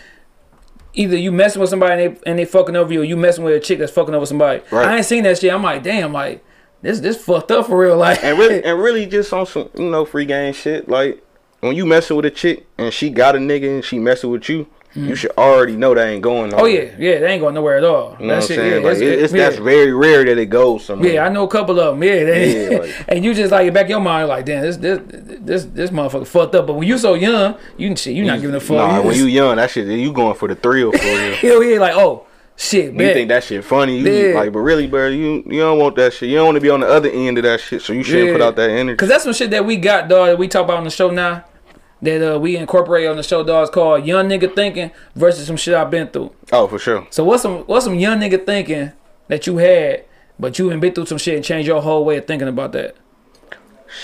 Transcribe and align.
either 0.94 1.16
you 1.16 1.32
messing 1.32 1.60
with 1.60 1.68
somebody 1.68 2.04
and 2.04 2.16
they, 2.16 2.20
and 2.30 2.38
they 2.38 2.44
fucking 2.44 2.76
over 2.76 2.92
you 2.92 3.00
or 3.00 3.04
you 3.04 3.16
messing 3.16 3.42
with 3.42 3.52
a 3.52 3.58
chick 3.58 3.80
that's 3.80 3.90
fucking 3.90 4.14
over 4.14 4.24
somebody 4.24 4.62
Right. 4.70 4.86
I 4.86 4.96
ain't 4.98 5.04
seen 5.04 5.24
that 5.24 5.38
shit 5.38 5.52
I'm 5.52 5.62
like 5.64 5.82
damn 5.82 6.12
like 6.12 6.44
this 6.82 7.00
this 7.00 7.22
fucked 7.24 7.50
up 7.50 7.66
for 7.66 7.78
real 7.78 7.96
like 7.96 8.22
And 8.22 8.38
really, 8.38 8.62
and 8.64 8.78
really, 8.80 9.06
just 9.06 9.32
on 9.32 9.46
some, 9.46 9.70
you 9.78 9.88
know, 9.90 10.04
free 10.04 10.24
game 10.26 10.52
shit. 10.52 10.88
Like 10.88 11.22
when 11.60 11.74
you 11.76 11.86
messing 11.86 12.16
with 12.16 12.26
a 12.26 12.30
chick 12.30 12.66
and 12.78 12.92
she 12.92 13.08
got 13.10 13.36
a 13.36 13.38
nigga 13.38 13.68
and 13.76 13.84
she 13.84 13.98
messing 13.98 14.30
with 14.30 14.48
you, 14.48 14.66
you 14.94 15.14
should 15.14 15.30
already 15.38 15.74
know 15.74 15.94
that 15.94 16.06
ain't 16.06 16.22
going. 16.22 16.50
Hmm. 16.50 16.58
oh 16.60 16.64
yeah 16.66 16.90
yeah 16.98 17.18
they 17.20 17.28
ain't 17.28 17.40
going 17.40 17.54
nowhere 17.54 17.78
at 17.78 17.84
all 17.84 18.14
You 18.20 18.26
know 18.26 18.34
that 18.34 18.34
what 18.34 18.34
I'm 18.34 18.40
shit 18.48 18.56
saying? 18.56 18.82
yeah, 18.82 18.88
like, 18.90 18.96
it- 18.98 19.02
it's, 19.22 19.32
yeah. 19.32 19.48
that's 19.48 19.56
very 19.58 19.90
rare 19.90 20.22
that 20.26 20.36
it 20.36 20.46
goes 20.50 20.84
somewhere. 20.84 21.12
Yeah, 21.14 21.24
I 21.24 21.30
know 21.30 21.44
a 21.44 21.48
couple 21.48 21.80
of 21.80 21.94
them. 21.94 22.02
Yeah, 22.02 22.24
they, 22.24 22.70
Yeah, 22.72 22.78
like- 22.80 23.04
and 23.08 23.24
you 23.24 23.32
just 23.32 23.52
like 23.52 23.72
back 23.72 23.84
in 23.86 23.90
your 23.92 24.00
mind 24.00 24.28
like, 24.28 24.44
damn, 24.44 24.60
this 24.62 24.76
this 24.76 25.00
this 25.06 25.64
this 25.64 25.90
motherfucker 25.90 26.26
fucked 26.26 26.54
up. 26.56 26.66
But 26.66 26.74
when 26.74 26.86
you 26.86 26.98
so 26.98 27.14
young, 27.14 27.54
you 27.78 27.96
shit, 27.96 28.14
you 28.14 28.24
not 28.26 28.40
giving 28.42 28.54
a 28.56 28.60
fuck. 28.60 28.76
Nah, 28.76 28.96
you 28.96 29.02
when 29.02 29.14
just- 29.14 29.20
you 29.20 29.26
young, 29.32 29.56
that 29.56 29.70
shit, 29.70 29.86
you 29.86 30.12
going 30.12 30.34
for 30.34 30.46
the 30.48 30.56
thrill 30.56 30.92
for 30.92 30.98
real. 30.98 31.34
hell 31.36 31.62
yeah, 31.62 31.78
like 31.78 31.94
oh 31.96 32.26
shit, 32.56 32.92
You 32.92 32.98
bet. 32.98 33.14
think 33.14 33.28
that 33.30 33.44
shit 33.44 33.64
funny, 33.64 33.98
you 33.98 34.10
Yeah. 34.10 34.34
like, 34.38 34.52
but 34.52 34.60
really, 34.60 34.86
bro, 34.86 35.08
you 35.08 35.42
you 35.46 35.60
don't 35.60 35.78
want 35.78 35.96
that 35.96 36.12
shit. 36.12 36.28
You 36.28 36.36
don't 36.36 36.46
want 36.46 36.56
to 36.56 36.60
be 36.60 36.70
on 36.70 36.80
the 36.80 36.88
other 36.88 37.08
end 37.10 37.38
of 37.38 37.44
that 37.44 37.60
shit, 37.60 37.82
so 37.82 37.92
you 37.92 38.02
shouldn't 38.02 38.26
Yeah. 38.28 38.32
put 38.32 38.42
out 38.42 38.56
that 38.56 38.70
energy. 38.70 38.96
Cause 38.96 39.08
that's 39.08 39.24
some 39.24 39.32
shit 39.32 39.50
that 39.50 39.64
we 39.64 39.76
got, 39.76 40.08
dog. 40.08 40.26
That 40.28 40.38
we 40.38 40.48
talk 40.48 40.64
about 40.64 40.78
on 40.78 40.84
the 40.84 40.90
show 40.90 41.10
now. 41.10 41.44
That 42.02 42.34
uh, 42.34 42.38
we 42.40 42.56
incorporate 42.56 43.06
on 43.06 43.16
the 43.16 43.22
show, 43.22 43.44
dog. 43.44 43.62
It's 43.68 43.74
called 43.74 44.04
young 44.04 44.28
nigga 44.28 44.54
thinking 44.54 44.90
versus 45.14 45.46
some 45.46 45.56
shit 45.56 45.74
I've 45.74 45.90
been 45.90 46.08
through. 46.08 46.32
Oh, 46.52 46.66
for 46.66 46.78
sure. 46.78 47.06
So 47.10 47.22
what's 47.24 47.42
some 47.42 47.58
what's 47.60 47.84
some 47.84 47.94
young 47.94 48.18
nigga 48.20 48.44
thinking 48.44 48.90
that 49.28 49.46
you 49.46 49.58
had, 49.58 50.04
but 50.38 50.58
you 50.58 50.68
been 50.78 50.92
through 50.92 51.06
some 51.06 51.18
shit 51.18 51.36
and 51.36 51.44
changed 51.44 51.68
your 51.68 51.80
whole 51.80 52.04
way 52.04 52.16
of 52.18 52.26
thinking 52.26 52.48
about 52.48 52.72
that. 52.72 52.96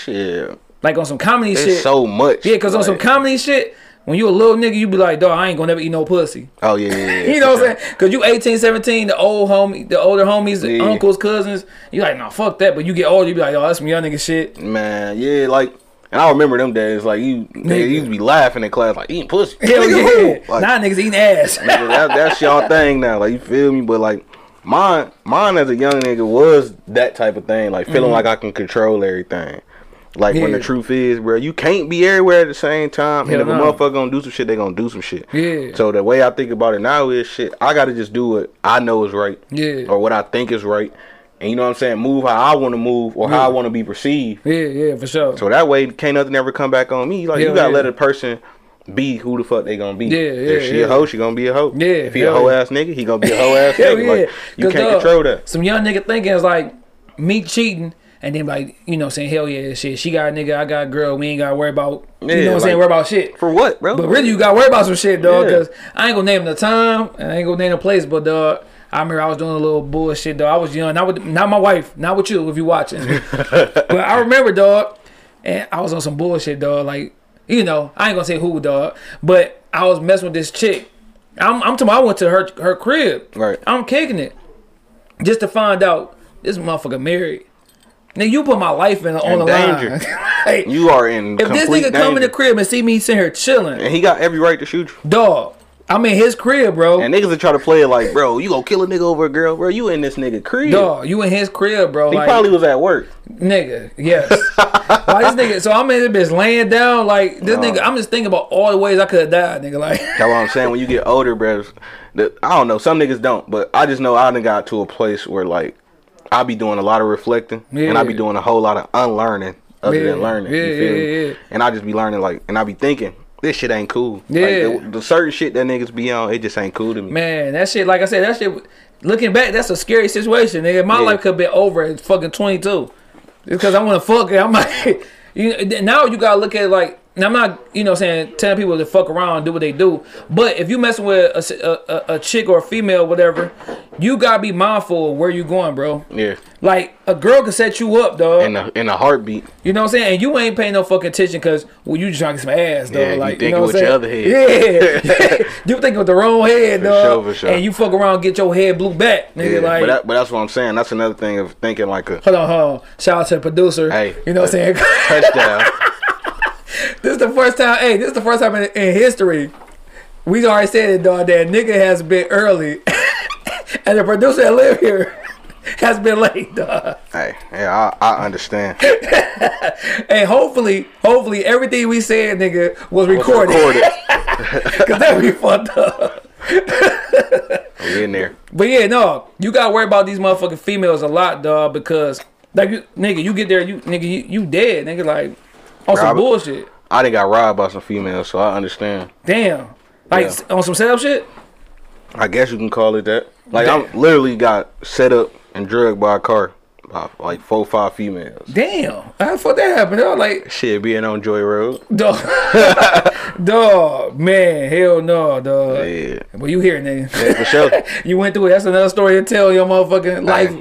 Shit, 0.03 0.57
Like 0.83 0.97
on 0.97 1.05
some 1.05 1.17
comedy 1.17 1.53
it's 1.53 1.63
shit. 1.63 1.83
so 1.83 2.05
much. 2.05 2.45
yeah, 2.45 2.57
cause 2.57 2.75
on 2.75 2.83
some 2.83 2.97
comedy 2.97 3.37
shit, 3.37 3.75
when 4.05 4.17
you 4.17 4.27
a 4.27 4.31
little 4.31 4.55
nigga, 4.55 4.75
you 4.75 4.87
be 4.87 4.97
like, 4.97 5.19
dog, 5.19 5.37
I 5.37 5.49
ain't 5.49 5.57
gonna 5.57 5.67
never 5.67 5.81
eat 5.81 5.89
no 5.89 6.05
pussy. 6.05 6.49
Oh 6.63 6.75
yeah, 6.75 6.95
yeah, 6.95 7.05
yeah. 7.05 7.33
You 7.33 7.39
know 7.39 7.53
what 7.53 7.69
I'm 7.69 7.77
saying? 7.77 7.95
Cause 7.97 8.11
you 8.11 8.23
18, 8.23 8.57
17, 8.57 9.07
the 9.07 9.17
old 9.17 9.49
homie, 9.49 9.87
the 9.87 9.99
older 9.99 10.25
homies, 10.25 10.61
the 10.61 10.71
Yeah. 10.71 10.83
uncles, 10.89 11.17
cousins, 11.17 11.65
you 11.91 12.01
like, 12.01 12.17
nah, 12.17 12.29
fuck 12.29 12.59
that. 12.59 12.75
But 12.75 12.85
you 12.85 12.93
get 12.93 13.05
older, 13.05 13.29
you 13.29 13.35
be 13.35 13.41
like, 13.41 13.53
oh, 13.55 13.61
that's 13.61 13.79
some 13.79 13.87
young 13.87 14.03
nigga 14.03 14.19
shit. 14.19 14.59
Man, 14.59 15.17
yeah, 15.17 15.47
like, 15.47 15.73
and 16.11 16.19
I 16.19 16.29
remember 16.29 16.57
them 16.57 16.73
days. 16.73 17.03
Like 17.03 17.21
you, 17.21 17.47
they 17.53 17.87
used 17.87 18.05
to 18.05 18.11
be 18.11 18.19
laughing 18.19 18.63
in 18.63 18.71
class, 18.71 18.95
like 18.95 19.11
eating 19.11 19.27
pussy. 19.27 19.57
Hell 19.61 19.83
Nigga, 19.83 20.39
yeah. 20.39 20.51
Like, 20.51 20.61
now 20.61 20.79
niggas 20.79 20.97
eating 20.97 21.15
ass. 21.15 21.57
nigga, 21.59 21.87
that, 21.87 22.07
that's 22.07 22.41
y'all 22.41 22.67
thing 22.67 22.99
now. 22.99 23.19
Like 23.19 23.33
you 23.33 23.39
feel 23.39 23.71
me? 23.71 23.81
But 23.81 23.99
like 23.99 24.25
mine, 24.63 25.11
mine 25.23 25.57
as 25.57 25.69
a 25.69 25.75
young 25.75 25.99
nigga 26.01 26.25
was 26.25 26.73
that 26.87 27.15
type 27.15 27.37
of 27.37 27.45
thing. 27.45 27.71
Like 27.71 27.85
feeling 27.85 28.03
mm-hmm. 28.03 28.13
like 28.13 28.25
I 28.25 28.35
can 28.35 28.53
control 28.53 29.03
everything. 29.03 29.61
Like 30.19 30.35
when 30.35 30.51
the. 30.51 30.59
Truth 30.59 30.91
is, 30.91 31.19
bro, 31.19 31.35
you 31.35 31.53
can't 31.53 31.89
be 31.89 32.05
everywhere 32.05 32.41
at 32.41 32.47
the 32.47 32.53
same 32.53 32.89
time. 32.89 33.27
Hell 33.27 33.39
and 33.39 33.49
if 33.49 33.55
no. 33.55 33.69
a 33.69 33.73
motherfucker 33.73 33.93
gonna 33.93 34.11
do 34.11 34.21
some 34.21 34.31
shit, 34.31 34.47
they 34.47 34.55
gonna 34.55 34.75
do 34.75 34.89
some 34.89 35.01
shit. 35.01 35.25
Yeah. 35.33 35.73
So 35.73 35.91
the 35.91 36.03
way 36.03 36.21
I 36.21 36.29
think 36.29 36.51
about 36.51 36.73
it 36.73 36.79
now 36.79 37.09
is 37.09 37.27
shit. 37.27 37.53
I 37.61 37.73
gotta 37.73 37.93
just 37.93 38.13
do 38.13 38.27
what 38.27 38.53
I 38.63 38.79
know 38.79 39.05
is 39.05 39.13
right. 39.13 39.41
Yeah. 39.49 39.85
Or 39.87 39.97
what 39.99 40.11
I 40.11 40.21
think 40.21 40.51
is 40.51 40.63
right. 40.63 40.93
And 41.39 41.49
you 41.49 41.55
know 41.55 41.63
what 41.63 41.69
I'm 41.69 41.75
saying? 41.75 41.97
Move 41.97 42.25
how 42.25 42.35
I 42.35 42.55
want 42.55 42.73
to 42.73 42.77
move 42.77 43.15
or 43.15 43.29
how 43.29 43.45
I 43.45 43.47
want 43.47 43.65
to 43.65 43.69
be 43.69 43.83
perceived. 43.83 44.45
yeah, 44.45 44.65
yeah, 44.65 44.95
for 44.97 45.07
sure. 45.07 45.37
So 45.37 45.47
that 45.49 45.67
way, 45.67 45.87
can't 45.87 46.15
nothing 46.15 46.35
ever 46.35 46.51
come 46.51 46.69
back 46.69 46.91
on 46.91 47.07
me. 47.07 47.27
Like 47.27 47.39
Hell 47.39 47.49
you 47.49 47.55
gotta 47.55 47.69
yeah. 47.69 47.75
let 47.75 47.85
a 47.85 47.93
person 47.93 48.39
be 48.93 49.17
who 49.17 49.37
the 49.37 49.43
fuck 49.43 49.65
they 49.65 49.77
gonna 49.77 49.97
be. 49.97 50.07
Yeah, 50.07 50.17
yeah. 50.17 50.31
If 50.31 50.63
she 50.63 50.79
yeah. 50.79 50.85
a 50.85 50.87
hoe, 50.89 51.05
she 51.05 51.17
gonna 51.17 51.35
be 51.35 51.47
a 51.47 51.53
hoe. 51.53 51.73
Yeah, 51.75 51.87
If 51.87 52.13
he 52.13 52.21
a 52.23 52.31
hoe 52.31 52.49
ass 52.49 52.69
nigga, 52.69 52.93
he 52.93 53.05
gonna 53.05 53.19
be 53.19 53.31
a 53.31 53.37
hoe 53.37 53.55
ass 53.55 53.75
nigga. 53.75 54.05
yeah. 54.05 54.11
Like 54.11 54.29
you 54.57 54.69
can't 54.69 54.91
dog, 54.91 55.01
control 55.01 55.23
that. 55.23 55.47
Some 55.47 55.63
young 55.63 55.83
nigga 55.83 56.05
thinking 56.05 56.33
is 56.33 56.43
like 56.43 56.73
me 57.17 57.41
cheating 57.41 57.93
and 58.21 58.35
then 58.35 58.45
like, 58.45 58.79
you 58.85 58.97
know, 58.97 59.09
saying, 59.09 59.29
hell 59.29 59.47
yeah, 59.47 59.73
shit. 59.73 59.97
She 59.97 60.11
got 60.11 60.29
a 60.29 60.31
nigga, 60.31 60.57
I 60.57 60.65
got 60.65 60.87
a 60.87 60.89
girl. 60.89 61.17
We 61.17 61.27
ain't 61.27 61.39
gotta 61.39 61.55
worry 61.55 61.69
about, 61.69 62.07
you 62.21 62.27
Yeah, 62.27 62.35
know 62.35 62.47
what 62.47 62.55
I'm 62.55 62.59
saying, 62.61 62.77
worry 62.77 62.85
about 62.85 63.07
shit. 63.07 63.37
For 63.37 63.51
what, 63.51 63.79
bro? 63.79 63.95
But 63.95 64.09
really, 64.09 64.27
you 64.27 64.37
gotta 64.37 64.55
worry 64.55 64.67
about 64.67 64.85
some 64.85 64.95
shit, 64.95 65.21
dog. 65.21 65.45
Yeah. 65.45 65.57
Cause 65.57 65.69
I 65.95 66.07
ain't 66.07 66.15
gonna 66.15 66.25
name 66.25 66.45
the 66.45 66.55
time, 66.55 67.09
and 67.17 67.31
I 67.31 67.37
ain't 67.37 67.45
gonna 67.45 67.57
name 67.57 67.71
the 67.71 67.77
place, 67.77 68.05
but 68.05 68.25
dog, 68.25 68.65
I 68.91 68.99
remember 68.99 69.21
I 69.21 69.27
was 69.27 69.37
doing 69.37 69.51
a 69.51 69.57
little 69.57 69.81
bullshit, 69.81 70.37
dog. 70.37 70.47
I 70.47 70.57
was 70.57 70.75
young, 70.75 70.93
not 70.95 71.07
with, 71.07 71.23
not 71.23 71.47
my 71.47 71.57
wife, 71.57 71.95
not 71.95 72.17
with 72.17 72.29
you 72.29 72.49
if 72.49 72.57
you 72.57 72.65
watching. 72.65 73.05
but 73.31 73.91
I 73.91 74.19
remember, 74.19 74.51
dog, 74.51 74.97
and 75.43 75.67
I 75.71 75.79
was 75.79 75.93
on 75.93 76.01
some 76.01 76.17
bullshit, 76.17 76.59
dog. 76.59 76.85
Like, 76.85 77.15
you 77.47 77.63
know, 77.63 77.91
I 77.95 78.09
ain't 78.09 78.15
gonna 78.15 78.25
say 78.25 78.39
who, 78.39 78.59
dog, 78.59 78.97
but 79.23 79.63
I 79.73 79.85
was 79.85 79.99
messing 80.01 80.25
with 80.25 80.33
this 80.33 80.51
chick. 80.51 80.91
I'm, 81.37 81.63
I'm 81.63 81.77
talking. 81.77 81.89
I 81.89 81.99
went 81.99 82.17
to 82.17 82.29
her 82.29 82.49
her 82.57 82.75
crib. 82.75 83.35
Right. 83.37 83.59
I'm 83.65 83.85
kicking 83.85 84.19
it, 84.19 84.35
just 85.23 85.39
to 85.39 85.47
find 85.47 85.81
out 85.83 86.17
this 86.41 86.57
motherfucker 86.57 86.99
married. 86.99 87.45
Nigga, 88.15 88.31
you 88.31 88.43
put 88.43 88.59
my 88.59 88.69
life 88.71 89.05
in 89.05 89.15
on 89.15 89.31
In 89.31 89.39
the 89.39 89.45
danger. 89.45 89.89
line. 89.91 90.01
Like, 90.45 90.67
you 90.67 90.89
are 90.89 91.07
in 91.07 91.39
if 91.39 91.49
this 91.49 91.69
nigga 91.69 91.91
come 91.91 92.15
in 92.15 92.21
the 92.21 92.29
crib 92.29 92.57
and 92.57 92.65
see 92.65 92.81
me 92.81 92.97
sitting 92.99 93.19
here 93.21 93.29
chilling, 93.29 93.79
and 93.81 93.93
he 93.93 93.99
got 93.99 94.21
every 94.21 94.39
right 94.39 94.57
to 94.57 94.65
shoot 94.65 94.87
you. 94.87 95.09
Dog, 95.09 95.53
I'm 95.89 96.05
in 96.05 96.15
his 96.15 96.33
crib, 96.33 96.75
bro. 96.75 97.01
And 97.01 97.13
niggas 97.13 97.31
are 97.31 97.37
try 97.37 97.51
to 97.51 97.59
play 97.59 97.81
it 97.81 97.87
like, 97.87 98.13
bro, 98.13 98.37
you 98.37 98.49
gonna 98.49 98.63
kill 98.63 98.83
a 98.83 98.87
nigga 98.87 99.01
over 99.01 99.25
a 99.25 99.29
girl, 99.29 99.57
bro. 99.57 99.67
You 99.67 99.89
in 99.89 100.01
this 100.01 100.15
nigga 100.15 100.43
crib. 100.43 100.71
Dog, 100.71 101.09
you 101.09 101.21
in 101.23 101.29
his 101.29 101.49
crib, 101.49 101.91
bro. 101.91 102.11
He 102.11 102.17
like, 102.17 102.27
probably 102.27 102.51
was 102.51 102.63
at 102.63 102.79
work. 102.79 103.09
nigga, 103.29 103.91
yes. 103.97 104.29
like 104.57 105.35
this 105.35 105.35
nigga, 105.35 105.61
so 105.61 105.71
I'm 105.71 105.89
in 105.91 106.11
this 106.11 106.29
bitch 106.29 106.35
laying 106.35 106.69
down, 106.69 107.05
like 107.07 107.39
this 107.39 107.57
nigga. 107.57 107.81
I'm 107.83 107.97
just 107.97 108.09
thinking 108.09 108.27
about 108.27 108.47
all 108.51 108.71
the 108.71 108.77
ways 108.77 108.99
I 108.99 109.07
could 109.07 109.19
have 109.21 109.31
died, 109.31 109.63
nigga. 109.63 109.79
Like, 109.79 109.99
That's 109.99 110.19
what 110.21 110.33
I'm 110.33 110.47
saying. 110.49 110.69
When 110.69 110.79
you 110.79 110.85
get 110.87 111.07
older, 111.07 111.33
bro, 111.33 111.63
the, 112.13 112.33
I 112.43 112.55
don't 112.55 112.67
know. 112.67 112.77
Some 112.77 112.99
niggas 112.99 113.21
don't, 113.21 113.49
but 113.49 113.69
I 113.73 113.85
just 113.87 113.99
know 113.99 114.15
I 114.15 114.29
done 114.31 114.41
got 114.43 114.67
to 114.67 114.81
a 114.81 114.85
place 114.85 115.25
where 115.27 115.45
like 115.45 115.75
I 116.31 116.43
be 116.43 116.55
doing 116.55 116.79
a 116.79 116.81
lot 116.81 117.01
of 117.01 117.07
reflecting, 117.07 117.65
and 117.71 117.97
I 117.97 118.03
be 118.03 118.13
doing 118.13 118.35
a 118.35 118.41
whole 118.41 118.61
lot 118.61 118.77
of 118.77 118.87
unlearning 118.93 119.55
other 119.81 119.97
Yeah, 119.97 120.11
than 120.11 120.21
learning. 120.21 120.53
yeah, 120.53 120.63
you 120.63 120.77
feel 120.77 120.95
yeah, 120.95 121.03
me? 121.23 121.27
yeah. 121.29 121.33
And 121.51 121.63
I 121.63 121.71
just 121.71 121.85
be 121.85 121.93
learning 121.93 122.19
like, 122.21 122.43
and 122.47 122.57
I 122.59 122.63
be 122.63 122.73
thinking 122.73 123.15
this 123.41 123.55
shit 123.55 123.71
ain't 123.71 123.89
cool. 123.89 124.21
Yeah. 124.29 124.41
like, 124.41 124.83
the, 124.83 124.89
the 124.91 125.01
certain 125.01 125.31
shit 125.31 125.53
that 125.53 125.65
niggas 125.65 125.95
be 125.95 126.11
on, 126.11 126.33
it 126.33 126.41
just 126.41 126.57
ain't 126.57 126.73
cool 126.73 126.93
to 126.93 127.01
me. 127.01 127.09
man, 127.11 127.53
that 127.53 127.69
shit, 127.69 127.87
like 127.87 128.01
I 128.01 128.05
said, 128.05 128.23
that 128.23 128.37
shit. 128.37 128.65
Looking 129.01 129.31
back, 129.31 129.53
that's 129.53 129.69
a 129.69 129.77
scary 129.77 130.09
situation, 130.09 130.63
nigga. 130.65 130.85
My 130.85 130.99
Yeah. 130.99 131.05
life 131.05 131.21
could 131.21 131.37
be 131.37 131.47
over 131.47 131.83
at 131.83 132.01
fucking 132.01 132.31
22. 132.31 132.91
Because 133.45 133.73
I 133.73 133.81
want 133.81 134.01
to 134.01 134.05
fuck 134.05 134.29
it. 134.31 134.37
I'm 134.37 134.51
like, 134.51 135.07
you 135.33 135.65
now 135.81 136.03
you 136.05 136.17
gotta 136.17 136.39
look 136.39 136.53
at 136.55 136.65
it 136.65 136.67
like 136.67 136.99
and 137.19 137.25
I'm 137.25 137.33
not, 137.33 137.59
you 137.73 137.83
know, 137.83 137.91
what 137.91 137.97
I'm 137.97 138.27
saying 138.27 138.37
telling 138.37 138.57
people 138.57 138.77
to 138.77 138.85
fuck 138.85 139.09
around 139.09 139.35
and 139.37 139.45
do 139.45 139.51
what 139.51 139.59
they 139.59 139.73
do. 139.73 140.05
But 140.29 140.57
if 140.57 140.69
you 140.69 140.77
messing 140.77 141.03
with 141.03 141.35
a, 141.35 142.11
a, 142.11 142.15
a, 142.15 142.19
chick 142.19 142.47
or 142.47 142.59
a 142.59 142.61
female, 142.61 143.05
whatever, 143.05 143.51
you 143.99 144.15
gotta 144.15 144.41
be 144.41 144.53
mindful 144.53 145.11
of 145.11 145.17
where 145.17 145.29
you 145.29 145.43
going, 145.43 145.75
bro. 145.75 146.05
Yeah. 146.09 146.35
Like 146.61 146.97
a 147.07 147.15
girl 147.15 147.43
can 147.43 147.51
set 147.51 147.81
you 147.81 147.97
up, 147.97 148.17
dog. 148.17 148.43
In 148.43 148.55
a 148.55 148.71
in 148.73 148.87
a 148.87 148.95
heartbeat. 148.95 149.43
You 149.65 149.73
know 149.73 149.81
what 149.81 149.87
I'm 149.87 149.91
saying? 149.91 150.13
And 150.13 150.21
you 150.21 150.37
ain't 150.37 150.55
paying 150.55 150.71
no 150.73 150.83
fucking 150.83 151.09
attention 151.09 151.41
because 151.41 151.65
well, 151.83 151.97
you 151.97 152.07
just 152.07 152.19
trying 152.19 152.37
to 152.37 152.45
get 152.45 152.49
some 152.49 152.57
ass, 152.57 152.89
dog. 152.89 153.01
Yeah, 153.01 153.13
you 153.13 153.19
like 153.19 153.33
you 153.33 153.39
thinking 153.39 153.55
know 153.55 153.61
what 153.61 153.73
with 153.73 153.75
I'm 153.75 154.01
your 154.01 154.01
saying? 154.01 155.03
other 155.03 155.39
Yeah, 155.39 155.49
you 155.65 155.81
thinking 155.81 155.97
with 155.97 156.07
the 156.07 156.15
wrong 156.15 156.47
head, 156.47 156.83
dog. 156.83 157.05
sure, 157.05 157.23
for 157.23 157.33
sure. 157.37 157.49
And 157.49 157.61
you 157.61 157.73
fuck 157.73 157.91
around, 157.91 158.21
get 158.21 158.37
your 158.37 158.55
head 158.55 158.77
blew 158.77 158.93
back, 158.93 159.33
nigga. 159.35 159.55
Yeah. 159.55 159.67
like, 159.67 159.81
but 159.81 159.87
that, 159.87 160.07
but 160.07 160.13
that's 160.13 160.31
what 160.31 160.39
I'm 160.39 160.47
saying. 160.47 160.75
That's 160.75 160.93
another 160.93 161.15
thing 161.15 161.39
of 161.39 161.51
thinking 161.53 161.87
like 161.87 162.09
a 162.09 162.21
hold 162.21 162.35
on, 162.37 162.47
hold 162.47 162.79
on. 162.79 162.87
Shout 162.97 163.17
out 163.21 163.27
to 163.27 163.35
the 163.35 163.41
producer. 163.41 163.91
Hey, 163.91 164.15
you 164.25 164.31
know 164.31 164.41
what 164.41 164.53
I'm 164.55 164.75
saying? 164.75 164.75
touchdown. 165.07 165.65
this 167.01 167.13
is 167.13 167.17
the 167.17 167.29
first 167.29 167.57
time. 167.57 167.79
Hey, 167.79 167.97
this 167.97 168.09
is 168.09 168.13
the 168.13 168.21
first 168.21 168.41
time 168.41 168.55
in, 168.55 168.63
in 168.75 168.93
history. 168.93 169.51
We 170.25 170.45
already 170.45 170.67
said 170.67 170.89
it, 170.89 171.03
dog. 171.03 171.27
That 171.27 171.47
nigga 171.47 171.73
has 171.73 172.03
been 172.03 172.27
early, 172.27 172.81
and 173.85 173.97
the 173.97 174.03
producer 174.03 174.41
that 174.43 174.53
live 174.53 174.79
here 174.79 175.17
has 175.79 175.99
been 175.99 176.19
late, 176.19 176.53
dog. 176.55 176.97
hey, 177.11 177.35
yeah, 177.51 177.93
I, 178.01 178.13
I 178.13 178.25
understand. 178.25 178.77
And 180.09 180.27
hopefully, 180.27 180.87
hopefully 181.01 181.45
everything 181.45 181.87
we 181.87 182.01
said, 182.01 182.39
nigga, 182.39 182.75
was 182.91 183.07
recorded. 183.07 183.55
Recorded. 183.55 183.83
Cause 184.87 184.99
that 184.99 185.21
be 185.21 185.31
fucked 185.31 185.69
up. 185.77 186.27
We 187.79 188.03
in 188.03 188.11
there. 188.11 188.35
But 188.51 188.69
yeah, 188.69 188.87
no, 188.87 189.27
you 189.39 189.51
gotta 189.51 189.73
worry 189.73 189.85
about 189.85 190.05
these 190.05 190.19
motherfucking 190.19 190.59
females 190.59 191.01
a 191.01 191.07
lot, 191.07 191.43
dog. 191.43 191.73
Because 191.73 192.21
like, 192.53 192.69
you, 192.69 192.83
nigga, 192.97 193.23
you 193.23 193.33
get 193.33 193.47
there, 193.47 193.61
you 193.61 193.79
nigga, 193.81 194.03
you, 194.03 194.25
you 194.27 194.45
dead, 194.45 194.85
nigga. 194.87 195.05
Like 195.05 195.37
on 195.91 195.97
some 195.97 196.15
bullshit. 196.17 196.67
I 196.91 197.03
didn't 197.03 197.13
got 197.13 197.29
robbed 197.29 197.57
by 197.57 197.67
some 197.69 197.81
females, 197.81 198.27
so 198.29 198.39
I 198.39 198.55
understand. 198.55 199.11
Damn. 199.25 199.67
Like 200.09 200.25
Yeah. 200.27 200.55
on 200.55 200.63
some 200.63 200.73
setup 200.75 200.99
shit. 200.99 201.25
I 202.15 202.27
guess 202.27 202.51
you 202.51 202.57
can 202.57 202.69
call 202.69 202.95
it 202.95 203.05
that. 203.05 203.27
Like 203.51 203.67
I'm 203.67 203.91
literally 203.99 204.35
got 204.35 204.69
set 204.83 205.13
up 205.13 205.31
and 205.53 205.67
drugged 205.67 205.99
by 205.99 206.15
a 206.15 206.19
car 206.19 206.51
by 206.91 207.07
like 207.19 207.41
four, 207.41 207.63
five 207.65 207.93
females. 207.93 208.47
Damn. 208.51 209.03
How 209.19 209.33
the 209.33 209.37
fuck 209.37 209.55
that 209.57 209.77
happened? 209.77 210.01
Dog? 210.01 210.17
Like, 210.17 210.49
Shit, 210.49 210.81
being 210.81 211.05
on 211.05 211.21
Joy 211.21 211.41
Road. 211.41 211.81
dog, 211.95 212.15
dog, 213.43 214.19
man, 214.19 214.69
hell 214.71 215.01
no, 215.01 215.39
dog. 215.39 215.85
Yeah, 215.87 216.19
Well, 216.33 216.49
you 216.49 216.59
here, 216.59 216.81
nigga? 216.81 217.11
yeah 217.13 217.33
for 217.33 217.45
sure. 217.45 217.71
you 218.05 218.17
went 218.17 218.33
through 218.33 218.47
it. 218.47 218.49
That's 218.49 218.65
another 218.65 218.89
story 218.89 219.13
to 219.15 219.23
tell 219.23 219.53
your 219.53 219.67
motherfucking 219.67 220.25
life. 220.25 220.55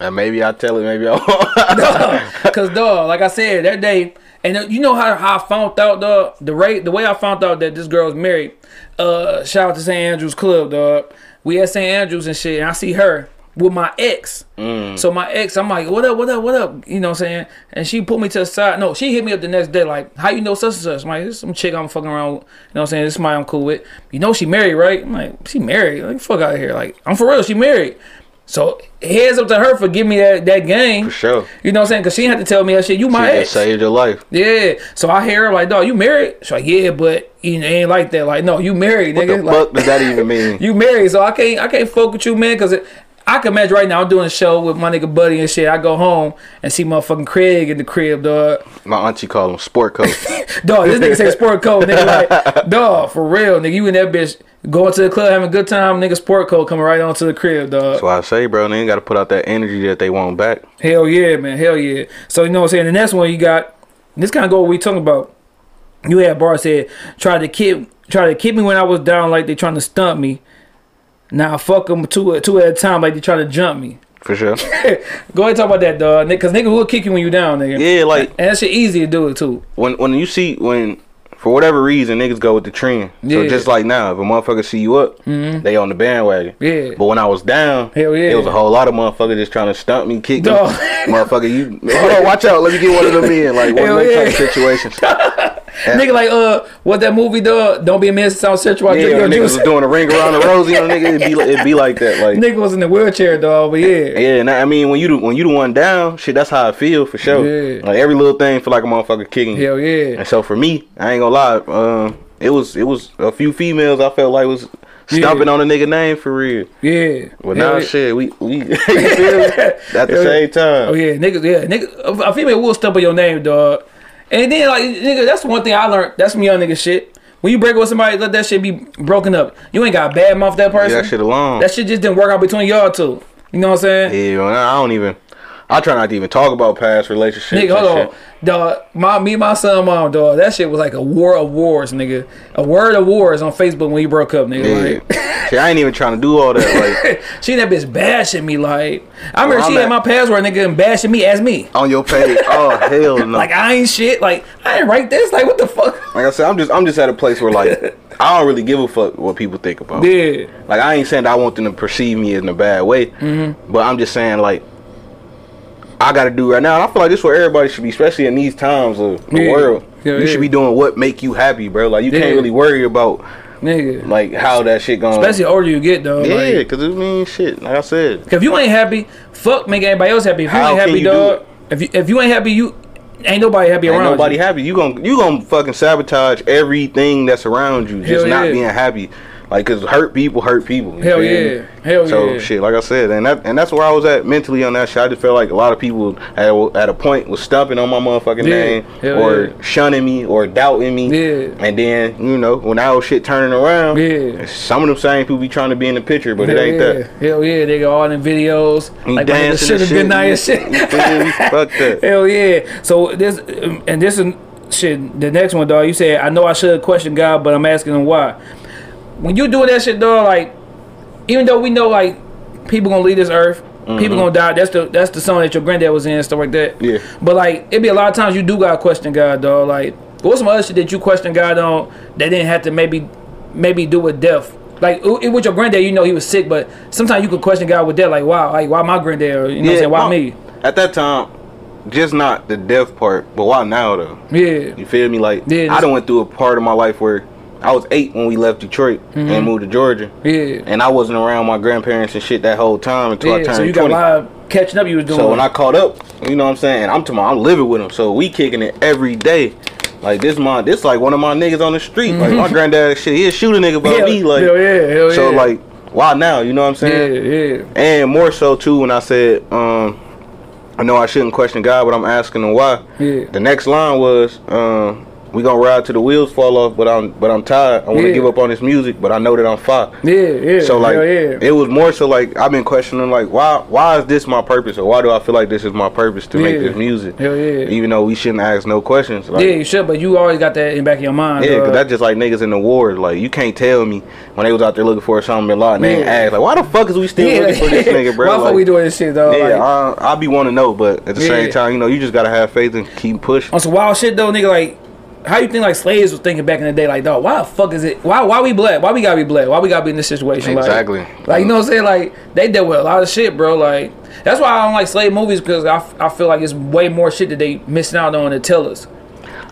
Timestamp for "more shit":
316.88-317.28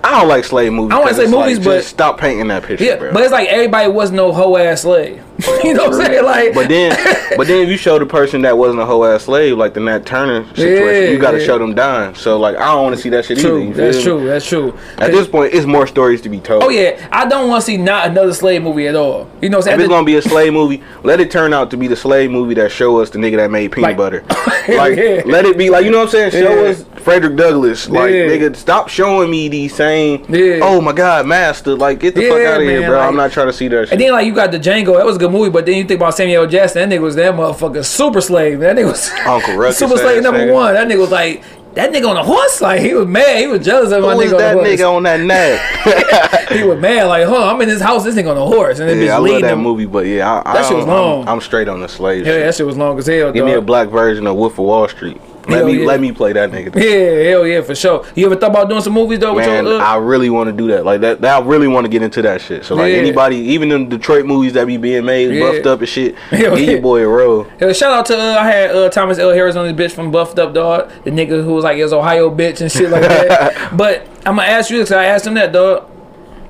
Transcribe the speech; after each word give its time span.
I 0.04 0.10
don't 0.20 0.28
like 0.28 0.44
slave 0.44 0.72
movies. 0.72 0.92
I 0.92 0.96
don't 0.96 1.06
like 1.06 1.16
'cause 1.16 1.16
slave 1.16 1.28
it's 1.28 1.36
movies, 1.36 1.56
just 1.58 1.66
but- 1.66 1.84
stop 1.84 2.18
painting 2.20 2.48
that 2.48 2.62
picture, 2.62 2.84
Yeah, 2.84 2.96
bro. 2.96 3.12
but 3.12 3.22
it's 3.22 3.32
like 3.32 3.48
everybody 3.48 3.90
was 3.90 4.10
no 4.10 4.32
hoe 4.32 4.56
ass 4.56 4.82
slave. 4.82 5.22
you 5.64 5.74
know 5.74 5.88
what 5.88 5.94
I'm 6.00 6.06
saying? 6.06 6.24
Like, 6.24 6.54
But 6.54 6.68
then, 6.68 6.96
but 7.36 7.48
then 7.48 7.62
if 7.64 7.68
you 7.68 7.76
show 7.76 7.98
the 7.98 8.06
person 8.06 8.42
that 8.42 8.56
wasn't 8.56 8.80
a 8.80 8.86
whole 8.86 9.04
ass 9.04 9.24
slave, 9.24 9.56
like 9.58 9.74
the 9.74 9.80
Nat 9.80 10.06
Turner 10.06 10.44
situation, 10.54 11.02
Yeah, 11.02 11.08
you 11.10 11.18
got 11.18 11.32
to 11.32 11.40
yeah. 11.40 11.46
show 11.46 11.58
them 11.58 11.74
dying. 11.74 12.14
So 12.14 12.38
like, 12.38 12.56
I 12.56 12.66
don't 12.66 12.84
want 12.84 12.94
to 12.96 13.02
see 13.02 13.08
that 13.08 13.24
shit 13.24 13.38
either. 13.38 13.48
true. 13.48 13.64
Feel 13.74 13.84
That's 13.84 13.96
me? 13.96 14.02
true. 14.04 14.26
That's 14.26 14.46
true. 14.46 14.78
At 14.98 15.10
this 15.10 15.26
point, 15.26 15.52
it's 15.52 15.66
more 15.66 15.88
stories 15.88 16.20
to 16.22 16.28
be 16.28 16.38
told. 16.38 16.62
Oh 16.62 16.68
yeah, 16.68 17.08
I 17.10 17.26
don't 17.26 17.48
want 17.48 17.62
to 17.62 17.66
see 17.66 17.76
not 17.78 18.06
another 18.06 18.32
slave 18.32 18.62
movie 18.62 18.86
at 18.86 18.94
all. 18.94 19.28
You 19.40 19.48
know 19.48 19.58
what 19.58 19.66
I'm 19.66 19.74
If 19.74 19.80
it's 19.80 19.88
gonna 19.88 20.06
be 20.06 20.14
a 20.16 20.22
slave 20.22 20.52
movie, 20.52 20.84
let 21.02 21.18
it 21.18 21.32
turn 21.32 21.52
out 21.52 21.70
to 21.72 21.76
be 21.76 21.88
the 21.88 21.96
slave 21.96 22.30
movie 22.30 22.54
that 22.54 22.70
show 22.70 23.00
us 23.00 23.10
the 23.10 23.18
nigga 23.18 23.36
that 23.38 23.50
made 23.50 23.72
peanut 23.72 23.90
Like- 23.90 23.96
butter. 23.96 24.22
Like, 24.66 24.96
yeah. 24.96 25.20
let 25.26 25.44
it 25.44 25.58
be 25.58 25.68
like 25.68 25.84
you 25.84 25.90
know 25.90 25.98
what 25.98 26.14
I'm 26.14 26.30
saying. 26.30 26.30
Show 26.30 26.64
us 26.64 26.84
Frederick 27.04 27.36
Douglass. 27.36 27.88
Like, 27.88 28.10
Yeah. 28.12 28.26
nigga, 28.26 28.56
stop 28.56 28.88
showing 28.88 29.30
me 29.30 29.48
these 29.48 29.74
same. 29.74 30.24
Yeah. 30.28 30.60
Oh 30.62 30.80
my 30.80 30.92
God, 30.92 31.26
master! 31.26 31.74
Like, 31.74 32.00
get 32.00 32.14
the 32.14 32.28
fuck 32.28 32.40
out 32.40 32.60
of 32.62 32.66
here, 32.66 32.88
bro. 32.88 32.98
like- 32.98 33.08
I'm 33.08 33.16
not 33.16 33.30
trying 33.30 33.46
to 33.48 33.52
see 33.52 33.68
that 33.68 33.84
shit. 33.88 33.92
And 33.92 34.00
then 34.00 34.12
like 34.12 34.26
you 34.26 34.34
got 34.34 34.50
the 34.52 34.58
Django, 34.58 34.96
that 34.96 35.04
was 35.06 35.16
a 35.16 35.18
good 35.18 35.30
movie. 35.30 35.50
But 35.50 35.66
then 35.66 35.76
you 35.76 35.84
think 35.84 36.00
about 36.00 36.14
Samuel 36.16 36.46
Jackson, 36.46 36.88
that 36.88 36.94
nigga 36.98 37.02
was 37.02 37.14
that 37.16 37.34
motherfucker 37.34 37.84
super 37.84 38.20
slave. 38.20 38.60
That 38.60 38.74
nigga 38.76 38.86
was 38.86 39.10
Uncle 39.26 39.54
Ruckus 39.56 39.78
super 39.78 39.96
slave 39.98 40.22
number 40.22 40.40
nigga. 40.46 40.52
one. 40.54 40.74
That 40.74 40.88
nigga 40.88 40.98
was 41.00 41.10
like 41.10 41.42
that 41.74 41.92
nigga 41.92 42.08
on 42.08 42.16
a 42.16 42.24
horse. 42.24 42.60
Like 42.60 42.80
he 42.80 42.94
was 42.94 43.06
mad. 43.06 43.38
He 43.38 43.46
was 43.48 43.64
jealous 43.64 43.92
of 43.92 44.02
my 44.02 44.14
Who 44.14 44.20
is 44.20 44.32
nigga 44.32 44.38
that 44.38 44.56
on 44.56 44.64
nigga 44.64 44.96
on 44.96 45.02
that 45.02 45.20
neck? 45.20 46.40
He 46.54 46.62
was 46.62 46.78
mad. 46.78 47.04
Like 47.08 47.26
huh, 47.26 47.50
I'm 47.50 47.60
in 47.62 47.68
this 47.68 47.80
house. 47.82 48.04
This 48.04 48.14
nigga 48.14 48.30
on 48.30 48.36
a 48.36 48.44
horse, 48.46 48.78
and 48.78 48.88
then 48.88 49.00
yeah, 49.00 49.16
I 49.16 49.18
love 49.18 49.40
that 49.42 49.52
him. 49.54 49.60
movie, 49.60 49.86
but 49.86 50.06
yeah, 50.06 50.40
I, 50.44 50.50
I 50.50 50.54
That 50.54 50.66
shit 50.68 50.76
was 50.76 50.86
long. 50.86 51.22
I'm, 51.22 51.28
I'm 51.34 51.40
straight 51.40 51.68
on 51.68 51.80
the 51.80 51.88
slave. 51.88 52.24
Yeah, 52.26 52.32
shit. 52.34 52.44
that 52.46 52.54
shit 52.54 52.66
was 52.66 52.76
long 52.76 52.98
as 52.98 53.06
hell. 53.06 53.32
Give 53.32 53.44
me 53.44 53.52
a 53.54 53.60
black 53.60 53.88
version 53.88 54.26
of 54.26 54.36
Wolf 54.36 54.52
of 54.52 54.58
Wall 54.66 54.86
Street. 54.88 55.20
Let 55.46 55.58
Hell 55.58 55.66
me 55.66 55.80
yeah. 55.80 55.86
let 55.86 56.00
me 56.00 56.10
play 56.12 56.32
that 56.32 56.50
nigga. 56.50 56.74
Yeah, 56.74 57.30
hell 57.30 57.46
yeah, 57.46 57.60
for 57.60 57.74
sure. 57.74 58.06
You 58.14 58.26
ever 58.26 58.36
thought 58.36 58.50
about 58.50 58.68
doing 58.68 58.80
some 58.80 58.94
movies 58.94 59.18
though? 59.18 59.34
With 59.34 59.46
Man, 59.46 59.64
your, 59.66 59.80
uh, 59.80 59.84
I 59.84 59.96
really 59.98 60.30
want 60.30 60.48
to 60.48 60.52
do 60.56 60.68
that. 60.68 60.84
Like 60.84 61.02
that, 61.02 61.20
that 61.20 61.42
I 61.42 61.44
really 61.46 61.68
want 61.68 61.84
to 61.84 61.88
get 61.90 62.02
into 62.02 62.22
that 62.22 62.40
shit. 62.40 62.64
So 62.64 62.74
like 62.74 62.92
Yeah. 62.92 62.98
anybody, 62.98 63.36
even 63.36 63.70
in 63.70 63.88
Detroit 63.88 64.24
movies 64.24 64.54
that 64.54 64.66
be 64.66 64.76
being 64.78 65.04
made, 65.04 65.34
Yeah. 65.34 65.40
buffed 65.52 65.66
up 65.66 65.80
and 65.80 65.88
shit, 65.88 66.16
Hell 66.30 66.56
give 66.56 66.60
yeah. 66.64 66.70
your 66.72 66.80
boy 66.80 67.02
a 67.02 67.08
role. 67.08 67.46
Shout 67.72 67.82
out 67.92 68.06
to 68.06 68.16
uh, 68.18 68.38
I 68.40 68.46
had 68.46 68.70
uh, 68.70 68.88
Thomas 68.90 69.18
L. 69.18 69.30
Harris 69.32 69.54
on 69.56 69.66
this 69.74 69.92
bitch 69.92 69.94
from 69.94 70.10
Buffed 70.10 70.38
Up 70.38 70.54
Dog, 70.54 70.90
the 71.04 71.10
nigga 71.10 71.44
who 71.44 71.52
was 71.54 71.64
like 71.64 71.76
his 71.76 71.92
Ohio 71.92 72.30
bitch 72.34 72.60
and 72.60 72.72
shit 72.72 72.88
like 72.90 73.02
that. 73.02 73.72
but 73.76 74.06
I'm 74.26 74.36
gonna 74.36 74.42
ask 74.48 74.70
you 74.70 74.78
this. 74.78 74.88
'cause 74.88 74.96
I 74.96 75.04
asked 75.06 75.26
him 75.26 75.34
that 75.34 75.52
dog. 75.52 75.90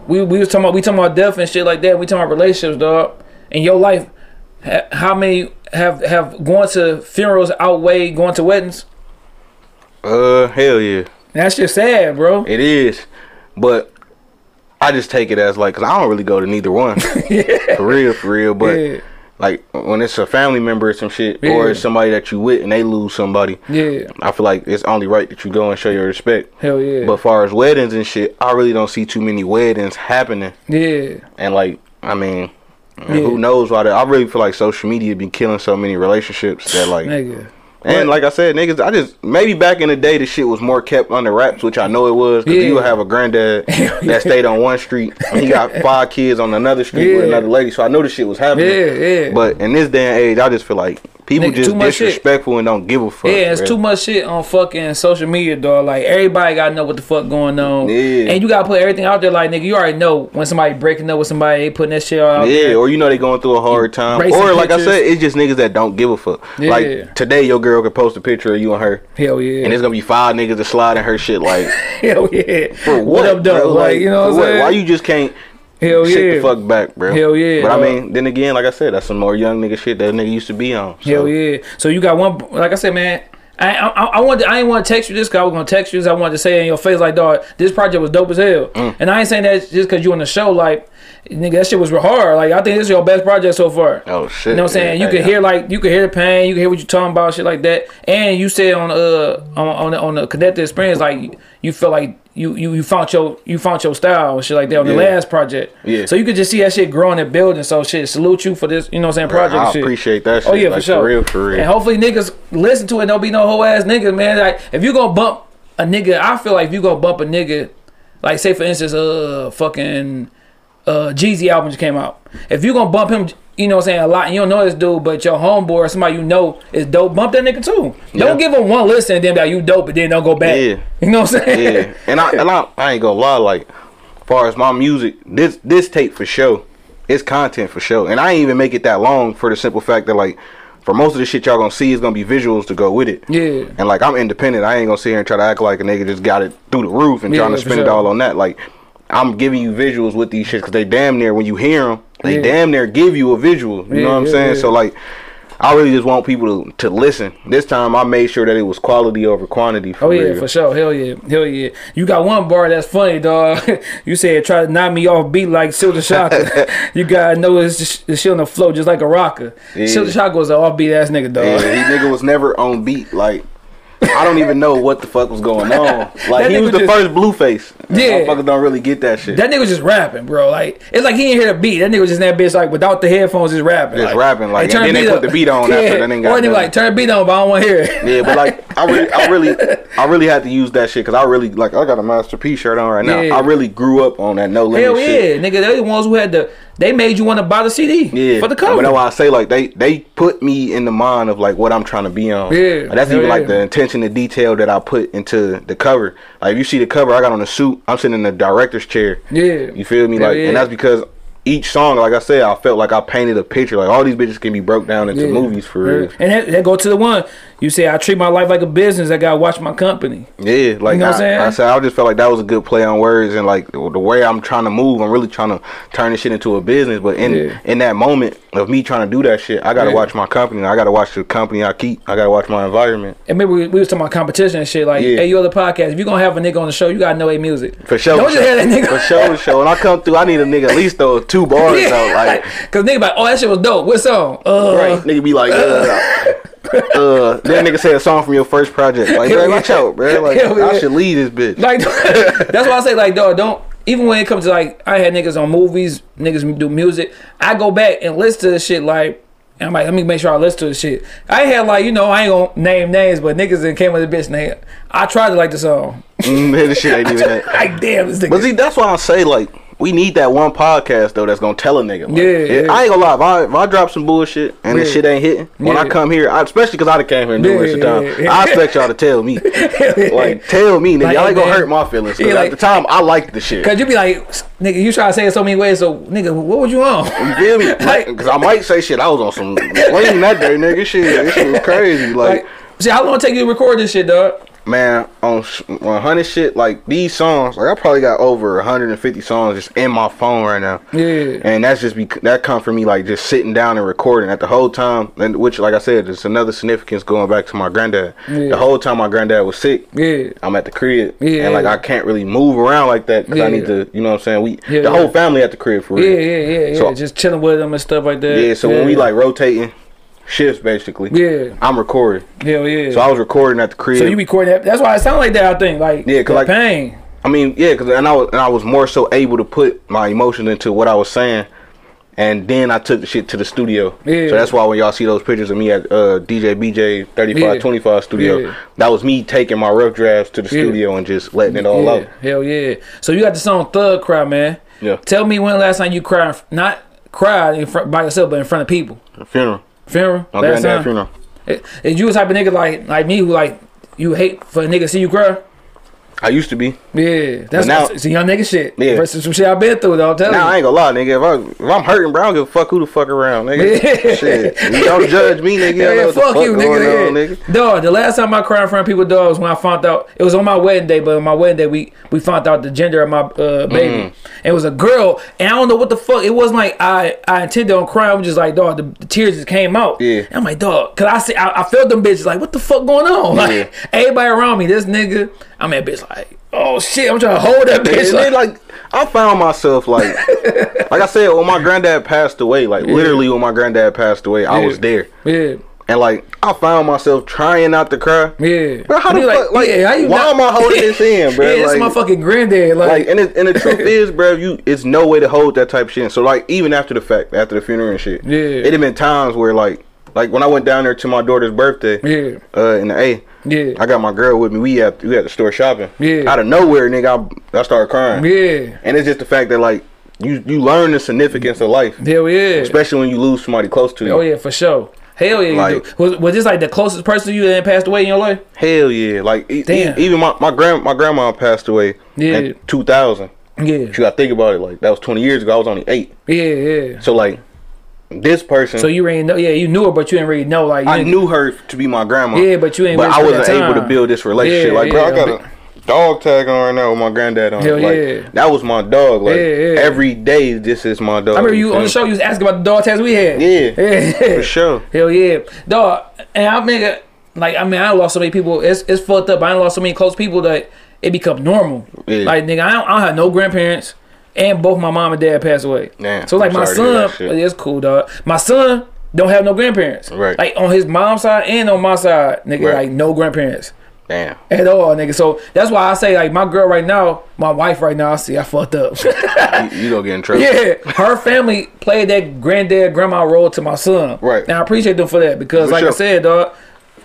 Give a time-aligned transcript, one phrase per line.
[0.07, 1.99] We we was talking about we talking about death and shit like that.
[1.99, 3.13] We talking about relationships, dog.
[3.51, 4.09] In your life,
[4.93, 8.87] how many have have going to funerals outweigh going to weddings?
[10.03, 12.45] Uh, hell yeah, That's just sad, bro.
[12.45, 13.07] it is.
[13.57, 13.91] But
[14.81, 16.99] I just take it as like, cause I don't really go to neither one.
[17.31, 17.77] yeah.
[17.77, 18.55] For real, for real.
[18.55, 19.01] But Yeah.
[19.39, 22.63] like when it's a family member or some shit, or it's somebody that you with
[22.63, 25.79] and they lose somebody, Yeah, I feel like it's only right that you go and
[25.79, 26.53] show your respect.
[26.61, 29.97] hell yeah, But far as weddings and shit, I really don't see too many weddings
[29.97, 30.53] happening.
[30.69, 32.51] yeah, And like, I mean,
[32.99, 33.07] Yeah.
[33.07, 33.83] who knows why?
[33.83, 37.07] That, I really feel like social media been killing so many relationships that like.
[37.07, 37.49] nigga.
[37.87, 40.63] And like I said, niggas, I just maybe back in the day the shit was
[40.63, 42.43] more kept under wraps, which I know it was.
[42.47, 42.63] Cause Yeah.
[42.63, 46.41] you would have a granddad that stayed on one street, and he got five kids
[46.41, 47.71] on another street with another lady.
[47.71, 48.71] So I know the shit was happening.
[48.71, 49.31] Yeah, yeah.
[49.35, 51.95] But in this day and age, I just feel like people Nigga, just too much
[51.95, 52.07] shit.
[52.09, 53.31] disrespectful and don't give a fuck.
[53.31, 55.87] Yeah, it's too much shit on fucking social media, dog.
[55.87, 57.89] Like everybody gotta know what the fuck going on.
[57.89, 58.31] Yeah.
[58.33, 59.31] And you gotta put everything out there.
[59.31, 62.21] Like nigga, you already know when somebody breaking up with somebody, they putting that shit
[62.21, 62.77] out Yeah, there.
[62.79, 64.87] or you know they going through a hard time, Racing or like pictures.
[64.87, 66.45] I said, it's just niggas that don't give a fuck.
[66.59, 66.71] Yeah.
[66.71, 69.65] Like today, your girl could post a picture of you and her, Hell yeah.
[69.65, 71.41] and it's gonna be five niggas to slide in her shit.
[71.41, 71.67] Like,
[72.01, 72.73] Hell yeah.
[72.75, 73.61] for what, what up, though?
[73.61, 73.73] bro?
[73.73, 74.59] Like, you know what I'm saying?
[74.61, 75.33] Why you just can't
[75.81, 76.35] Hell yeah.
[76.35, 77.13] the fuck back, bro?
[77.15, 79.77] Hell yeah, But I mean, then again, like I said, that's some more young nigga
[79.79, 80.97] shit that nigga used to be on.
[81.03, 81.11] So.
[81.11, 81.59] Hell yeah.
[81.79, 82.39] So you got one.
[82.51, 83.23] Like I said, man.
[83.57, 85.65] I I, I wanted I ain't want to text you this because I was gonna
[85.65, 86.01] text you.
[86.01, 88.37] 'cause I wanted to say in your face like, dog, this project was dope as
[88.39, 88.67] hell.
[88.69, 88.97] Mm.
[88.99, 90.51] And I ain't saying that just because you on the show.
[90.51, 90.89] Like,
[91.31, 92.37] nigga, that shit was real hard.
[92.37, 94.03] Like, I think this is your best project so far.
[94.07, 94.53] Oh shit.
[94.53, 95.01] You know what I'm saying?
[95.01, 96.87] Yeah, you can hear like you can hear the pain, you can hear what you're
[96.87, 97.87] talking about, shit like that.
[98.05, 101.91] And you said on uh on on the, on the connected experience, like you feel
[101.91, 104.87] like you you you found your you found your style and shit like that on
[104.87, 105.75] the last project.
[105.85, 106.07] Yeah.
[106.07, 107.63] So you could just see that shit growing and building.
[107.63, 108.89] So shit, salute you for this.
[108.93, 109.29] You know what I'm saying?
[109.29, 109.77] Project.
[109.77, 110.53] I appreciate that shit.
[110.53, 111.05] Oh yeah, like, for sure.
[111.05, 111.61] real, for real.
[111.61, 113.07] And hopefully niggas listen to it.
[113.07, 114.39] Don't be no whole ass niggas, man.
[114.39, 115.45] Like if you gonna bump
[115.79, 117.71] a nigga, I feel like if you gonna bump a nigga,
[118.23, 120.31] like say for instance, uh, fucking,
[120.87, 122.21] uh, Jeezy album just came out.
[122.51, 124.49] If you gonna bump him, you know what I'm saying, a lot, and you don't
[124.49, 127.65] know this dude, but your homeboy or somebody you know is dope, bump that nigga
[127.65, 127.95] too.
[128.13, 128.27] Yeah.
[128.27, 130.35] Don't give him one listen and then be like you dope, but then don't go
[130.35, 130.57] back.
[130.57, 130.81] Yeah.
[131.01, 131.75] You know what I'm saying?
[131.75, 133.37] yeah, and I and I, I ain't gonna lie.
[133.37, 133.69] Like,
[134.27, 136.65] far as my music, this this tape for sure,
[137.09, 139.81] it's content for sure, and I ain't even make it that long for the simple
[139.81, 140.39] fact that like,
[140.83, 143.09] for most of the shit y'all gonna see is gonna be visuals to go with
[143.09, 143.25] it.
[143.29, 143.71] Yeah.
[143.79, 145.85] And like I'm independent, I ain't gonna sit here and try to act like a
[145.85, 148.19] nigga just got it through the roof and Yeah, trying to spend it all on
[148.19, 148.37] that.
[148.37, 148.59] Like,
[149.15, 152.03] I'm giving you visuals with these shits because they damn near when you hear them,
[152.23, 152.43] they Yeah.
[152.43, 153.87] damn near give you a visual.
[153.87, 154.55] You Yeah, know what I'm yeah, saying?
[154.57, 154.95] So like.
[155.61, 157.33] I really just want people to, to listen.
[157.47, 159.93] This time I made sure that it was quality over quantity.
[159.93, 160.41] For Oh yeah, real.
[160.41, 160.75] for sure.
[160.75, 161.69] Hell yeah, hell yeah.
[161.95, 163.63] You got one bar that's funny, dog.
[164.05, 166.67] you said try to knock me off beat like Silkk the Shocker.
[166.95, 169.55] you gotta know it's just it's on the flow just like a rocker.
[169.77, 169.87] Yeah.
[169.87, 171.45] Silkk the Shocker was an off beat ass nigga, dog.
[171.45, 173.13] Yeah, he nigga was never on beat.
[173.13, 173.45] Like
[174.11, 176.11] I don't even know what the fuck was going on.
[176.29, 177.73] Like he was the just- first Blueface.
[177.91, 178.21] Yeah.
[178.27, 179.37] motherfuckers don't really get that shit.
[179.37, 180.51] That nigga was just rapping, bro.
[180.51, 181.81] Like it's like he ain't hear the beat.
[181.81, 183.99] That nigga was just in that bitch like without the headphones, just rapping.
[183.99, 186.39] Just rapping, like, turn and then they put the beat on after that nigga got
[186.39, 188.07] Or they like turn the beat on, but I don't want to hear it.
[188.07, 191.15] yeah, but like I really, I really, I really had to use that shit because
[191.15, 193.21] I really like I got a Master P shirt on right now.
[193.21, 193.37] Yeah.
[193.37, 195.43] I really grew up on that no limit Hell yeah, shit.
[195.43, 195.61] nigga.
[195.61, 196.51] They the ones who had the.
[196.77, 198.07] They made you want to buy the CD.
[198.13, 198.75] Yeah, For the cover.
[198.75, 201.57] mean, that's why I say like they they put me in the mind of like
[201.57, 202.53] what I'm trying to be on.
[202.53, 205.77] Yeah, Like, that's hell even like the intention, the detail that I put into the
[205.77, 206.15] cover.
[206.41, 207.83] Like if you see the cover, I got on a suit.
[207.89, 209.21] I'm sitting in the director's chair.
[209.31, 209.71] Yeah.
[209.73, 210.19] You feel me?
[210.19, 210.49] Like, yeah.
[210.49, 211.05] and that's because
[211.47, 213.77] each song, like I said, I felt like I painted a picture.
[213.77, 215.33] Like all these bitches can be broke down into Yeah.
[215.33, 216.11] movies for real.
[216.19, 217.25] And that, that go to the one
[217.61, 219.11] you say I treat my life like a business.
[219.11, 220.27] I gotta watch my company.
[220.39, 221.41] Yeah, like You know what I'm saying?
[221.41, 223.71] I said, I just felt like that was a good play on words, and like
[223.73, 225.61] the way I'm trying to move, I'm really trying to
[225.93, 227.01] turn this shit into a business.
[227.01, 227.59] But in Yeah.
[227.65, 229.97] in that moment of me trying to do that shit, I gotta Yeah.
[229.97, 230.65] watch my company.
[230.65, 232.01] I gotta watch the company I keep.
[232.07, 233.17] I gotta watch my environment.
[233.29, 234.87] And maybe we, we was talking about competition and shit.
[234.87, 235.17] Like, Yeah.
[235.17, 235.93] hey, you other podcast.
[235.93, 237.75] If you gonna have a nigga on the show, you gotta know a music.
[237.87, 238.17] For sure.
[238.17, 238.59] Don't for just sure.
[238.59, 238.89] have that nigga.
[238.89, 239.59] For sure, for sure.
[239.59, 242.05] When I come through, I need a nigga at least throw two bars though.
[242.15, 243.87] Like, Cause nigga, like, oh, that shit was dope.
[243.87, 244.39] What song?
[244.47, 244.99] Uh, right?
[245.01, 246.35] Nigga be like, uh,
[246.73, 249.11] uh, then nigga say a song from your first project.
[249.17, 250.21] Like, bro, watch out, bro.
[250.23, 250.79] Like, Hell I yeah.
[250.79, 251.59] should leave this bitch.
[251.59, 251.81] Like
[252.49, 255.13] that's why I say like dog don't even when it comes to like I had
[255.13, 257.13] niggas on movies, niggas do music.
[257.41, 259.25] I go back and listen to the shit like
[259.61, 261.05] and I'm like, let me make sure I listen to the shit.
[261.29, 264.09] I had like, you know, I ain't gonna name names, but niggas that came with
[264.09, 264.55] the bitch name.
[264.91, 266.03] I tried to like the song.
[266.21, 267.47] Mm, this shit ain't even that.
[267.47, 268.31] like damn this nigga.
[268.31, 269.51] But see, that's why I say like
[269.85, 272.09] we need that one podcast though that's gonna tell a nigga.
[272.09, 272.73] Like, Yeah, it- yeah.
[272.73, 273.15] I ain't gonna lie.
[273.17, 276.11] If I, if I drop some bullshit and this shit ain't hitting, when I come
[276.11, 278.33] here, I, especially because I done came here and Yeah, yeah, yeah, yeah.
[278.33, 279.39] I expect y'all to tell me.
[280.13, 281.03] like, tell me, nigga.
[281.03, 281.59] Like, y'all ain't gonna man.
[281.61, 282.17] hurt my feelings.
[282.17, 283.63] 'cause Yeah, like- at the time, I liked the shit.
[283.63, 284.27] Cause you be like,
[284.61, 287.05] nigga, you try to say it so many ways, so nigga, what would you on?
[287.29, 287.67] You feel me?
[287.85, 289.01] Like- Because I might say shit.
[289.01, 289.55] I was on some
[289.95, 290.87] lame that day, nigga.
[290.87, 292.15] Shit, this shit was crazy.
[292.15, 292.47] Like, Like,
[292.81, 294.41] see, how long it take you to record this shit, dog?
[294.67, 299.77] Man, on 100 shit, like these songs, like I probably got over 150 songs just
[299.77, 300.81] in my phone right now.
[300.93, 301.41] Yeah.
[301.45, 304.41] And that's just be that come from me like just sitting down and recording at
[304.41, 307.69] the whole time, and which like I said, there's another significance going back to my
[307.69, 308.15] granddad.
[308.29, 308.49] Yeah.
[308.49, 309.87] The whole time my granddad was sick.
[309.93, 310.31] Yeah.
[310.43, 311.45] I'm at the crib, Yeah.
[311.47, 314.11] and like I can't really move around like that because I need to, you know
[314.13, 314.43] what I'm saying?
[314.43, 314.89] We Yeah, the yeah.
[314.91, 316.21] whole family at the crib for Yeah, real.
[316.21, 316.79] yeah, yeah, yeah.
[316.79, 318.39] So- Just chilling with them and stuff like that.
[318.41, 319.73] Yeah, so when we like rotating
[320.27, 321.55] shifts, basically, Yeah.
[321.63, 322.27] I'm recording.
[322.41, 322.91] Hell yeah.
[322.93, 323.99] So I was recording at the crib.
[323.99, 324.65] So you recording that?
[324.65, 325.45] That's why it sound like that.
[325.57, 326.99] I think like yeah, cause like- pain.
[327.25, 329.89] I mean, yeah, cause and I was and I was more so able to put
[329.89, 331.47] my emotions into what I was saying,
[332.19, 333.97] and then I took the shit to the studio.
[334.05, 334.29] Yeah.
[334.29, 337.85] So that's why when y'all see those pictures of me at uh, DJ BJ 3525
[337.95, 338.01] Yeah.
[338.01, 338.55] studio, Yeah.
[338.77, 341.89] that was me taking my rough drafts to the studio and just letting it all
[341.89, 342.07] out.
[342.21, 342.75] Hell yeah.
[343.01, 344.59] So you got the song Thug Cry, man.
[344.83, 344.97] Yeah.
[344.97, 348.45] Tell me when last time you cried, not cried in front by yourself, but in
[348.45, 349.01] front of people.
[349.29, 350.27] Funeral, Funeral.
[350.33, 350.83] my last time.
[350.83, 351.09] funeral.
[351.47, 353.61] Is- Is you the type of nigga like like me who like
[353.97, 355.37] you hate for a nigga see you cry?
[356.25, 356.77] I used to be.
[356.95, 358.75] Yeah, that's now- it's a young nigga shit.
[358.79, 358.97] Yeah.
[358.97, 360.03] versus some shit I've been through.
[360.03, 361.17] I'm telling Now I ain't gonna lie, nigga.
[361.17, 363.47] If, I, if I'm hurting, bro, I don't give a fuck who the fuck around,
[363.47, 363.83] nigga.
[363.83, 364.15] Yeah.
[364.15, 365.77] Shit, you don't judge me, nigga.
[365.77, 367.09] Yeah, yeah, the fuck you, nigga.
[367.09, 367.27] on, yeah.
[367.37, 367.53] nigga.
[367.53, 369.85] Dog, the last time I cried in front of people, dog, was when I found
[369.85, 371.01] out it was on my wedding day.
[371.01, 374.11] But on my wedding day, we we found out the gender of my uh, baby.
[374.11, 374.15] Mm.
[374.45, 376.25] It was a girl, and I don't know what the fuck.
[376.25, 378.11] It wasn't like I I intended on crying.
[378.11, 380.01] I was just like, dog, the, the tears just came out.
[380.01, 380.23] Yeah.
[380.23, 382.59] And I'm like, dog, cause I see I, I felt them bitches like, what the
[382.59, 383.35] fuck going on?
[383.45, 385.29] Like everybody around me, this nigga,
[385.65, 388.09] I'm that bitch like, oh shit, I'm trying to hold that bitch.
[388.11, 388.61] And then, like
[388.93, 390.05] I found myself like,
[390.91, 394.47] like I said, when my granddad passed away, like literally when my granddad passed away,
[394.47, 395.57] I was there, yeah,
[395.89, 398.33] and like I found myself trying not to cry.
[398.39, 398.83] yeah.
[398.83, 399.53] Bro, how the You fuck?
[399.53, 401.47] Like, yeah, why not- am I holding this in, bro?
[401.47, 402.77] yeah, this like, my fucking granddad.
[402.77, 405.55] Like, like, and it, and the truth is, bro, you it's no way to hold
[405.57, 406.05] that type of shit.
[406.05, 406.11] in.
[406.11, 408.39] So like, even after the fact, after the funeral and shit, Yeah.
[408.39, 409.85] it had been times where like
[410.15, 412.39] like when I went down there to my daughter's birthday, Yeah.
[412.57, 413.75] uh, in the A, Yeah.
[413.79, 414.59] I got my girl with me.
[414.61, 415.91] We at we at the store shopping.
[415.99, 416.31] Yeah.
[416.31, 418.25] Out of nowhere, nigga, I, I started crying.
[418.25, 418.79] Yeah.
[418.83, 419.83] And it's just the fact that like
[420.21, 422.63] you you learn the significance of life, Hell yeah.
[422.63, 424.13] especially when you lose somebody close to you.
[424.13, 424.91] Oh yeah, for sure.
[425.17, 428.03] Hell yeah, Like- Was, was this like the closest person to you that passed away
[428.03, 428.41] in your life?
[428.57, 429.23] Hell yeah!
[429.23, 429.97] Like e- e- Damn.
[429.99, 432.39] even my my grand my grandma passed away Yeah.
[432.39, 433.31] in 2000.
[433.59, 433.65] Yeah.
[433.65, 434.59] You gotta think about it.
[434.61, 435.53] Like that was 20 years ago.
[435.55, 436.13] I was only eight.
[436.27, 437.01] Yeah, yeah.
[437.01, 437.39] So like
[438.11, 440.67] this person, So you already know, yeah, you knew her, but you didn't really know,
[440.67, 442.37] like, I knew her to be my grandma.
[442.37, 444.73] Yeah, but you ain't But I wasn't able to build this relationship.
[444.73, 445.51] Yeah, like, bro, I got a
[445.87, 447.63] dog tag on right now with my granddad on.
[447.63, 447.83] Hell it.
[447.83, 448.31] Like, yeah.
[448.33, 449.23] that was my dog.
[449.23, 449.81] Like Yeah, yeah.
[449.81, 451.37] every day, this is my dog.
[451.37, 452.05] I remember you on the show.
[452.05, 453.41] You was asking about the dog tags we had.
[453.41, 453.49] Yeah,
[453.79, 454.83] yeah, For sure.
[454.93, 456.05] Hell yeah, dog.
[456.35, 456.97] And I mean,
[457.35, 458.61] like, I mean, I lost so many people.
[458.61, 459.43] It's it's fucked up.
[459.43, 460.71] I lost so many close people that
[461.03, 461.87] it become normal.
[462.07, 462.25] Yeah.
[462.25, 463.95] Like, nigga, I don't, I don't have no grandparents,
[464.37, 465.91] and both my mom and dad passed away.
[466.01, 468.11] Damn, So like I'm my sorry to hear son, it's cool, dog.
[468.25, 470.11] My son don't have no grandparents.
[470.11, 470.37] Right.
[470.39, 472.75] Like on his mom's side and on my side, nigga, Right.
[472.75, 473.73] like no grandparents.
[474.07, 474.37] Damn.
[474.51, 475.15] At all, nigga.
[475.15, 478.17] So that's why I say like my girl right now, my wife right now, I
[478.17, 479.03] see I fucked up.
[479.05, 479.11] you,
[479.79, 480.43] you gonna get in trouble.
[480.43, 484.19] Yeah, her family played that granddad, grandma role to my son.
[484.21, 484.43] Right.
[484.45, 486.55] And I appreciate them for that because, For like I said, dog,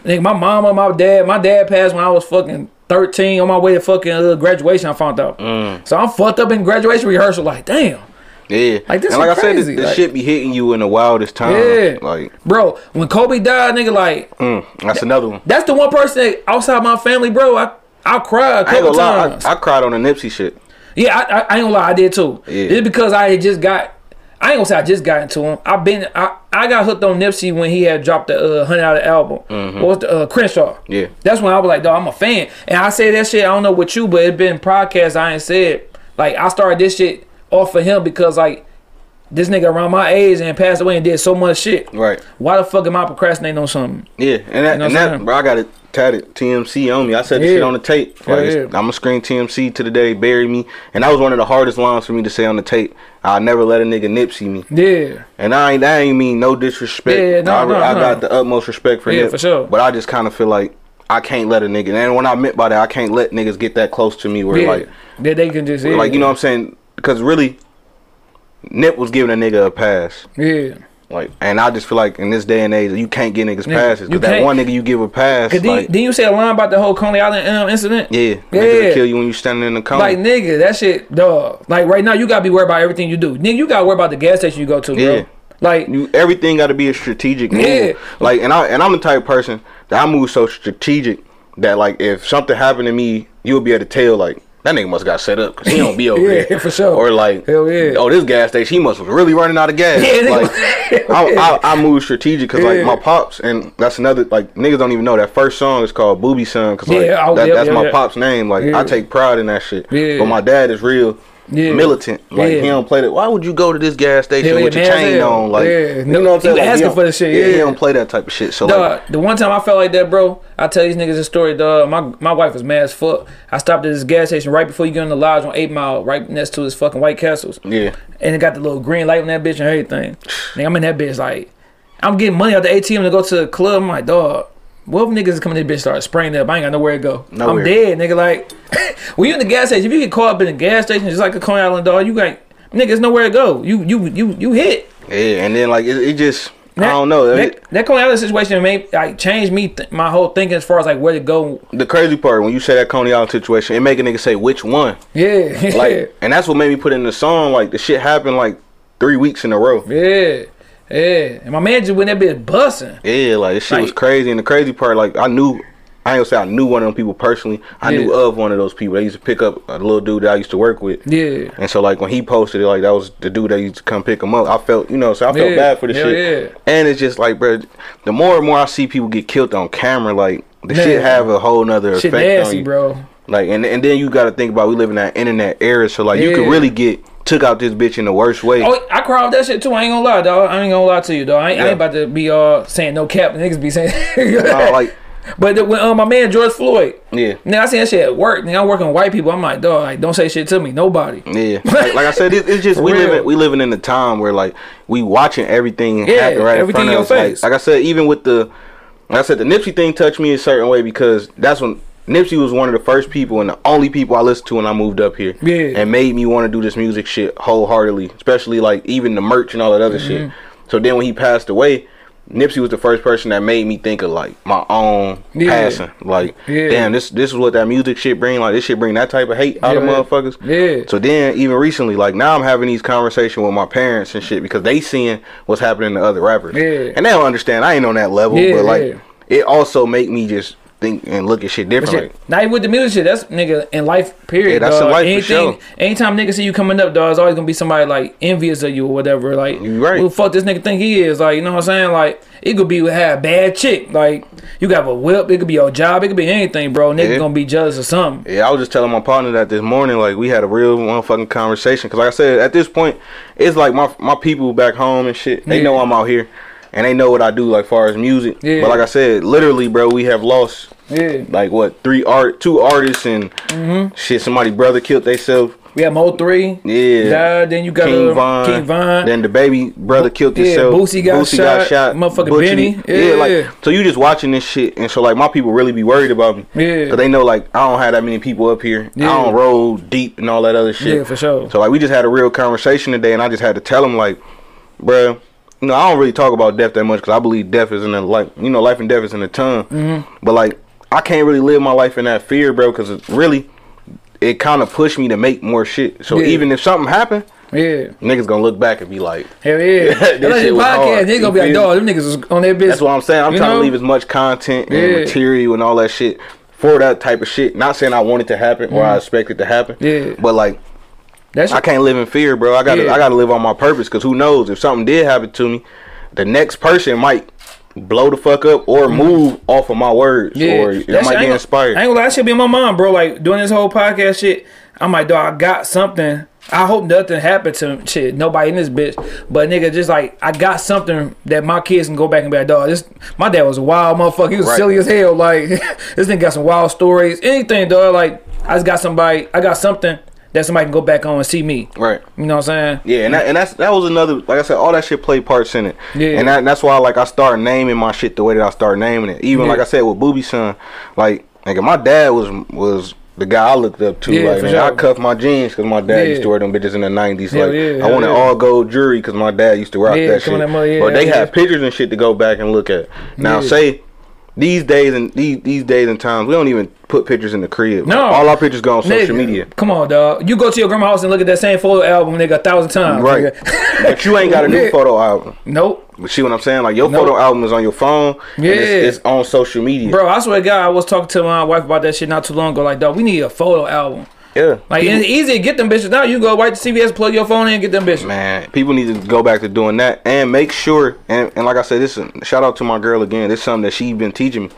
[0.03, 3.47] nigga, my mama, and my dad, my dad passed when I was fucking 13 on
[3.47, 4.89] my way to fucking uh, graduation.
[4.89, 5.37] I found out.
[5.39, 5.87] Mm.
[5.87, 7.43] So I'm fucked up in graduation rehearsal.
[7.43, 8.01] Like, damn.
[8.49, 8.79] Yeah.
[8.89, 10.87] Like, this and like I said, this, this like- shit be hitting you in the
[10.87, 11.53] wildest time.
[11.53, 11.99] Yeah.
[12.01, 15.41] Like, Bro, when Kobe died, nigga, like, mm, that's another one.
[15.45, 17.55] that's the one person that outside my family, bro.
[17.57, 17.73] I,
[18.05, 19.39] I cried a I ain't gonna lie.
[19.45, 20.57] I, I cried on the Nipsey shit.
[20.95, 22.43] Yeah, I, I, I ain't gonna lie, I did too.
[22.47, 22.53] Yeah.
[22.53, 23.93] It's because I had just got.
[24.41, 25.59] I ain't gonna say I just got into him.
[25.65, 26.07] I've been.
[26.15, 29.37] I, I got hooked on Nipsey when he had dropped the uh, hundred dollar album.
[29.75, 30.75] What was the uh, Crenshaw?
[30.75, 30.91] Mm-hmm.
[30.91, 31.07] Yeah.
[31.21, 32.49] That's when I was like, dog, I'm a fan.
[32.67, 33.43] And I say that shit.
[33.43, 35.87] I don't know what you, but it been podcasts I ain't said.
[36.17, 38.65] Like I started this shit off of him because like
[39.31, 41.91] this nigga around my age and passed away and did so much shit.
[41.93, 42.19] Right.
[42.39, 44.07] Why the fuck am I procrastinating on something?
[44.17, 47.15] Yeah, and that, know and that, bro, I got it tatted TMC on me.
[47.15, 47.47] I said Yeah.
[47.47, 48.27] shit on the tape.
[48.27, 48.63] Like, it's- yeah.
[48.63, 51.37] I'm gonna scream TMC to the day they bury me, and that was one of
[51.37, 52.93] the hardest lines for me to say on the tape.
[53.23, 55.23] I'll never let a nigga Nipsey me, Yeah.
[55.37, 57.19] and I ain't that ain't mean no disrespect.
[57.19, 57.99] Yeah, no, I, no, I no.
[57.99, 59.17] got the utmost respect for him.
[59.17, 59.67] Yeah, Nip, for sure.
[59.67, 60.75] But I just kind of feel like
[61.09, 61.89] I can't let a nigga.
[61.89, 64.43] And when I meant by that, I can't let niggas get that close to me
[64.43, 64.67] where Yeah.
[64.69, 65.95] like, that they can just yeah.
[65.95, 66.75] like you know what I'm saying?
[66.95, 67.57] Because really,
[68.63, 70.25] Nip was giving a nigga a pass.
[70.37, 70.75] Yeah.
[71.11, 73.61] Like, and I just feel like in this day and age, you can't get niggas
[73.63, 74.09] Nigga, passes.
[74.09, 76.25] you Because that one nigga you give a pass, Cause then, like, then you say
[76.25, 78.09] a line about the whole Coney Island um, incident.
[78.11, 78.61] yeah, Yeah.
[78.61, 80.03] niggas kill you when you standing in the corner.
[80.03, 81.65] Like nigga, that shit, dog.
[81.67, 83.39] Like right now, you gotta be worried about everything you do.
[83.39, 85.15] Nigga, you gotta worry about the gas station you go to, bro.
[85.15, 85.25] Yeah.
[85.61, 87.65] Like, you, everything got to be a strategic move.
[87.67, 87.93] Yeah.
[88.21, 91.19] Like, and I and I'm the type of person that I move so strategic
[91.57, 94.89] that like if something happened to me, you'll be able to tell like that nigga
[94.89, 96.93] must got set up because he don't be over Yeah, there for sure.
[96.93, 97.93] Or like, Hell yeah.
[97.97, 100.01] oh this gas station, he must was really running out of gas.
[100.23, 100.51] Yeah, like.
[101.09, 102.83] I, I, I move strategic because Yeah.
[102.83, 105.91] like my pops and that's another like niggas don't even know that first song is
[105.91, 107.91] called Booby Son because like Yeah, oh, that, yeah, that's yeah, my yeah.
[107.91, 108.49] pop's name.
[108.49, 108.73] Like.
[108.73, 109.85] I take pride in that shit.
[109.91, 110.17] Yeah.
[110.19, 111.17] But my dad is real.
[111.51, 111.73] Yeah.
[111.73, 112.61] Militant, like Yeah.
[112.61, 113.11] he don't play that.
[113.11, 115.33] Why would you go to this gas station yeah, with your chain hell.
[115.33, 115.51] on?
[115.51, 115.87] Like, Yeah.
[115.99, 116.57] you know what I'm saying?
[116.57, 117.57] Like, asking for the shit, Yeah, he yeah.
[117.59, 118.53] don't play that type of shit.
[118.53, 121.17] So like, dog, the one time I felt like that, bro, I tell these niggas
[121.17, 121.89] a story, dog.
[121.89, 123.27] My my wife was mad as fuck.
[123.51, 125.71] I stopped at this gas station right before you get in the lodge on Eight
[125.71, 127.59] Mile, right next to his fucking White Castles.
[127.63, 127.91] yeah,
[128.21, 130.17] and it got the little green light on that bitch and everything.
[130.55, 131.49] Nigga, I'm in that bitch like,
[132.03, 133.81] I'm getting money out the ATM to go to the club.
[133.81, 134.45] I'm like, dog,
[134.89, 136.49] what if niggas is coming to this bitch start spraying up?
[136.49, 137.25] I ain't got nowhere to go.
[137.31, 137.59] Nowhere.
[137.59, 138.15] I'm dead, nigga.
[138.15, 138.51] Like,
[139.17, 141.07] when you in the gas station, if you get caught up in the gas station,
[141.07, 142.37] just like a Coney Island dog, you got
[142.71, 143.63] nigga, it's nowhere to go.
[143.63, 144.89] You you you you hit.
[145.07, 147.35] yeah, and then like it, it just I don't know.
[147.35, 150.79] That, that Coney Island situation made like changed me th- my whole thinking as far
[150.79, 151.59] as like where to go.
[151.73, 154.35] the crazy part when you say that Coney Island situation, it make a nigga say
[154.35, 154.95] which one.
[155.13, 157.51] Yeah, Like, and that's what made me put in the song.
[157.51, 158.57] Like the shit happened like
[158.99, 159.83] three weeks in a row.
[159.87, 160.43] yeah,
[160.89, 161.39] yeah.
[161.43, 162.99] And my man just went that bitch busting.
[163.03, 164.29] Yeah, like this shit was crazy.
[164.31, 165.61] And the crazy part, like I knew,
[166.05, 167.61] I ain't gonna say I knew one of them people personally.
[167.81, 168.95] I knew of one of those people.
[168.95, 171.05] They used to pick up a little dude that I used to work with.
[171.05, 171.51] Yeah.
[171.57, 173.83] And so like when he posted it, like that was the dude that used to
[173.83, 174.47] come pick him up.
[174.47, 175.55] I felt, you know, so I felt Yeah.
[175.55, 176.51] bad for the shit.
[176.53, 176.57] yeah.
[176.65, 177.59] And it's just like, bro,
[178.05, 180.83] the more and more I see people get killed on camera, like the Man.
[180.83, 182.63] shit have a whole nother Shit effect on you.
[182.63, 182.97] bro.
[183.27, 185.87] Like and and then you got to think about we live in that internet era,
[185.87, 186.99] so like you could really get
[187.29, 188.63] took out this bitch in the worst way.
[188.63, 189.71] Oh, I cried that shit too.
[189.71, 190.49] I ain't gonna lie, dog.
[190.49, 191.43] I ain't gonna lie to you, dog.
[191.43, 193.33] I ain't, I ain't about to be uh saying no cap.
[193.33, 193.93] Niggas be saying.
[194.17, 194.95] No, like
[195.37, 197.35] but the, when uh, my man George Floyd, yeah.
[197.45, 198.45] now I see that shit at work.
[198.45, 199.31] Now I'm working with white people.
[199.31, 201.21] I'm like, dog, like don't say shit to me, nobody.
[201.25, 203.09] Yeah, like, like I said, it, it's just we real.
[203.09, 204.55] living we living in a time where like
[204.87, 207.09] we watching everything Yeah, happen right everything in front of us.
[207.09, 207.43] face.
[207.43, 208.51] Like, like I said, even with the,
[209.09, 211.79] like I said, the Nipsey thing touched me a certain way because that's when
[212.09, 214.65] Nipsey was one of the first people and the only people I listened to when
[214.65, 215.35] I moved up here.
[215.41, 215.79] Yeah.
[215.79, 219.53] and made me want to do this music shit wholeheartedly, especially like even the merch
[219.53, 220.07] and all that other Mm-hmm.
[220.29, 220.31] shit.
[220.69, 221.87] So then when he passed away.
[222.31, 225.49] Nipsey was the first person that made me think of like my own Yeah.
[225.49, 225.89] passing.
[226.01, 226.67] Like, Yeah.
[226.69, 228.39] damn, this this is what that music shit bring.
[228.39, 229.89] Like, this shit bring that type of hate out of Yeah.
[229.89, 230.37] motherfuckers.
[230.45, 230.83] Yeah.
[230.87, 234.43] So then, even recently, like now, I'm having these conversations with my parents and shit
[234.43, 236.55] because they seeing what's happening to other rappers.
[236.55, 236.93] Yeah.
[236.95, 237.65] And they don't understand.
[237.65, 238.93] I ain't on that level, Yeah, but like, yeah.
[239.27, 242.09] it also make me just think and look at shit differently.
[242.27, 243.03] not even with the music shit.
[243.05, 244.13] That's nigga in life.
[244.27, 244.53] Period.
[244.53, 244.91] Yeah, that's dog.
[244.91, 245.57] life for Anything, sure.
[245.77, 248.71] anytime nigga see you coming up, dog, it's always gonna be somebody like envious of
[248.73, 249.35] you or whatever.
[249.35, 249.99] Like, You right.
[249.99, 251.19] who the fuck this nigga think he is?
[251.19, 251.91] Like, you know what I'm saying?
[251.91, 253.91] Like, it could be have a bad chick.
[253.91, 254.25] Like,
[254.61, 255.29] you got a whip.
[255.29, 256.03] It could be your job.
[256.03, 256.91] It could be anything, bro.
[256.93, 257.17] Nigga Yeah.
[257.17, 258.33] gonna be jealous of something.
[258.33, 260.77] Yeah, I was just telling my partner that this morning, like we had a real
[260.77, 261.89] motherfucking conversation.
[261.89, 262.95] Cause like I said, at this point,
[263.35, 265.45] it's like my my people back home and shit.
[265.45, 265.63] They Yeah.
[265.63, 266.27] know I'm out here,
[266.73, 268.37] and they know what I do, like far as music.
[268.41, 268.61] Yeah.
[268.61, 271.23] But like I said, literally, bro, we have lost Yeah.
[271.29, 273.95] like what three art, two artists, and Mm-hmm.
[273.95, 274.21] shit.
[274.21, 275.55] Somebody brother killed theyself.
[275.75, 276.59] We have Mo three.
[276.63, 277.09] Yeah.
[277.09, 277.49] Died.
[277.51, 278.45] Then you got King uh, Von.
[278.47, 279.05] King Von.
[279.05, 280.73] Then the baby brother killed Yeah, himself.
[280.73, 281.95] Boosie got shot.
[281.95, 282.81] Motherfucking Butchie- Benny.
[282.87, 283.09] Yeah.
[283.11, 283.15] Yeah.
[283.15, 286.09] like so you just watching this shit, and so like my people really be worried
[286.11, 286.45] about me.
[286.55, 286.87] Yeah.
[286.89, 288.89] Cause they know like I don't have that many people up here.
[288.95, 289.11] Yeah.
[289.11, 290.95] I don't roll deep and all that other shit.
[290.97, 291.49] Yeah, for sure.
[291.51, 293.85] So like we just had a real conversation today, and I just had to tell
[293.85, 294.19] him like,
[294.81, 295.19] bruh,
[295.61, 297.83] you know I don't really talk about death that much because I believe death is
[297.83, 299.65] in the like you know life and death is in the tongue.
[299.65, 300.25] Mm-hmm.
[300.25, 300.59] But like
[300.91, 303.49] I can't really live my life in that fear, bro, because it really
[304.21, 306.05] it kind of pushed me to make more shit.
[306.05, 306.27] So Yeah.
[306.27, 307.87] even if something happened, Yeah.
[308.01, 309.93] niggas gonna look back and be like, Hell yeah.
[310.17, 312.69] This shit was podcast, they gonna be like, dog, them niggas was on their business.
[312.77, 313.23] That's what I'm saying.
[313.23, 313.57] I'm You trying know?
[313.57, 314.99] to leave as much content and Yeah.
[314.99, 316.19] material and all that shit
[316.51, 317.55] for that type of shit.
[317.55, 319.75] Not saying I want it to happen or I expect it to happen.
[319.75, 320.09] Mm-hmm.
[320.09, 320.15] Yeah.
[320.19, 320.59] But like
[321.39, 322.55] That's I can't live in fear, bro.
[322.55, 322.93] I gotta Yeah.
[322.93, 325.63] I gotta live on my purpose because who knows if something did happen to me,
[326.13, 327.29] the next person might
[327.75, 328.97] blow the fuck up or mm-hmm.
[328.97, 331.77] move off of my words or That it shit- might get ain't inspired.
[331.77, 332.91] I ain't gonna lie, that shit be in my mind, bro.
[332.91, 334.45] Like doing this whole podcast shit.
[334.81, 336.25] I'm like, dog, I got something.
[336.51, 338.15] I hope nothing happened to shit.
[338.15, 338.95] Nobody in this bitch,
[339.29, 342.37] but nigga, just like I got something that my kids can go back and be
[342.37, 342.69] like, dog.
[342.69, 342.83] This
[343.17, 344.31] my dad was a wild motherfucker.
[344.31, 344.57] He was Right.
[344.57, 345.13] silly as hell.
[345.13, 345.47] Like
[345.95, 347.19] this nigga got some wild stories.
[347.21, 347.93] Anything, dog.
[347.93, 349.27] Like I just got somebody.
[349.33, 349.99] I got something
[350.33, 351.69] that somebody can go back on and see me.
[351.77, 352.01] right.
[352.17, 352.79] You know what I'm saying?
[352.85, 355.25] Yeah, and that, and that's that was another like I said, all that shit played
[355.25, 355.75] parts in it.
[355.95, 356.19] Yeah.
[356.19, 358.79] And that, that's why like I started naming my shit the way that I started
[358.79, 359.23] naming it.
[359.23, 359.51] Even Yeah.
[359.51, 360.55] like I said with Booby Son,
[360.95, 364.13] like nigga, my dad was was the guy I looked up to.
[364.13, 364.75] Yeah, like man, I sure.
[364.77, 366.09] cuffed my jeans because my dad Yeah.
[366.11, 367.33] used to wear them bitches in the nineties.
[367.33, 370.37] Like yeah, I wanted all gold jewelry because my dad used to rock that shit.
[370.37, 372.87] that mother- yeah, but they have pictures and shit to go back and look at.
[373.17, 373.81] Now say
[374.37, 377.47] these days and these these days and times we don't even put pictures in the
[377.47, 377.85] crib.
[377.85, 378.01] No.
[378.01, 379.45] all our pictures go on social Nigga, media.
[379.55, 380.27] Come on, dog.
[380.27, 382.39] You go to your grandma's house and look at that same photo album, nigga, a
[382.39, 383.01] thousand times.
[383.03, 383.33] Right,
[383.83, 384.71] but you ain't got a new Yeah.
[384.71, 385.37] photo album.
[385.45, 385.85] Nope.
[385.97, 386.63] But see what I'm saying?
[386.63, 387.01] Like your Nope.
[387.07, 388.15] photo album is on your phone.
[388.37, 388.51] Yeah.
[388.51, 389.89] and it's, it's on social media.
[389.91, 392.23] Bro, I swear to God, I was talking to my wife about that shit not
[392.25, 392.63] too long ago.
[392.63, 394.05] Like, dog, we need a photo album.
[394.35, 396.03] Yeah, Like, people, it's easy to get them bitches now.
[396.03, 398.05] You go right to CVS, plug your phone in, and get them bitches.
[398.07, 400.97] man, people need to go back to doing that and make sure.
[401.09, 403.29] And, and like I said, this is- shout out to my girl again.
[403.29, 404.49] This is something that she been teaching me.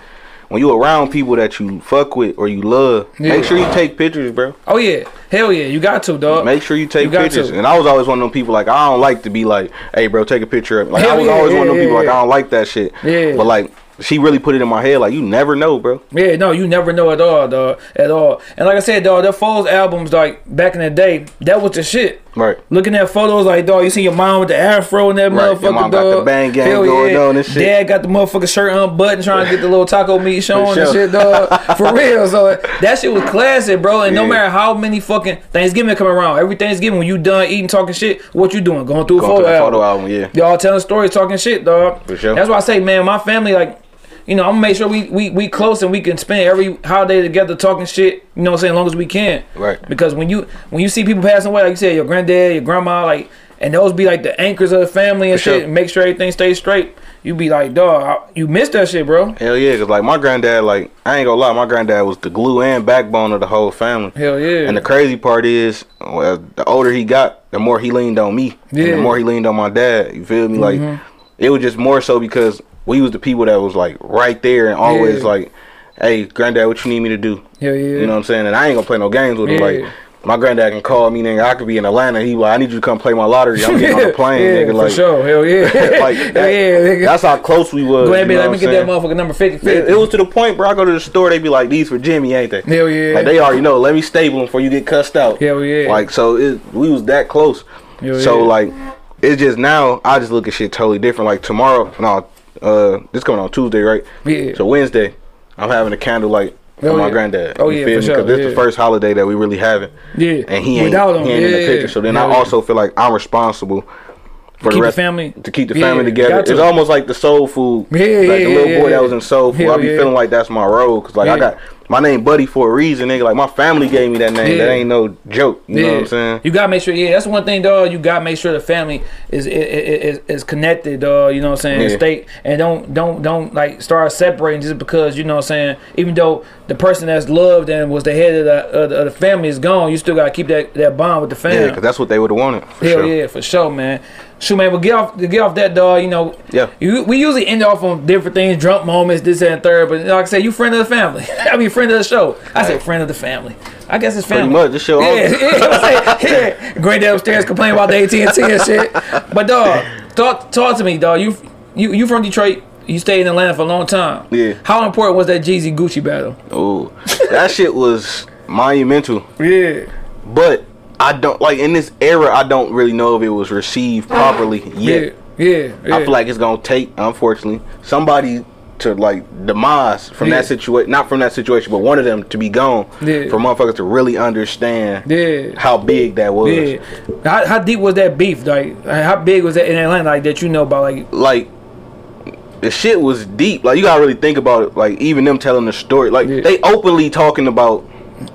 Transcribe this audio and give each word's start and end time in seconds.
When 0.52 0.60
you 0.60 0.72
around 0.74 1.12
people 1.12 1.36
that 1.38 1.60
you 1.60 1.80
fuck 1.80 2.18
with 2.18 2.36
or 2.38 2.48
you 2.50 2.62
love, 2.62 3.08
Yeah. 3.18 3.30
make 3.30 3.46
sure 3.46 3.58
you 3.58 3.66
take 3.72 3.98
pictures, 3.98 4.34
bro. 4.34 4.54
Oh 4.68 4.78
yeah, 4.78 5.06
hell 5.30 5.54
yeah, 5.54 5.66
you 5.66 5.80
got 5.80 6.04
to, 6.04 6.18
dog. 6.18 6.44
Make 6.44 6.62
sure 6.62 6.76
you 6.76 6.88
take 6.88 7.06
You 7.06 7.18
pictures. 7.18 7.50
to. 7.52 7.58
And 7.58 7.66
I 7.66 7.78
was 7.78 7.88
always 7.88 8.06
one 8.06 8.20
of 8.20 8.24
them 8.24 8.32
people 8.32 8.54
like 8.54 8.68
I 8.68 8.90
don't 8.90 9.00
like 9.00 9.24
to 9.24 9.30
be 9.30 9.46
like, 9.46 9.72
hey, 9.96 10.08
bro, 10.08 10.26
take 10.26 10.42
a 10.42 10.48
picture 10.48 10.82
of 10.82 10.88
me. 10.88 10.94
Like 10.94 11.06
I 11.06 11.16
was 11.16 11.26
yeah, 11.26 11.32
always 11.32 11.54
one 11.54 11.62
of 11.62 11.68
them 11.70 11.78
yeah, 11.78 11.84
people 11.84 11.96
like. 11.96 12.10
I 12.10 12.20
don't 12.20 12.28
like 12.30 12.50
that 12.50 12.68
shit. 12.68 12.92
Yeah. 13.02 13.36
But 13.38 13.46
like 13.46 13.72
she 14.02 14.20
really 14.20 14.40
put 14.40 14.56
it 14.56 14.62
in 14.62 14.68
my 14.68 14.82
head 14.82 15.00
like 15.00 15.14
you 15.14 15.22
never 15.22 15.56
know, 15.56 15.80
bro. 15.80 16.02
Yeah, 16.12 16.36
no, 16.36 16.52
you 16.52 16.68
never 16.68 16.92
know 16.94 17.12
at 17.12 17.22
all, 17.22 17.48
dog, 17.48 17.80
at 17.96 18.12
all. 18.12 18.42
And 18.58 18.66
like 18.66 18.78
I 18.78 18.80
said, 18.80 19.04
dog, 19.04 19.24
the 19.24 19.32
Foles 19.32 19.68
albums, 19.68 20.12
like 20.14 20.42
back 20.46 20.76
in 20.76 20.82
the 20.82 20.90
day, 20.90 21.26
that 21.42 21.62
was 21.62 21.72
the 21.74 21.84
shit. 21.84 22.22
Right. 22.34 22.58
Looking 22.72 22.96
at 22.96 23.10
photos, 23.10 23.46
like 23.46 23.66
dog, 23.66 23.84
you 23.84 23.90
see 23.90 24.04
your 24.04 24.16
mom 24.16 24.40
with 24.40 24.50
the 24.50 24.58
afro 24.58 25.10
and 25.10 25.20
that 25.20 25.32
Right, 25.34 25.48
your 25.48 25.56
motherfucker, 25.56 25.74
mom 25.74 25.92
got 25.92 26.16
the 26.20 26.22
bang 26.24 26.52
gang 26.54 26.68
Hell 26.68 26.86
going 26.86 27.18
on 27.18 27.36
and 27.36 27.46
shit. 27.46 27.56
Dad 27.56 27.88
got 27.90 28.02
the 28.04 28.08
motherfucker 28.08 28.52
shirt 28.52 28.72
unbuttoned, 28.72 29.24
trying 29.24 29.46
to 29.46 29.52
get 29.52 29.62
the 29.62 29.68
little 29.68 29.86
taco 29.86 30.18
meat 30.18 30.40
showing 30.42 30.80
and 30.80 30.90
shit, 30.92 31.12
dog. 31.12 31.50
For 31.78 31.94
real, 31.94 32.26
so 32.28 32.56
that 32.82 33.00
shit 33.00 33.12
was 33.12 33.24
classic, 33.30 33.82
bro. 33.82 34.04
And 34.04 34.16
no 34.16 34.26
matter 34.26 34.50
how 34.50 34.74
many 34.74 35.02
fucking 35.02 35.42
Thanksgiving 35.52 35.94
come 35.98 36.08
around, 36.08 36.40
every 36.40 36.56
Thanksgiving 36.56 37.00
when 37.00 37.08
you 37.08 37.18
done 37.18 37.48
eating, 37.48 37.68
talking 37.68 37.94
shit, 37.94 38.22
what 38.34 38.54
you 38.54 38.62
doing? 38.62 38.86
Going 38.86 39.06
through 39.08 39.18
a 39.18 39.22
Going 39.22 39.32
photo, 39.32 39.42
to 39.44 39.52
the 39.52 39.58
album. 39.58 39.74
photo 39.74 39.84
album, 39.84 40.08
yeah. 40.10 40.30
Y'all 40.34 40.58
telling 40.58 40.80
stories, 40.80 41.12
talking 41.12 41.36
shit, 41.38 41.66
dog. 41.66 42.02
For 42.06 42.16
sure. 42.16 42.34
That's 42.34 42.50
why 42.50 42.58
I 42.58 42.62
say, 42.62 42.80
man, 42.80 43.04
my 43.04 43.20
family, 43.20 43.52
like, 43.54 43.78
you 44.26 44.36
know, 44.36 44.44
I'm 44.44 44.52
gonna 44.52 44.62
make 44.62 44.78
sure 44.78 44.88
we, 44.88 45.10
we 45.10 45.30
we 45.30 45.48
close 45.48 45.82
and 45.82 45.92
we 45.92 46.02
can 46.02 46.18
spend 46.18 46.42
every 46.42 46.76
holiday 46.78 47.22
together 47.22 47.56
talking 47.56 47.86
shit. 47.86 48.26
You 48.36 48.44
know 48.44 48.52
what 48.52 48.58
I'm 48.58 48.62
saying? 48.62 48.72
As 48.74 48.76
long 48.76 48.88
as 48.88 48.96
we 48.96 49.06
can. 49.06 49.44
Right. 49.56 49.80
Because 49.90 50.14
when 50.14 50.30
you 50.30 50.48
when 50.70 50.82
you 50.82 50.90
see 50.90 51.04
people 51.04 51.24
passing 51.24 51.50
away, 51.52 51.64
like 51.64 51.72
you 51.72 51.76
said, 51.76 51.96
your 51.96 52.06
granddad, 52.06 52.54
your 52.54 52.64
grandma, 52.64 53.06
like, 53.06 53.30
and 53.60 53.74
those 53.74 53.94
be 53.94 54.06
like 54.06 54.24
the 54.24 54.40
anchors 54.40 54.72
of 54.72 54.80
the 54.80 54.88
family 54.88 55.32
and 55.32 55.40
For 55.40 55.44
shit, 55.46 55.54
sure. 55.56 55.64
and 55.66 55.74
make 55.74 55.90
sure 55.90 56.04
everything 56.04 56.32
stays 56.32 56.58
straight. 56.58 56.98
You 57.24 57.36
be 57.36 57.50
like, 57.50 57.76
dog, 57.76 58.32
you 58.36 58.48
missed 58.48 58.72
that 58.72 58.90
shit, 58.90 59.06
bro. 59.06 59.34
Hell 59.34 59.56
yeah, 59.56 59.78
cause 59.78 59.88
like 59.88 60.04
my 60.04 60.18
granddad, 60.18 60.64
like 60.64 60.92
I 61.06 61.18
ain't 61.18 61.26
gonna 61.28 61.40
lie, 61.40 61.54
my 61.54 61.68
granddad 61.68 62.04
was 62.06 62.18
the 62.18 62.32
glue 62.32 62.62
and 62.64 62.84
backbone 62.86 63.32
of 63.32 63.40
the 63.42 63.48
whole 63.48 63.70
family. 63.72 64.12
Hell 64.16 64.40
yeah. 64.40 64.68
And 64.68 64.76
the 64.76 64.82
crazy 64.82 65.18
part 65.18 65.46
is, 65.46 65.86
well, 66.00 66.38
the 66.56 66.66
older 66.66 66.92
he 66.92 67.04
got, 67.04 67.50
the 67.52 67.60
more 67.60 67.80
he 67.80 67.92
leaned 67.92 68.18
on 68.18 68.36
me. 68.36 68.58
Yeah. 68.72 68.86
Mm-hmm. 68.86 68.92
the 68.92 68.98
more 69.04 69.18
he 69.18 69.24
leaned 69.24 69.46
on 69.46 69.56
my 69.56 69.70
dad. 69.70 70.16
You 70.16 70.26
feel 70.26 70.48
me? 70.48 70.58
Like 70.58 71.00
it 71.38 71.50
was 71.52 71.62
just 71.62 71.78
more 71.78 72.02
so 72.02 72.20
because 72.20 72.60
we 72.86 73.02
was 73.02 73.12
the 73.12 73.20
people 73.20 73.46
that 73.46 73.56
was 73.62 73.76
like 73.76 73.98
right 74.00 74.42
there 74.42 74.68
and 74.70 74.76
always 74.80 75.20
Yeah. 75.20 75.28
like, 75.28 75.54
"Hey, 76.00 76.26
granddad, 76.26 76.68
what 76.68 76.84
you 76.84 76.92
need 76.92 77.00
me 77.02 77.10
to 77.10 77.18
do?" 77.18 77.42
Hell 77.60 77.76
yeah. 77.76 77.82
You 78.00 78.02
know 78.08 78.14
what 78.14 78.18
I'm 78.20 78.24
saying? 78.24 78.48
And 78.48 78.56
I 78.56 78.68
ain't 78.68 78.76
gonna 78.76 78.88
play 78.88 78.98
no 78.98 79.10
games 79.10 79.38
with 79.40 79.50
him. 79.50 79.60
Like 79.62 79.86
my 80.24 80.38
granddad 80.38 80.72
can 80.72 80.82
call 80.84 81.10
me, 81.10 81.24
nigga. 81.24 81.44
I 81.44 81.56
could 81.56 81.66
be 81.66 81.80
in 81.80 81.86
Atlanta. 81.86 82.22
He 82.22 82.36
like, 82.36 82.54
I 82.54 82.58
need 82.58 82.70
you 82.70 82.76
to 82.76 82.82
come 82.82 83.00
play 83.00 83.12
my 83.14 83.26
lottery. 83.26 83.64
I'm 83.66 83.80
getting 83.80 83.96
on 84.00 84.08
the 84.08 84.14
plane, 84.16 84.42
yeah, 84.42 84.48
nigga. 84.64 84.74
Like, 84.76 84.90
for 84.90 84.96
sure. 84.96 85.26
Hell 85.28 85.44
yeah. 85.46 85.62
like 86.00 86.16
Hell 86.16 86.34
that- 86.34 86.50
yeah, 86.54 86.78
nigga. 86.80 87.06
that's 87.06 87.24
how 87.24 87.38
close 87.40 87.74
we 87.74 87.84
was. 87.84 88.08
Go 88.08 88.14
ahead, 88.14 88.30
you 88.30 88.36
know 88.36 88.42
Let 88.42 88.52
me 88.52 88.58
get 88.60 88.66
saying? 88.72 88.86
that 88.86 88.92
motherfucker 88.92 89.16
number 89.16 89.34
50 89.34 89.56
It, 89.56 89.62
50. 89.62 89.92
it 89.92 89.96
was 89.98 90.10
to 90.10 90.18
the 90.18 90.26
point, 90.26 90.58
bro. 90.58 90.70
I 90.70 90.76
go 90.76 90.86
to 90.86 90.92
the 90.92 91.00
store, 91.00 91.32
they 91.32 91.40
be 91.40 91.50
like, 91.50 91.70
"These 91.70 91.90
for 91.90 91.98
Jimmy, 91.98 92.34
ain't 92.34 92.52
they?" 92.52 92.62
Hell 92.62 92.88
yeah. 92.88 93.16
Like 93.16 93.26
they 93.26 93.40
already 93.40 93.62
know. 93.62 93.80
Let 93.80 93.96
me 93.96 94.02
stable 94.04 94.38
them 94.38 94.46
before 94.46 94.62
you 94.62 94.70
get 94.70 94.86
cussed 94.86 95.16
out. 95.18 95.40
Hell 95.42 95.64
yeah. 95.64 95.90
Like 95.90 96.12
so, 96.12 96.36
it, 96.38 96.60
we 96.72 96.90
was 96.92 97.04
that 97.06 97.28
close. 97.28 97.64
Hell 98.00 98.20
so 98.20 98.42
yeah. 98.42 98.46
like, 98.46 98.74
it's 99.24 99.42
just 99.42 99.58
now 99.58 100.02
I 100.06 100.20
just 100.20 100.32
look 100.32 100.48
at 100.48 100.54
shit 100.54 100.72
totally 100.72 101.00
different. 101.00 101.26
Like 101.26 101.42
tomorrow, 101.42 101.92
no, 102.00 102.28
uh, 102.62 103.00
this 103.12 103.24
coming 103.24 103.40
on 103.42 103.52
Tuesday, 103.52 103.82
right? 103.82 104.04
Yeah. 104.26 104.54
So 104.56 104.66
Wednesday, 104.66 105.14
I'm 105.58 105.70
having 105.70 105.94
a 105.94 105.98
candlelight 105.98 106.58
for 106.80 106.90
Oh, 106.90 106.98
my 106.98 107.06
yeah. 107.06 107.12
granddad. 107.12 107.58
Oh, 107.60 107.70
You 107.70 107.80
yeah, 107.80 107.86
feel 107.86 107.96
for 107.96 108.02
me? 108.02 108.06
sure, 108.08 108.16
Because 108.18 108.28
this 108.28 108.40
yeah. 108.44 108.50
the 108.50 108.56
first 108.56 108.78
holiday 108.78 109.14
that 109.14 109.26
we 109.26 109.36
really 109.36 109.58
having. 109.58 109.92
Yeah. 110.18 110.44
And 110.48 110.64
he 110.66 110.78
ain't, 110.80 110.86
Without 110.86 111.16
him, 111.16 111.24
he 111.26 111.32
ain't 111.32 111.46
in 111.46 111.52
the 111.52 111.58
picture. 111.68 111.88
So 111.88 112.02
then 112.02 112.18
I 112.18 112.28
yeah. 112.28 112.36
also 112.36 112.62
feel 112.62 112.76
like 112.76 112.92
I'm 112.98 113.14
responsible 113.14 113.82
for 114.60 114.70
Keep 114.70 114.78
the 114.80 114.82
rest 114.82 114.96
family- 114.96 115.34
to 115.44 115.52
keep 115.52 115.68
the 115.70 115.76
Yeah, 115.78 115.88
family 115.90 116.06
together. 116.06 116.44
to. 116.44 116.52
It's 116.52 116.60
almost 116.60 116.90
like 116.90 117.08
the 117.08 117.14
soul 117.14 117.48
food. 117.48 117.88
Yeah, 117.92 117.98
like 118.00 118.06
yeah, 118.06 118.26
the 118.28 118.46
little 118.48 118.70
yeah, 118.72 118.80
boy 118.80 118.88
yeah. 118.90 118.96
that 118.98 119.04
was 119.04 119.12
in 119.12 119.22
soul 119.22 119.54
food. 119.54 119.70
I 119.70 119.78
be 119.78 119.88
yeah. 119.88 119.98
feeling 119.98 120.14
like 120.14 120.30
that's 120.30 120.50
my 120.50 120.66
role 120.66 121.02
because 121.02 121.16
like 121.16 121.30
I 121.30 121.38
got 121.40 121.58
my 121.92 122.00
name 122.00 122.24
Buddy 122.24 122.46
for 122.46 122.72
a 122.72 122.74
reason, 122.74 123.10
nigga. 123.10 123.24
Like 123.24 123.36
my 123.36 123.48
family 123.48 123.90
gave 123.90 124.10
me 124.10 124.18
that 124.20 124.32
name. 124.32 124.58
Yeah. 124.58 124.66
That 124.66 124.72
ain't 124.72 124.88
no 124.88 125.10
joke. 125.28 125.62
You 125.68 125.82
know 125.82 125.94
what 125.94 126.00
I'm 126.00 126.08
saying? 126.08 126.42
You 126.46 126.52
gotta 126.52 126.70
make 126.70 126.82
sure. 126.82 126.94
Yeah, 126.94 127.12
that's 127.12 127.28
one 127.28 127.44
thing, 127.44 127.62
dog. 127.62 127.92
You 127.92 128.00
gotta 128.00 128.24
make 128.24 128.38
sure 128.38 128.54
the 128.54 128.62
family 128.62 129.04
is 129.30 129.46
is, 129.46 130.18
is, 130.18 130.22
is 130.30 130.44
connected, 130.46 131.02
dog. 131.02 131.36
You 131.36 131.42
know 131.42 131.50
what 131.50 131.60
I'm 131.60 131.62
saying? 131.62 131.90
Yeah. 131.90 131.98
Stay 131.98 132.26
and 132.46 132.58
don't 132.58 132.94
don't 132.94 133.22
don't 133.22 133.54
like 133.54 133.82
start 133.82 134.14
separating 134.14 134.62
just 134.62 134.78
because 134.78 135.18
you 135.18 135.26
know 135.26 135.36
what 135.36 135.46
I'm 135.46 135.48
saying. 135.48 135.78
Even 135.98 136.14
though 136.14 136.46
the 136.68 136.76
person 136.76 137.08
that's 137.08 137.28
loved 137.28 137.70
and 137.70 137.92
was 137.92 138.06
the 138.06 138.14
head 138.14 138.36
of 138.36 138.46
the, 138.46 138.84
of 138.84 138.90
the, 138.90 139.00
of 139.00 139.06
the 139.06 139.12
family 139.12 139.50
is 139.50 139.60
gone, 139.60 139.92
you 139.92 139.98
still 139.98 140.16
gotta 140.16 140.32
keep 140.32 140.48
that, 140.48 140.74
that 140.76 140.96
bond 140.96 141.20
with 141.20 141.30
the 141.30 141.36
family. 141.36 141.58
Yeah, 141.60 141.68
because 141.68 141.84
that's 141.84 142.00
what 142.00 142.08
they 142.08 142.20
would 142.20 142.32
have 142.32 142.40
wanted. 142.40 142.64
For 142.64 142.86
Hell 142.86 143.00
sure. 143.00 143.06
yeah, 143.06 143.28
for 143.28 143.42
sure, 143.42 143.70
man. 143.70 144.02
But 144.50 144.78
get 144.80 144.94
off 144.94 145.18
get 145.18 145.40
off 145.40 145.56
that 145.56 145.74
dog. 145.74 146.02
You 146.02 146.10
know, 146.10 146.36
Yeah. 146.52 146.70
You, 146.80 147.04
we 147.04 147.18
usually 147.18 147.48
end 147.48 147.64
off 147.64 147.84
on 147.84 148.06
different 148.06 148.34
things, 148.36 148.60
drunk 148.62 148.86
moments, 148.86 149.22
this 149.24 149.42
and 149.42 149.62
third. 149.62 149.90
But 149.90 150.06
like 150.06 150.26
I 150.26 150.26
said, 150.26 150.44
you 150.44 150.52
friend 150.52 150.74
of 150.76 150.80
the 150.80 150.86
family. 150.86 151.26
I 151.40 151.58
mean, 151.58 151.70
friend 151.70 151.92
of 151.92 151.98
the 151.98 152.04
show. 152.04 152.38
I 152.56 152.66
say 152.66 152.80
friend 152.80 153.02
of 153.02 153.08
the 153.08 153.14
family. 153.14 153.56
I 153.88 153.98
guess 153.98 154.16
it's 154.16 154.26
family. 154.28 154.54
Pretty 154.54 154.64
much. 154.64 154.72
This 154.72 154.84
show. 154.84 155.00
Yeah, 155.02 155.30
yeah, 155.30 156.18
saying, 156.20 156.56
yeah. 156.74 156.74
Granddad 156.82 157.16
upstairs 157.16 157.46
complaining 157.46 157.76
about 157.76 157.90
the 157.90 157.98
AT 157.98 158.14
and 158.14 158.34
T 158.34 158.42
and 158.42 158.62
shit. 158.62 158.94
But 159.34 159.48
dog, 159.48 159.86
talk 160.16 160.52
talk 160.52 160.78
to 160.78 160.84
me, 160.84 160.98
dog. 160.98 161.22
You 161.22 161.36
you 161.76 161.94
you 161.94 162.08
from 162.08 162.24
Detroit? 162.24 162.64
You 162.88 163.00
stayed 163.00 163.22
in 163.22 163.28
Atlanta 163.28 163.54
for 163.54 163.62
a 163.62 163.66
long 163.66 163.86
time. 163.86 164.28
Yeah. 164.32 164.56
How 164.64 164.86
important 164.86 165.16
was 165.16 165.28
that 165.28 165.42
Jeezy 165.44 165.74
Gucci 165.76 166.04
battle? 166.04 166.36
Oh, 166.50 166.92
that 167.30 167.52
shit 167.52 167.74
was 167.74 168.26
monumental. 168.48 169.26
Yeah. 169.40 169.86
But 170.26 170.66
I 171.02 171.14
don't 171.14 171.42
like 171.42 171.58
in 171.60 171.74
this 171.74 171.92
era. 172.00 172.34
I 172.34 172.44
don't 172.44 172.72
really 172.74 172.94
know 172.94 173.16
if 173.16 173.24
it 173.24 173.30
was 173.30 173.50
received 173.52 174.08
properly 174.08 174.62
Yeah. 174.78 175.00
yet. 175.00 175.16
Yeah. 175.38 175.68
yeah. 175.86 175.96
I 175.96 176.02
feel 176.04 176.12
like 176.12 176.28
it's 176.28 176.38
gonna 176.38 176.62
take, 176.62 176.92
unfortunately, 176.98 177.60
somebody 177.82 178.46
to 178.80 178.94
like 178.96 179.24
demise 179.46 180.10
from 180.10 180.30
Yeah. 180.30 180.36
that 180.38 180.46
situation. 180.46 180.92
Not 180.92 181.10
from 181.10 181.20
that 181.20 181.34
situation, 181.34 181.72
but 181.72 181.80
one 181.80 181.98
of 181.98 182.06
them 182.06 182.24
to 182.26 182.38
be 182.38 182.50
gone 182.50 182.86
Yeah. 183.02 183.30
for 183.30 183.38
motherfuckers 183.40 183.76
to 183.78 183.84
really 183.84 184.18
understand 184.18 185.04
Yeah. 185.08 185.50
how 185.58 185.78
big 185.78 186.16
that 186.16 186.34
was. 186.34 186.52
Yeah. 186.52 186.78
How, 187.24 187.46
how 187.48 187.60
deep 187.60 187.80
was 187.80 187.96
that 187.96 188.18
beef? 188.18 188.46
Like, 188.46 188.86
how 188.86 189.16
big 189.16 189.44
was 189.44 189.56
that 189.56 189.68
in 189.70 189.76
Atlanta? 189.78 190.04
Like 190.10 190.24
that 190.24 190.42
you 190.44 190.50
know 190.50 190.64
about? 190.64 190.84
Like, 190.84 191.08
Like 191.12 191.48
the 192.62 192.70
shit 192.70 193.02
was 193.02 193.26
deep. 193.26 193.64
Like 193.64 193.78
you 193.78 193.84
gotta 193.84 194.02
really 194.02 194.14
think 194.14 194.38
about 194.38 194.64
it. 194.64 194.78
Like 194.78 195.00
even 195.02 195.24
them 195.26 195.40
telling 195.40 195.66
the 195.66 195.74
story. 195.74 196.12
Like 196.12 196.28
Yeah. 196.28 196.42
they 196.42 196.60
openly 196.62 197.10
talking 197.10 197.48
about 197.48 197.84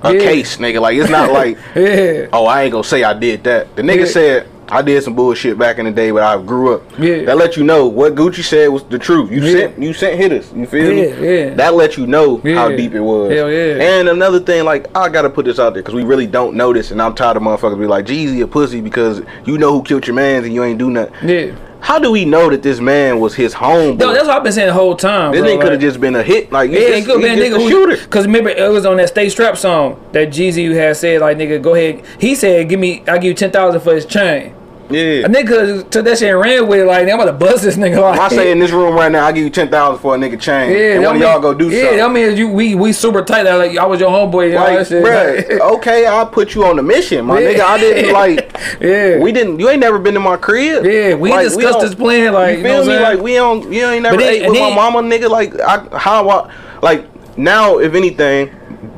a 0.03 0.13
Yeah. 0.13 0.19
case, 0.19 0.57
nigga. 0.57 0.81
Like 0.81 0.97
it's 0.97 1.09
not 1.09 1.31
like 1.31 1.57
yeah. 1.75 2.27
oh, 2.33 2.45
I 2.45 2.63
ain't 2.63 2.71
gonna 2.71 2.83
say 2.83 3.03
I 3.03 3.13
did 3.13 3.43
that. 3.45 3.75
The 3.75 3.81
nigga 3.81 3.99
Yeah. 3.99 4.05
said 4.05 4.47
I 4.69 4.81
did 4.81 5.01
some 5.01 5.15
bullshit 5.15 5.57
back 5.57 5.77
in 5.79 5.85
the 5.85 5.91
day, 5.91 6.11
but 6.11 6.23
I 6.23 6.41
grew 6.41 6.73
up. 6.75 6.81
Yeah. 6.99 7.23
That 7.23 7.37
let 7.37 7.55
you 7.55 7.63
know 7.63 7.87
what 7.87 8.15
Gucci 8.15 8.43
said 8.43 8.67
was 8.67 8.83
the 8.83 8.99
truth. 8.99 9.31
You 9.31 9.41
Yeah. 9.41 9.51
sent 9.59 9.79
you 9.81 9.93
sent 9.93 10.19
hitters. 10.19 10.51
You 10.53 10.65
feel 10.65 10.91
Yeah, 10.91 11.15
me? 11.15 11.35
yeah. 11.37 11.53
That 11.53 11.73
let 11.75 11.97
you 11.97 12.05
know 12.05 12.41
how 12.43 12.67
deep 12.69 12.93
it 12.93 12.99
was. 12.99 13.31
Hell 13.31 13.49
yeah. 13.49 13.81
And 13.99 14.09
another 14.09 14.39
thing, 14.41 14.65
like 14.65 14.87
I 14.95 15.07
gotta 15.07 15.29
put 15.29 15.45
this 15.45 15.57
out 15.57 15.73
there 15.73 15.83
because 15.83 15.95
we 15.95 16.03
really 16.03 16.27
don't 16.27 16.55
know 16.55 16.73
this, 16.73 16.91
and 16.91 17.01
I'm 17.01 17.15
tired 17.15 17.37
of 17.37 17.43
motherfuckers 17.43 17.79
be 17.79 17.87
like 17.87 18.05
Jeezy 18.05 18.41
a 18.43 18.47
pussy 18.47 18.81
because 18.81 19.21
you 19.45 19.57
know 19.57 19.71
who 19.71 19.83
killed 19.83 20.05
your 20.05 20.15
mans 20.15 20.45
and 20.45 20.53
you 20.53 20.63
ain't 20.65 20.79
do 20.79 20.89
nothing. 20.89 21.13
Yeah. 21.29 21.51
How 21.79 21.99
do 21.99 22.11
we 22.11 22.25
know 22.25 22.49
that 22.49 22.63
this 22.63 22.79
man 22.79 23.19
was 23.19 23.35
his 23.35 23.53
homeboy? 23.53 23.99
No, 23.99 24.13
that's 24.13 24.27
what 24.27 24.37
I've 24.37 24.43
been 24.43 24.51
saying 24.53 24.67
the 24.67 24.73
whole 24.73 24.95
time. 24.95 25.31
this 25.31 25.41
bro. 25.41 25.49
nigga 25.49 25.61
could 25.61 25.71
have 25.73 25.81
just 25.81 25.99
been 26.01 26.15
a 26.15 26.23
hit. 26.23 26.51
Like 26.51 26.71
Yeah, 26.71 26.79
it 26.79 27.05
could 27.05 27.21
be 27.21 27.27
a 27.27 27.35
nigga 27.35 27.57
who 27.57 27.69
shooter. 27.69 28.07
Cause 28.07 28.25
remember 28.25 28.49
it 28.49 28.69
was 28.71 28.85
on 28.85 28.97
that 28.97 29.09
Stay 29.09 29.29
Strap 29.29 29.57
song 29.57 30.03
that 30.11 30.29
Jeezy 30.29 30.73
had 30.73 30.97
said 30.97 31.21
like 31.21 31.37
nigga 31.37 31.61
go 31.61 31.75
ahead. 31.75 32.03
He 32.19 32.35
said 32.35 32.67
give 32.69 32.79
me 32.79 33.03
I 33.07 33.15
give 33.17 33.25
you 33.25 33.33
ten 33.33 33.51
thousand 33.51 33.81
for 33.81 33.93
his 33.93 34.05
chain. 34.05 34.53
Yeah. 34.89 35.25
A 35.25 35.29
nigga 35.29 35.89
took 35.89 36.05
that 36.05 36.17
shit 36.17 36.29
and 36.29 36.39
ran 36.39 36.65
with 36.67 36.79
it 36.79 36.85
like 36.85 37.07
I'm 37.07 37.15
about 37.19 37.25
to 37.25 37.33
bust 37.33 37.63
this 37.63 37.75
nigga. 37.75 38.01
Like, 38.01 38.19
I 38.19 38.29
say 38.29 38.51
in 38.51 38.59
this 38.59 38.71
room 38.71 38.95
right 38.95 39.11
now, 39.11 39.25
I 39.25 39.33
give 39.33 39.43
you 39.43 39.49
ten 39.49 39.69
thousand 39.69 40.01
for 40.01 40.15
a 40.15 40.17
nigga 40.17 40.39
chain. 40.39 40.71
yeah, 40.71 40.93
and 40.95 41.03
one 41.03 41.15
of 41.17 41.21
y'all 41.21 41.41
go 41.41 41.53
do 41.53 41.69
yeah, 41.69 41.81
something. 41.81 41.97
that 41.97 42.11
means 42.11 42.39
you 42.39 42.47
we 42.47 42.73
we 42.75 42.93
super 42.93 43.21
tight. 43.21 43.43
Like 43.43 43.77
I 43.77 43.85
was 43.85 43.99
your 43.99 44.09
homeboy. 44.09 44.47
And 44.47 44.57
all 44.57 44.63
like, 44.63 44.77
that 44.77 44.87
shit. 44.87 45.03
bruh, 45.03 45.75
okay, 45.77 46.05
I'll 46.05 46.27
put 46.27 46.55
you 46.55 46.63
on 46.65 46.77
the 46.77 46.83
mission, 46.83 47.25
my 47.25 47.39
Yeah. 47.41 47.53
nigga. 47.53 47.59
I 47.61 47.77
didn't 47.79 48.13
like. 48.13 48.46
Yeah, 48.81 49.19
We 49.19 49.31
didn't. 49.31 49.59
You 49.59 49.69
ain't 49.69 49.79
never 49.79 49.99
been 49.99 50.13
to 50.13 50.19
my 50.19 50.37
crib. 50.37 50.85
yeah, 50.85 51.13
we 51.15 51.29
Like, 51.29 51.45
discussed 51.45 51.79
don't- 51.79 51.81
this 51.81 51.95
plan. 51.95 52.33
Like 52.33 52.51
you 52.51 52.57
you, 52.57 52.63
feel 52.63 52.85
know 52.85 52.91
what 52.91 52.99
me? 52.99 53.03
Like 53.03 53.19
we 53.21 53.33
don't. 53.33 53.71
You 53.71 53.85
ain't 53.85 54.03
never 54.03 54.17
then- 54.17 54.33
ate 54.33 54.47
with 54.47 54.57
then- 54.57 54.69
my 54.75 54.75
mama, 54.75 55.01
nigga. 55.01 55.29
Like 55.29 55.59
I, 55.59 55.97
how 55.97 56.27
I 56.29 56.51
like 56.81 57.37
now. 57.37 57.77
If 57.79 57.93
anything, 57.93 58.49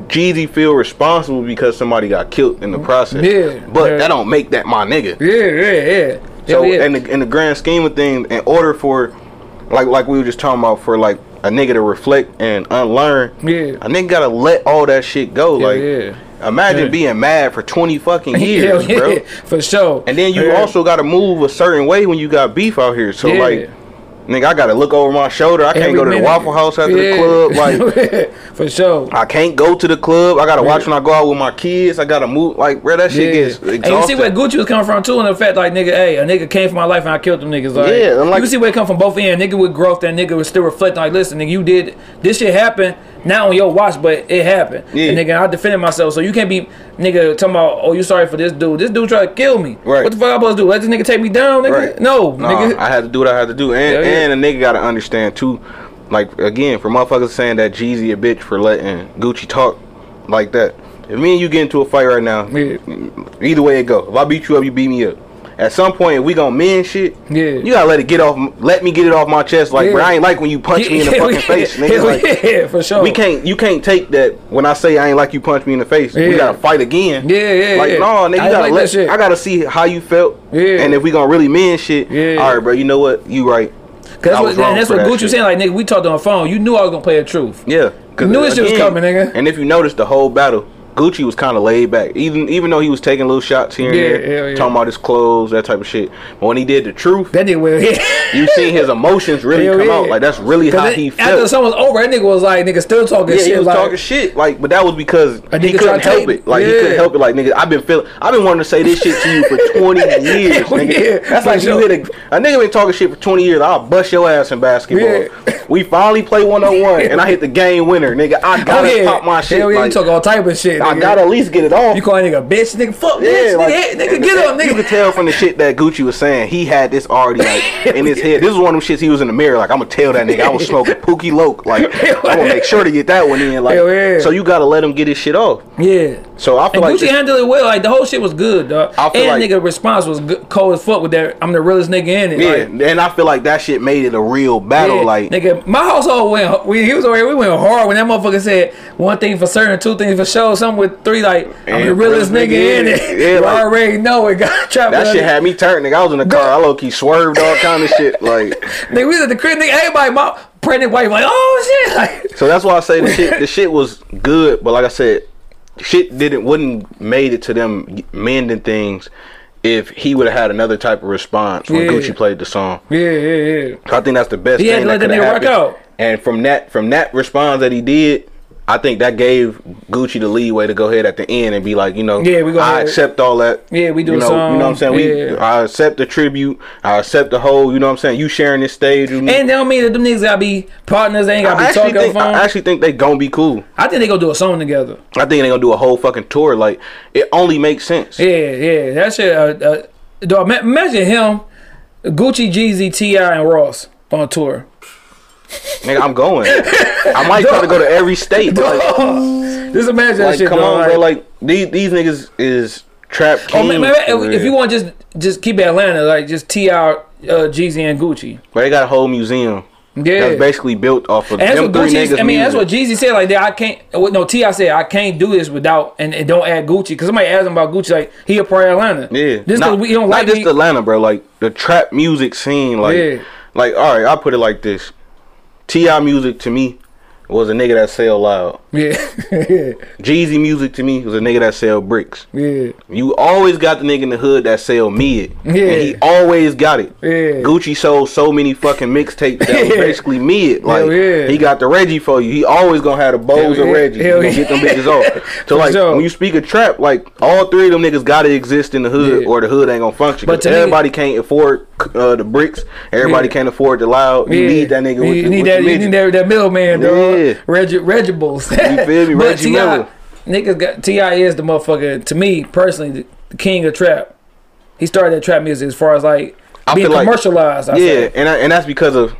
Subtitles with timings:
[0.08, 2.86] Jeezy feel responsible because somebody got killed in the mm-hmm.
[2.86, 3.24] process.
[3.24, 3.64] Yeah.
[3.72, 3.96] but Yeah.
[3.98, 5.18] that don't make that my nigga.
[5.20, 6.18] yeah, yeah, yeah.
[6.46, 6.84] So yeah.
[6.84, 9.14] in the in the grand scheme of things, in order for
[9.70, 13.32] like like we were just talking about for like a nigga to reflect and unlearn,
[13.42, 13.76] Yeah.
[13.80, 15.58] a nigga gotta let all that shit go.
[15.58, 16.14] Yeah, like yeah.
[16.42, 16.88] Imagine Yeah.
[16.90, 19.18] being mad for twenty fucking years, yeah, bro.
[19.44, 20.04] for sure.
[20.06, 20.60] And then you Yeah.
[20.60, 23.12] also gotta move a certain way when you got beef out here.
[23.12, 23.40] So Yeah.
[23.42, 23.70] like
[24.28, 25.64] nigga, I gotta look over my shoulder.
[25.64, 26.22] I can't Every go to the.
[26.22, 27.16] Waffle House after Yeah.
[27.16, 27.52] the club.
[27.56, 29.08] Like for sure.
[29.10, 30.38] I can't go to the club.
[30.38, 31.98] I gotta watch when I go out with my kids.
[31.98, 34.84] I gotta move like bro, that shit gets And you see where Gucci was coming
[34.86, 37.12] from too, in the fact like nigga, hey, a nigga came for my life and
[37.12, 37.74] I killed them niggas.
[37.74, 39.42] Like, Yeah, I'm like- you can see where it come from both ends.
[39.42, 42.54] Nigga with growth, that nigga was still reflecting like, listen, nigga, you did this shit
[42.54, 42.94] happened.
[43.24, 44.84] Not on your watch, but it happened.
[44.94, 45.10] Yeah.
[45.10, 46.14] And nigga, I defended myself.
[46.14, 46.68] So you can't be
[46.98, 48.80] nigga talking about, oh, you sorry for this dude.
[48.80, 49.76] This dude tried to kill me.
[49.84, 50.04] Right.
[50.04, 50.68] What the fuck I supposed to do?
[50.68, 51.70] Let this nigga take me down, nigga?
[51.92, 52.00] Right.
[52.00, 52.76] No, Nah, nigga.
[52.78, 54.10] I had to do what I had to do, and yeah.
[54.10, 55.60] and a nigga gotta understand too.
[56.10, 59.78] Like again, for motherfuckers saying that Jeezy a bitch for letting Gucci talk
[60.28, 60.74] like that.
[61.08, 62.78] If me and you get into a fight right now, Yeah.
[63.42, 64.08] either way it go.
[64.08, 65.16] If I beat you up, you beat me up.
[65.60, 67.42] At some point, we gonna mend shit, Yeah.
[67.44, 68.38] you gotta let it get off.
[68.60, 69.72] Let me get it off my chest.
[69.74, 69.92] Like, Yeah.
[69.92, 71.46] bro, I ain't like when you punch me in the Hell fucking yeah.
[71.46, 72.02] face, nigga.
[72.04, 73.02] Like, yeah, for sure.
[73.02, 73.44] we can't.
[73.44, 75.84] You can't take that when I say I ain't like you punch me in the
[75.84, 76.16] face.
[76.16, 76.28] Yeah.
[76.28, 77.28] We gotta fight again.
[77.28, 77.98] Yeah, yeah, Like yeah.
[77.98, 79.10] no, nigga, you I gotta like let.
[79.10, 80.40] I gotta see how you felt.
[80.50, 80.80] Yeah.
[80.80, 82.36] And if we gonna really mend shit, Yeah.
[82.40, 82.72] all right, bro.
[82.72, 83.28] You know what?
[83.28, 83.70] You right.
[84.22, 85.44] Cause that's what, that's what that Gucci was saying.
[85.44, 86.48] Like, nigga, we talked on the phone.
[86.48, 87.64] You knew I was gonna play the truth.
[87.66, 89.32] Yeah, You knew this shit was coming, nigga.
[89.34, 92.16] And if you notice the whole battle, Gucci was kind of laid back.
[92.16, 94.56] Even even though he was taking little shots here and Yeah, there, hell yeah.
[94.56, 96.10] talking about his clothes, that type of shit.
[96.38, 97.80] But when he did the truth, That nigga will.
[98.34, 99.92] you see his emotions really Hell come yeah.
[99.94, 100.08] out.
[100.08, 101.30] Like that's really how Cause he felt.
[101.30, 103.52] after someone's over, that nigga was like, nigga still talking Yeah, shit.
[103.52, 104.36] he was like, talking shit.
[104.36, 106.46] Like, but that was because he couldn't help it.
[106.46, 107.18] Like he couldn't help it.
[107.18, 108.06] Like nigga, I've been feeling.
[108.20, 110.66] I've been wanting to say this shit to you for twenty years.
[110.66, 110.98] Nigga.
[111.22, 113.60] yeah, That's like you hit a, a nigga been talking shit for twenty years.
[113.60, 115.06] I'll bust your ass in basketball.
[115.08, 115.64] Yeah.
[115.68, 118.40] We finally play one on one, and I hit the game winner, nigga.
[118.42, 119.04] I Oh, gotta yeah.
[119.04, 119.58] pop my shit.
[119.58, 120.79] Hell yeah, like, you talk all type of shit.
[120.80, 121.96] I gotta at least get it off.
[121.96, 124.66] You call a nigga bitch, nigga, fuck, Yeah, bitch, like, nigga, nigga, get up, nigga.
[124.66, 127.86] You could tell from the shit that Gucci was saying, he had this already like
[127.94, 128.42] in his head.
[128.42, 130.12] This is one of them shits he was in the mirror, like I'm gonna tell
[130.12, 131.66] that nigga I was smoking Pookie Loc.
[131.66, 133.62] Like I'm gonna make sure to get that one in.
[133.62, 134.20] Like yeah.
[134.20, 135.62] so you gotta let him get his shit off.
[135.78, 136.22] Yeah.
[136.40, 137.66] So I feel And like Gucci this- handled it well.
[137.66, 138.94] Like the whole shit was good, dog.
[138.96, 141.36] I feel And like- nigga response was good, cold as fuck with that.
[141.42, 142.38] I'm the realest nigga in it.
[142.40, 144.96] yeah, Like, and I feel like that shit made it a real battle.
[144.96, 146.64] yeah, Like nigga, my household went.
[146.64, 147.28] We, he was over here.
[147.28, 150.56] We went hard when that motherfucker said one thing for certain, two things for sure,
[150.56, 151.20] something with three.
[151.22, 153.18] Like I'm the realest nigga in it.
[153.18, 154.36] yeah, you like- already know it.
[154.40, 154.92] Got trapped.
[154.92, 155.84] that shit had me turned.
[155.84, 156.50] Nigga, I was in the car.
[156.52, 158.22] I low key swerved all kind of shit.
[158.22, 158.48] Like
[158.88, 159.58] Nigga, we was at the crib.
[159.58, 161.96] Nigga, everybody, my pregnant wife, like, oh shit.
[161.98, 163.38] Like, so that's why I say the shit.
[163.40, 165.24] The shit was good, but like I said,
[165.82, 169.08] shit didn't wouldn't made it to them mending things.
[169.62, 171.88] If he would have had another type of response when Yeah.
[171.92, 173.74] Gucci played the song, yeah, yeah, yeah.
[173.90, 175.44] So I think that's the best He thing that could have happened.
[175.50, 175.78] out.
[175.98, 178.30] And from that from that response that he did,
[178.70, 179.60] I think that gave
[179.90, 182.42] Gucci the leeway to go ahead at the end and be like, you know, Yeah,
[182.42, 182.86] we go I ahead.
[182.86, 183.64] accept all that.
[183.72, 184.52] Yeah, we do you know, song.
[184.52, 184.94] You know what I'm saying?
[184.94, 185.34] We Yeah.
[185.44, 186.56] I accept the tribute.
[186.84, 187.72] I accept the whole.
[187.72, 188.20] You know what I'm saying?
[188.20, 189.34] You sharing this stage with me.
[189.34, 191.26] And that don't mean that them niggas gotta be partners.
[191.26, 192.16] They ain't gotta I be talking think.
[192.16, 193.64] I actually think they gonna be cool.
[193.76, 194.98] I think they gonna do a song together.
[195.16, 196.54] I think they gonna do a whole fucking tour.
[196.54, 196.78] Like
[197.12, 198.20] it only makes sense.
[198.20, 198.94] Yeah, yeah.
[198.94, 199.34] That shit.
[199.34, 199.82] Uh, uh,
[200.20, 201.40] dog, imagine him,
[202.04, 204.66] Gucci, Jeezy, T.I., and Ross on tour.
[205.82, 206.46] Nigga, I'm going.
[207.16, 208.54] I might try to go to every state.
[208.54, 208.80] Like,
[209.72, 210.48] Just imagine that like, shit.
[210.48, 210.98] come dog, on, bro.
[210.98, 214.86] Like these these niggas is trap oh, man, man, if, if you want, just
[215.18, 218.40] just keep Atlanta, like just T.I., uh, Jeezy, and Gucci.
[218.52, 219.62] But they got a whole museum
[219.94, 220.20] Yeah.
[220.20, 222.06] that's basically built off of And them three Gucci.
[222.08, 222.20] niggas.
[222.20, 223.12] I mean, that's what Jeezy said.
[223.12, 223.80] Like that, I can't.
[223.92, 224.50] No, T.I.
[224.50, 227.52] said I can't do this without and, and don't add Gucci because somebody asked him
[227.52, 227.90] about Gucci.
[227.92, 229.08] Like he a part of Atlanta.
[229.12, 230.48] Yeah, This not, we don't not like just me.
[230.50, 230.98] Atlanta, bro.
[231.00, 233.22] Like the trap music scene, like, Yeah.
[233.54, 234.92] like all right, I'll put it like this:
[235.70, 236.00] T.I.
[236.00, 236.78] music to me
[237.28, 238.58] was a nigga that sell loud.
[238.72, 238.90] yeah,
[240.02, 242.26] Jeezy music to me was a nigga that sell bricks.
[242.32, 245.30] yeah, You always got the nigga in the hood that sell mid.
[245.44, 245.52] Yeah.
[245.52, 246.92] And he always got it.
[247.00, 247.42] Yeah.
[247.46, 250.64] Gucci sold so many fucking mixtapes that was basically mid.
[250.64, 251.28] Like Hell yeah.
[251.28, 252.32] he got the Reggie for you.
[252.32, 253.72] He always gonna have the bows Hell of.
[253.74, 254.00] Reggie.
[254.00, 254.34] He Hell gonna yeah.
[254.34, 255.46] get them bitches off.
[255.48, 255.92] So like sure.
[255.94, 258.90] when you speak of trap, like all three of them niggas gotta exist in the
[258.90, 259.28] hood Yeah.
[259.28, 260.26] or the hood ain't gonna function.
[260.26, 262.64] But to me- everybody can't afford uh, the bricks.
[262.92, 263.32] Everybody Yeah.
[263.32, 264.32] can't afford the loud.
[264.32, 264.48] You Yeah.
[264.48, 265.62] need that nigga with you the, need with that.
[265.64, 266.92] You need that, that middleman, dog.
[267.18, 267.34] Yeah.
[267.46, 268.50] Reg, Regibles.
[268.50, 269.14] You feel me?
[269.20, 269.88] But Reggie Miller.
[270.26, 271.14] niggas got T.I.
[271.14, 272.04] is the motherfucker.
[272.04, 274.14] To me personally, the, the king of trap.
[274.78, 276.36] He started that trap music as far as like
[276.66, 277.68] I being like- commercialized.
[277.70, 279.14] I Yeah, and I, and that's because of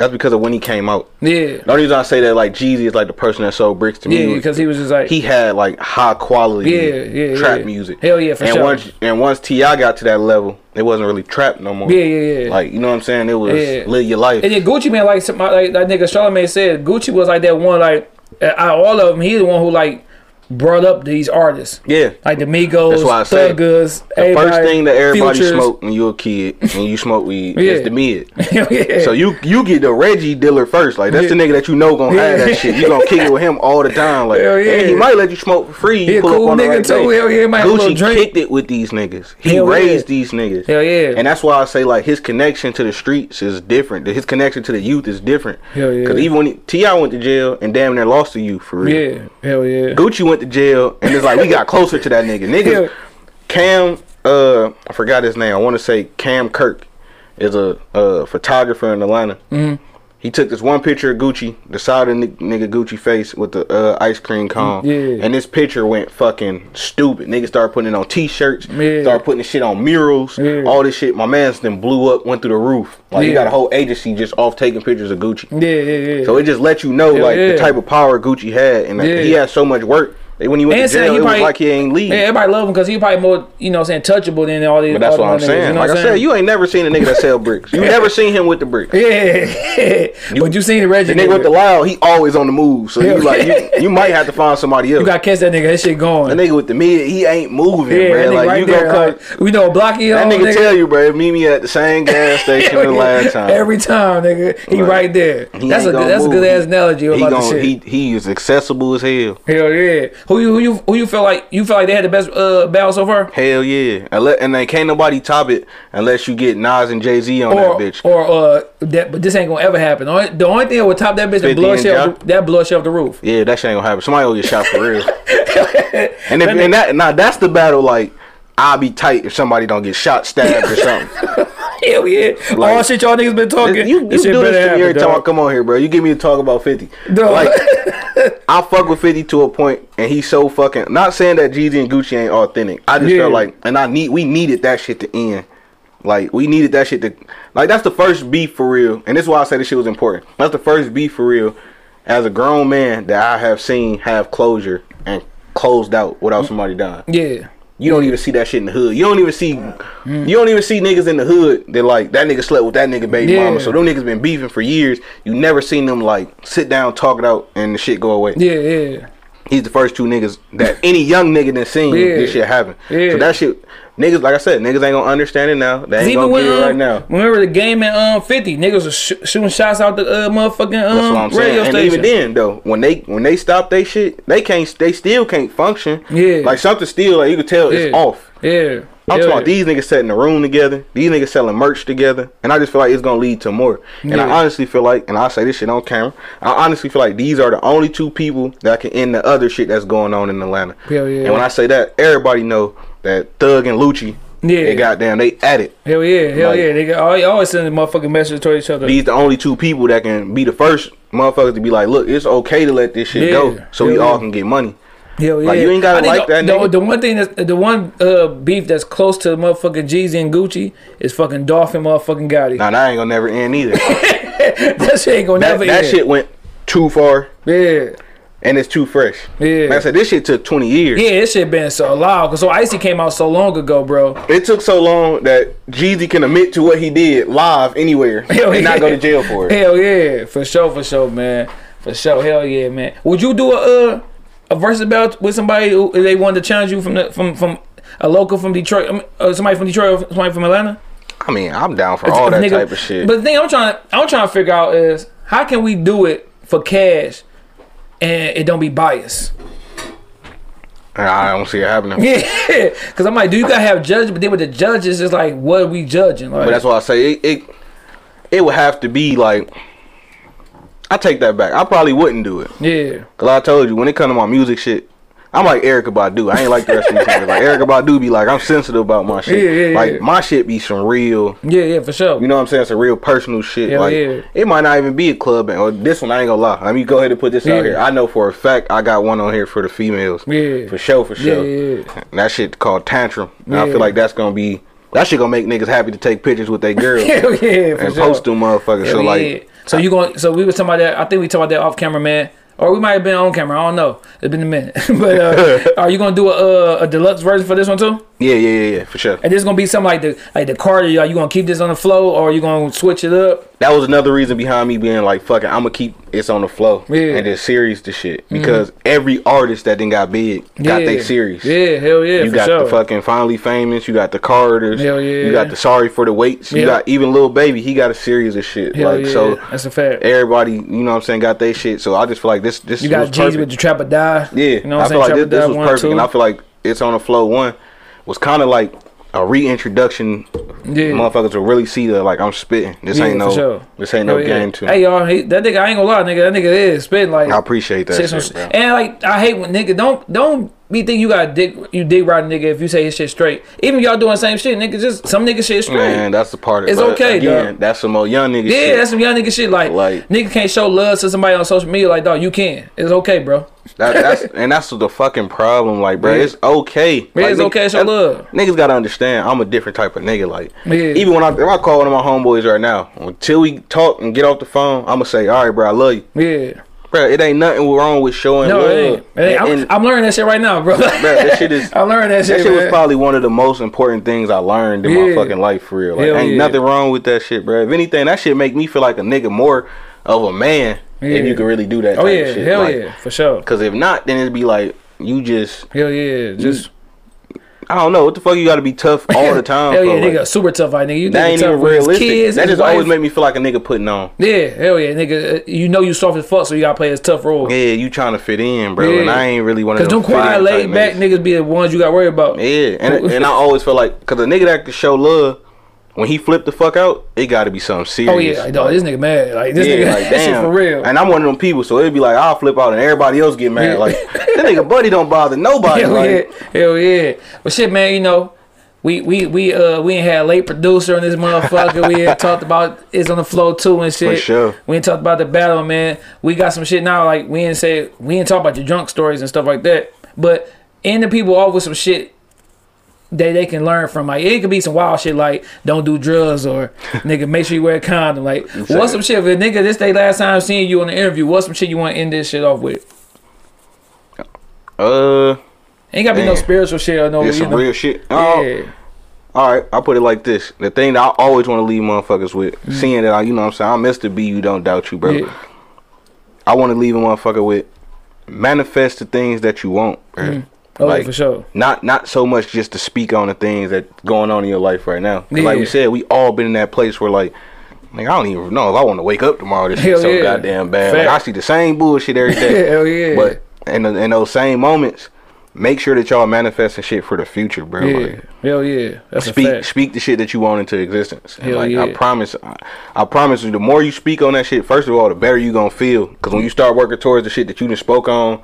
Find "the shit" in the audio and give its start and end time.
107.30-107.62, 167.74-167.98, 317.82-318.28, 489.92-490.18, 497.24-497.48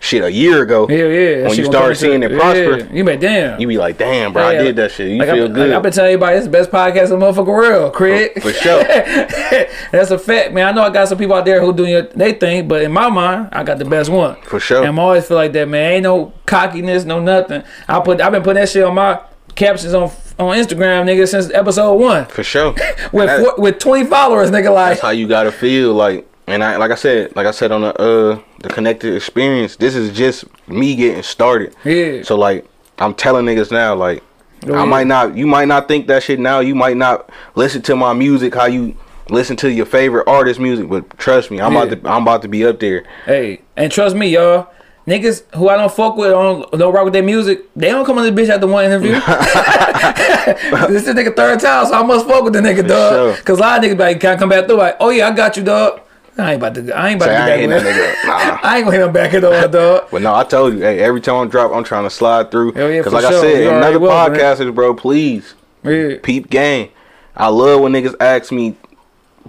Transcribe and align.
shit 0.00 0.22
a 0.22 0.30
year 0.30 0.62
ago, 0.62 0.86
Hell 0.86 0.96
yeah. 0.98 1.48
when 1.48 1.56
you 1.56 1.64
start 1.64 1.96
seeing 1.96 2.22
it 2.22 2.32
prosper, 2.32 2.78
Yeah. 2.78 2.92
You 2.92 3.04
be 3.04 3.10
like, 3.12 3.20
damn. 3.20 3.60
you 3.60 3.66
be 3.66 3.78
like, 3.78 3.98
damn, 3.98 4.32
bro, 4.32 4.46
I 4.46 4.54
did 4.54 4.76
that 4.76 4.92
shit. 4.92 5.10
You 5.10 5.18
like 5.18 5.28
feel 5.30 5.44
I, 5.44 5.48
good. 5.48 5.68
Like 5.68 5.76
I've 5.76 5.82
been 5.82 5.92
telling 5.92 6.12
everybody, 6.12 6.36
it's 6.36 6.46
the 6.46 6.50
best 6.52 6.70
podcast 6.70 7.12
in 7.12 7.18
the 7.18 7.26
motherfucking 7.26 7.46
world, 7.46 7.92
Craig. 7.92 8.40
For 8.40 8.52
sure. 8.52 8.82
That's 9.92 10.10
a 10.10 10.18
fact, 10.18 10.52
man. 10.52 10.68
I 10.68 10.72
know 10.72 10.82
I 10.82 10.90
got 10.90 11.08
some 11.08 11.18
people 11.18 11.34
out 11.34 11.44
there 11.44 11.60
who 11.60 11.72
doing 11.72 12.06
they 12.14 12.32
thing, 12.34 12.68
but 12.68 12.82
in 12.82 12.92
my 12.92 13.08
mind, 13.08 13.48
I 13.52 13.64
got 13.64 13.78
the 13.78 13.84
best 13.84 14.10
one. 14.10 14.40
For 14.42 14.60
sure. 14.60 14.78
And 14.78 14.88
I'm 14.88 14.98
always 14.98 15.26
feel 15.26 15.36
like 15.36 15.52
that, 15.52 15.68
man. 15.68 15.92
Ain't 15.92 16.02
no 16.04 16.32
cockiness, 16.46 17.04
no 17.04 17.20
nothing. 17.20 17.62
I 17.88 18.00
put, 18.00 18.20
I've 18.20 18.32
been 18.32 18.42
putting 18.42 18.60
that 18.60 18.68
shit 18.68 18.84
on 18.84 18.94
my 18.94 19.20
captions 19.54 19.94
on 19.94 20.10
on 20.38 20.54
Instagram, 20.56 21.06
nigga, 21.06 21.26
since 21.26 21.50
episode 21.50 21.94
one. 21.94 22.26
For 22.26 22.44
sure. 22.44 22.74
With 23.12 23.30
four, 23.40 23.54
with 23.56 23.78
20 23.78 24.04
followers, 24.04 24.50
nigga, 24.50 24.72
like. 24.74 24.90
that's 24.90 25.00
how 25.00 25.10
you 25.10 25.26
gotta 25.26 25.50
feel 25.50 25.94
like 25.94 26.28
and 26.46 26.62
I 26.62 26.76
like 26.76 26.90
I 26.90 26.94
said, 26.94 27.34
like 27.36 27.46
I 27.46 27.50
said 27.50 27.72
on 27.72 27.80
the 27.82 27.94
uh 28.00 28.40
the 28.60 28.68
connected 28.68 29.14
experience, 29.14 29.76
this 29.76 29.94
is 29.94 30.16
just 30.16 30.44
me 30.68 30.94
getting 30.96 31.22
started. 31.22 31.74
Yeah. 31.84 32.22
So 32.22 32.36
like 32.36 32.66
I'm 32.98 33.14
telling 33.14 33.44
niggas 33.46 33.70
now, 33.70 33.94
like 33.94 34.22
Oh, 34.66 34.74
I 34.74 34.78
yeah. 34.80 34.84
might 34.84 35.06
not 35.06 35.36
you 35.36 35.46
might 35.46 35.68
not 35.68 35.86
think 35.88 36.06
that 36.08 36.22
shit 36.22 36.38
now, 36.40 36.60
you 36.60 36.74
might 36.74 36.96
not 36.96 37.30
listen 37.54 37.82
to 37.82 37.96
my 37.96 38.12
music 38.14 38.54
how 38.54 38.66
you 38.66 38.96
listen 39.28 39.56
to 39.56 39.70
your 39.70 39.86
favorite 39.86 40.26
artist 40.28 40.58
music, 40.60 40.88
but 40.88 41.18
trust 41.18 41.50
me, 41.50 41.60
I'm 41.60 41.72
Yeah. 41.74 41.82
about 41.84 42.02
to 42.02 42.08
I'm 42.10 42.22
about 42.22 42.42
to 42.42 42.48
be 42.48 42.64
up 42.64 42.80
there. 42.80 43.04
Hey, 43.26 43.60
and 43.76 43.90
trust 43.92 44.16
me, 44.16 44.28
y'all. 44.28 44.68
Niggas 45.06 45.44
who 45.54 45.68
I 45.68 45.76
don't 45.76 45.92
fuck 45.92 46.16
with, 46.16 46.30
don't, 46.32 46.68
don't 46.72 46.92
rock 46.92 47.04
with 47.04 47.12
their 47.12 47.22
music, 47.22 47.60
they 47.76 47.90
don't 47.90 48.04
come 48.04 48.18
on 48.18 48.24
this 48.24 48.48
bitch 48.48 48.52
after 48.52 48.66
one 48.66 48.84
interview. 48.86 49.12
this 50.88 51.06
is 51.06 51.14
nigga 51.14 51.34
third 51.36 51.60
time, 51.60 51.86
so 51.86 51.94
I 51.94 52.02
must 52.02 52.26
fuck 52.26 52.42
with 52.44 52.52
the 52.54 52.60
nigga, 52.60 52.86
dog. 52.86 53.12
sure. 53.36 53.44
Cause 53.44 53.58
a 53.58 53.60
lot 53.60 53.84
of 53.84 53.90
niggas 53.90 53.98
like 54.00 54.20
can't 54.20 54.38
come 54.38 54.48
back 54.48 54.66
through 54.66 54.78
like, 54.78 54.96
oh 55.00 55.10
yeah, 55.10 55.28
I 55.28 55.30
got 55.32 55.56
you, 55.56 55.62
dog. 55.62 56.00
I 56.38 56.52
ain't 56.52 56.62
about 56.62 56.74
to, 56.74 56.92
I 56.96 57.08
ain't 57.08 57.16
about 57.16 57.26
Say, 57.26 57.34
to 57.36 57.42
I 57.42 57.56
do 57.56 57.62
ain't 57.62 57.70
that. 57.70 57.82
nigga. 57.82 58.14
Nah. 58.26 58.58
I 58.62 58.76
ain't 58.78 58.84
gonna 58.84 58.96
hit 58.98 59.06
him 59.06 59.12
back 59.12 59.34
at 59.34 59.44
all, 59.44 59.68
dog. 59.68 60.08
But 60.10 60.22
no, 60.22 60.34
I 60.34 60.44
told 60.44 60.74
you, 60.74 60.80
hey, 60.80 60.98
every 61.00 61.20
time 61.20 61.46
I 61.46 61.50
drop, 61.50 61.72
I'm 61.72 61.84
trying 61.84 62.04
to 62.04 62.10
slide 62.10 62.50
through. 62.50 62.72
Hell 62.72 62.90
yeah, 62.90 63.02
like 63.02 63.24
I 63.24 63.30
said, 63.40 63.62
You 63.62 63.70
another 63.70 64.00
man. 64.00 64.08
podcasters, 64.10 64.74
bro, 64.74 64.94
please 64.94 65.54
Yeah. 65.82 66.16
peep 66.22 66.50
game. 66.50 66.90
I 67.36 67.48
love 67.48 67.80
when 67.80 67.92
niggas 67.92 68.14
ask 68.20 68.50
me 68.52 68.76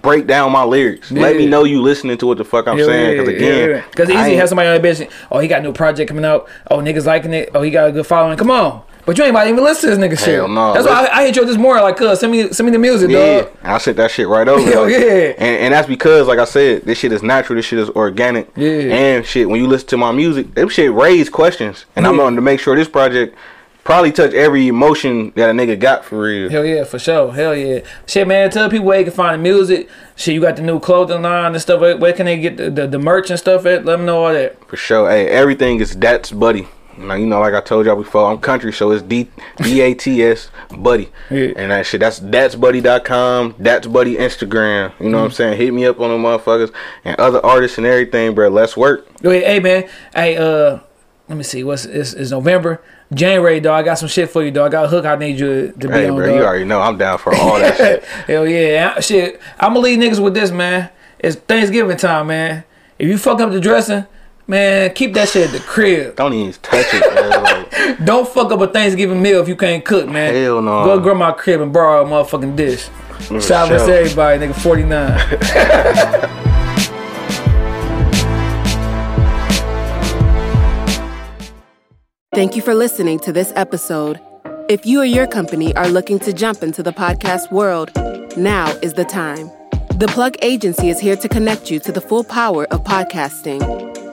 break 0.00 0.26
down 0.26 0.52
my 0.52 0.62
lyrics. 0.62 1.10
Let 1.10 1.36
me 1.36 1.46
know 1.46 1.64
you 1.64 1.82
listening 1.82 2.16
to 2.18 2.26
what 2.26 2.38
the 2.38 2.44
fuck 2.44 2.68
I'm 2.68 2.78
Hell 2.78 2.86
saying. 2.86 3.18
Cause 3.18 3.28
again. 3.28 3.84
Cause 3.94 4.10
I 4.10 4.20
easy 4.22 4.36
has 4.36 4.48
somebody 4.50 4.68
on 4.68 4.80
that 4.80 4.86
bitch. 4.88 5.10
Oh, 5.30 5.40
he 5.40 5.48
got 5.48 5.60
a 5.60 5.62
new 5.62 5.72
project 5.72 6.08
coming 6.08 6.24
out. 6.24 6.48
Oh, 6.70 6.78
niggas 6.78 7.04
liking 7.06 7.34
it. 7.34 7.50
Oh, 7.54 7.62
he 7.62 7.70
got 7.70 7.88
a 7.88 7.92
good 7.92 8.06
following. 8.06 8.38
Come 8.38 8.50
on. 8.50 8.82
But 9.08 9.16
you 9.16 9.24
ain't 9.24 9.30
about 9.30 9.44
to 9.44 9.48
even 9.48 9.64
listen 9.64 9.88
to 9.88 9.96
this 9.96 10.04
nigga 10.04 10.22
shit. 10.22 10.34
Hell 10.34 10.48
no. 10.48 10.74
That's 10.74 10.86
why 10.86 11.06
I, 11.06 11.20
I 11.20 11.24
hit 11.24 11.36
you 11.36 11.40
up 11.40 11.48
this 11.48 11.56
morning. 11.56 11.82
Like, 11.82 11.96
cuz 11.96 12.20
send 12.20 12.30
me 12.30 12.52
send 12.52 12.66
me 12.66 12.72
the 12.72 12.78
music, 12.78 13.08
Yeah, 13.10 13.40
dog. 13.40 13.52
I 13.62 13.78
sent 13.78 13.96
that 13.96 14.10
shit 14.10 14.28
right 14.28 14.46
over. 14.46 14.60
Hell 14.70 14.82
like- 14.82 14.92
yeah. 14.92 15.32
and, 15.38 15.56
and 15.62 15.72
that's 15.72 15.88
because, 15.88 16.26
like 16.28 16.38
I 16.38 16.44
said, 16.44 16.82
this 16.82 16.98
shit 16.98 17.10
is 17.12 17.22
natural. 17.22 17.56
This 17.56 17.64
shit 17.64 17.78
is 17.78 17.88
organic. 17.88 18.50
Yeah. 18.54 18.68
and 18.68 19.24
shit. 19.24 19.48
When 19.48 19.58
you 19.62 19.66
listen 19.66 19.88
to 19.88 19.96
my 19.96 20.12
music, 20.12 20.52
them 20.54 20.68
shit 20.68 20.92
raise 20.92 21.30
questions, 21.30 21.86
and 21.96 22.06
I'm 22.06 22.16
Yeah. 22.16 22.20
going 22.24 22.36
to 22.36 22.42
make 22.42 22.60
sure 22.60 22.76
this 22.76 22.86
project 22.86 23.34
probably 23.82 24.12
touch 24.12 24.34
every 24.34 24.68
emotion 24.68 25.32
that 25.36 25.48
a 25.48 25.52
nigga 25.54 25.80
got 25.80 26.04
for 26.04 26.20
real. 26.20 26.50
Hell 26.50 26.66
yeah, 26.66 26.84
for 26.84 26.98
sure. 26.98 27.32
Hell 27.32 27.56
yeah. 27.56 27.80
Shit, 28.06 28.28
man, 28.28 28.50
tell 28.50 28.68
people 28.68 28.84
where 28.84 28.98
you 28.98 29.04
can 29.06 29.14
find 29.14 29.32
the 29.40 29.42
music. 29.42 29.88
Shit, 30.16 30.34
you 30.34 30.42
got 30.42 30.56
the 30.56 30.62
new 30.62 30.78
clothing 30.80 31.22
line 31.22 31.52
and 31.54 31.62
stuff. 31.62 31.80
Where, 31.80 31.96
where 31.96 32.12
can 32.12 32.26
they 32.26 32.36
get 32.36 32.58
the, 32.58 32.68
the, 32.68 32.86
the 32.86 32.98
merch 32.98 33.30
and 33.30 33.38
stuff 33.38 33.64
at? 33.64 33.86
Let 33.86 33.96
them 33.96 34.04
know 34.04 34.26
all 34.26 34.34
that. 34.34 34.62
For 34.68 34.76
sure. 34.76 35.08
Hey, 35.08 35.28
everything 35.28 35.80
is 35.80 35.96
that's 35.96 36.30
buddy. 36.30 36.68
Now 36.98 37.14
you 37.14 37.26
know, 37.26 37.40
like 37.40 37.54
I 37.54 37.60
told 37.60 37.86
y'all 37.86 37.96
before, 37.96 38.30
I'm 38.30 38.38
country, 38.38 38.72
so 38.72 38.90
it's 38.90 39.02
D 39.02 39.28
D 39.58 39.80
A 39.80 39.94
T 39.94 40.22
S 40.22 40.50
buddy. 40.76 41.10
Yeah. 41.30 41.52
And 41.56 41.70
that 41.70 41.86
shit, 41.86 42.00
that's 42.00 42.18
that's 42.18 42.54
buddy.com, 42.54 43.54
that's 43.58 43.86
buddy 43.86 44.16
Instagram. 44.16 44.92
You 45.00 45.10
know 45.10 45.18
what 45.18 45.24
I'm 45.26 45.30
saying? 45.30 45.58
Hit 45.58 45.72
me 45.72 45.86
up 45.86 46.00
on 46.00 46.10
them 46.10 46.22
motherfuckers 46.22 46.72
and 47.04 47.18
other 47.18 47.44
artists 47.44 47.78
and 47.78 47.86
everything, 47.86 48.34
bro. 48.34 48.48
Let's 48.48 48.76
work. 48.76 49.08
Ahead. 49.24 49.42
Hey, 49.44 49.60
man. 49.60 49.88
Hey, 50.14 50.36
uh, 50.36 50.80
let 51.28 51.38
me 51.38 51.44
see. 51.44 51.64
What's 51.64 51.84
it's, 51.84 52.12
it's 52.14 52.30
November. 52.30 52.82
January, 53.12 53.58
dog. 53.60 53.80
I 53.80 53.82
got 53.84 53.94
some 53.94 54.08
shit 54.08 54.28
for 54.28 54.42
you, 54.42 54.50
dog. 54.50 54.74
I 54.74 54.82
got 54.82 54.84
a 54.84 54.88
hook 54.88 55.06
I 55.06 55.16
need 55.16 55.38
you 55.40 55.72
to 55.72 55.88
be 55.88 55.92
Hey, 55.94 56.08
on, 56.08 56.16
bro, 56.16 56.26
dog. 56.26 56.36
you 56.36 56.42
already 56.44 56.64
know 56.64 56.80
I'm 56.80 56.98
down 56.98 57.18
for 57.18 57.34
all 57.34 57.58
that 57.58 57.76
shit. 57.76 58.04
Hell 58.26 58.46
yeah. 58.46 59.00
Shit, 59.00 59.40
I'm 59.58 59.70
gonna 59.74 59.80
leave 59.80 59.98
niggas 59.98 60.22
with 60.22 60.34
this, 60.34 60.50
man. 60.50 60.90
It's 61.18 61.36
Thanksgiving 61.36 61.96
time, 61.96 62.26
man. 62.26 62.64
If 62.98 63.08
you 63.08 63.16
fuck 63.16 63.40
up 63.40 63.50
the 63.50 63.60
dressing, 63.60 64.06
man, 64.48 64.92
keep 64.94 65.14
that 65.14 65.28
shit 65.28 65.46
at 65.46 65.52
the 65.52 65.60
crib. 65.60 66.16
Don't 66.16 66.32
even 66.32 66.52
touch 66.60 66.86
it. 66.92 67.14
Like, 67.14 67.98
Don't 68.04 68.26
fuck 68.28 68.50
up 68.50 68.60
a 68.60 68.66
Thanksgiving 68.66 69.22
meal 69.22 69.40
if 69.40 69.48
you 69.48 69.54
can't 69.54 69.84
cook, 69.84 70.08
man. 70.08 70.34
Hell 70.34 70.60
no. 70.62 70.84
Go 70.84 70.96
to 70.96 71.02
grandma's 71.02 71.34
crib 71.38 71.60
and 71.60 71.72
borrow 71.72 72.04
a 72.04 72.08
motherfucking 72.08 72.56
dish. 72.56 72.84
for 72.84 73.40
Shout 73.40 73.70
out 73.70 73.86
to 73.86 73.94
everybody, 73.94 74.46
nigga. 74.46 74.54
49. 74.54 76.38
Thank 82.34 82.54
you 82.56 82.62
for 82.62 82.74
listening 82.74 83.18
to 83.20 83.32
this 83.32 83.52
episode. 83.56 84.20
If 84.68 84.86
you 84.86 85.00
or 85.00 85.04
your 85.04 85.26
company 85.26 85.74
are 85.76 85.88
looking 85.88 86.18
to 86.20 86.32
jump 86.32 86.62
into 86.62 86.82
the 86.82 86.92
podcast 86.92 87.50
world, 87.50 87.90
now 88.36 88.68
is 88.82 88.92
the 88.92 89.04
time. 89.04 89.50
The 89.98 90.06
Plug 90.08 90.36
Agency 90.42 90.90
is 90.90 91.00
here 91.00 91.16
to 91.16 91.28
connect 91.28 91.70
you 91.70 91.80
to 91.80 91.90
the 91.90 92.00
full 92.00 92.22
power 92.22 92.66
of 92.66 92.84
podcasting. 92.84 94.07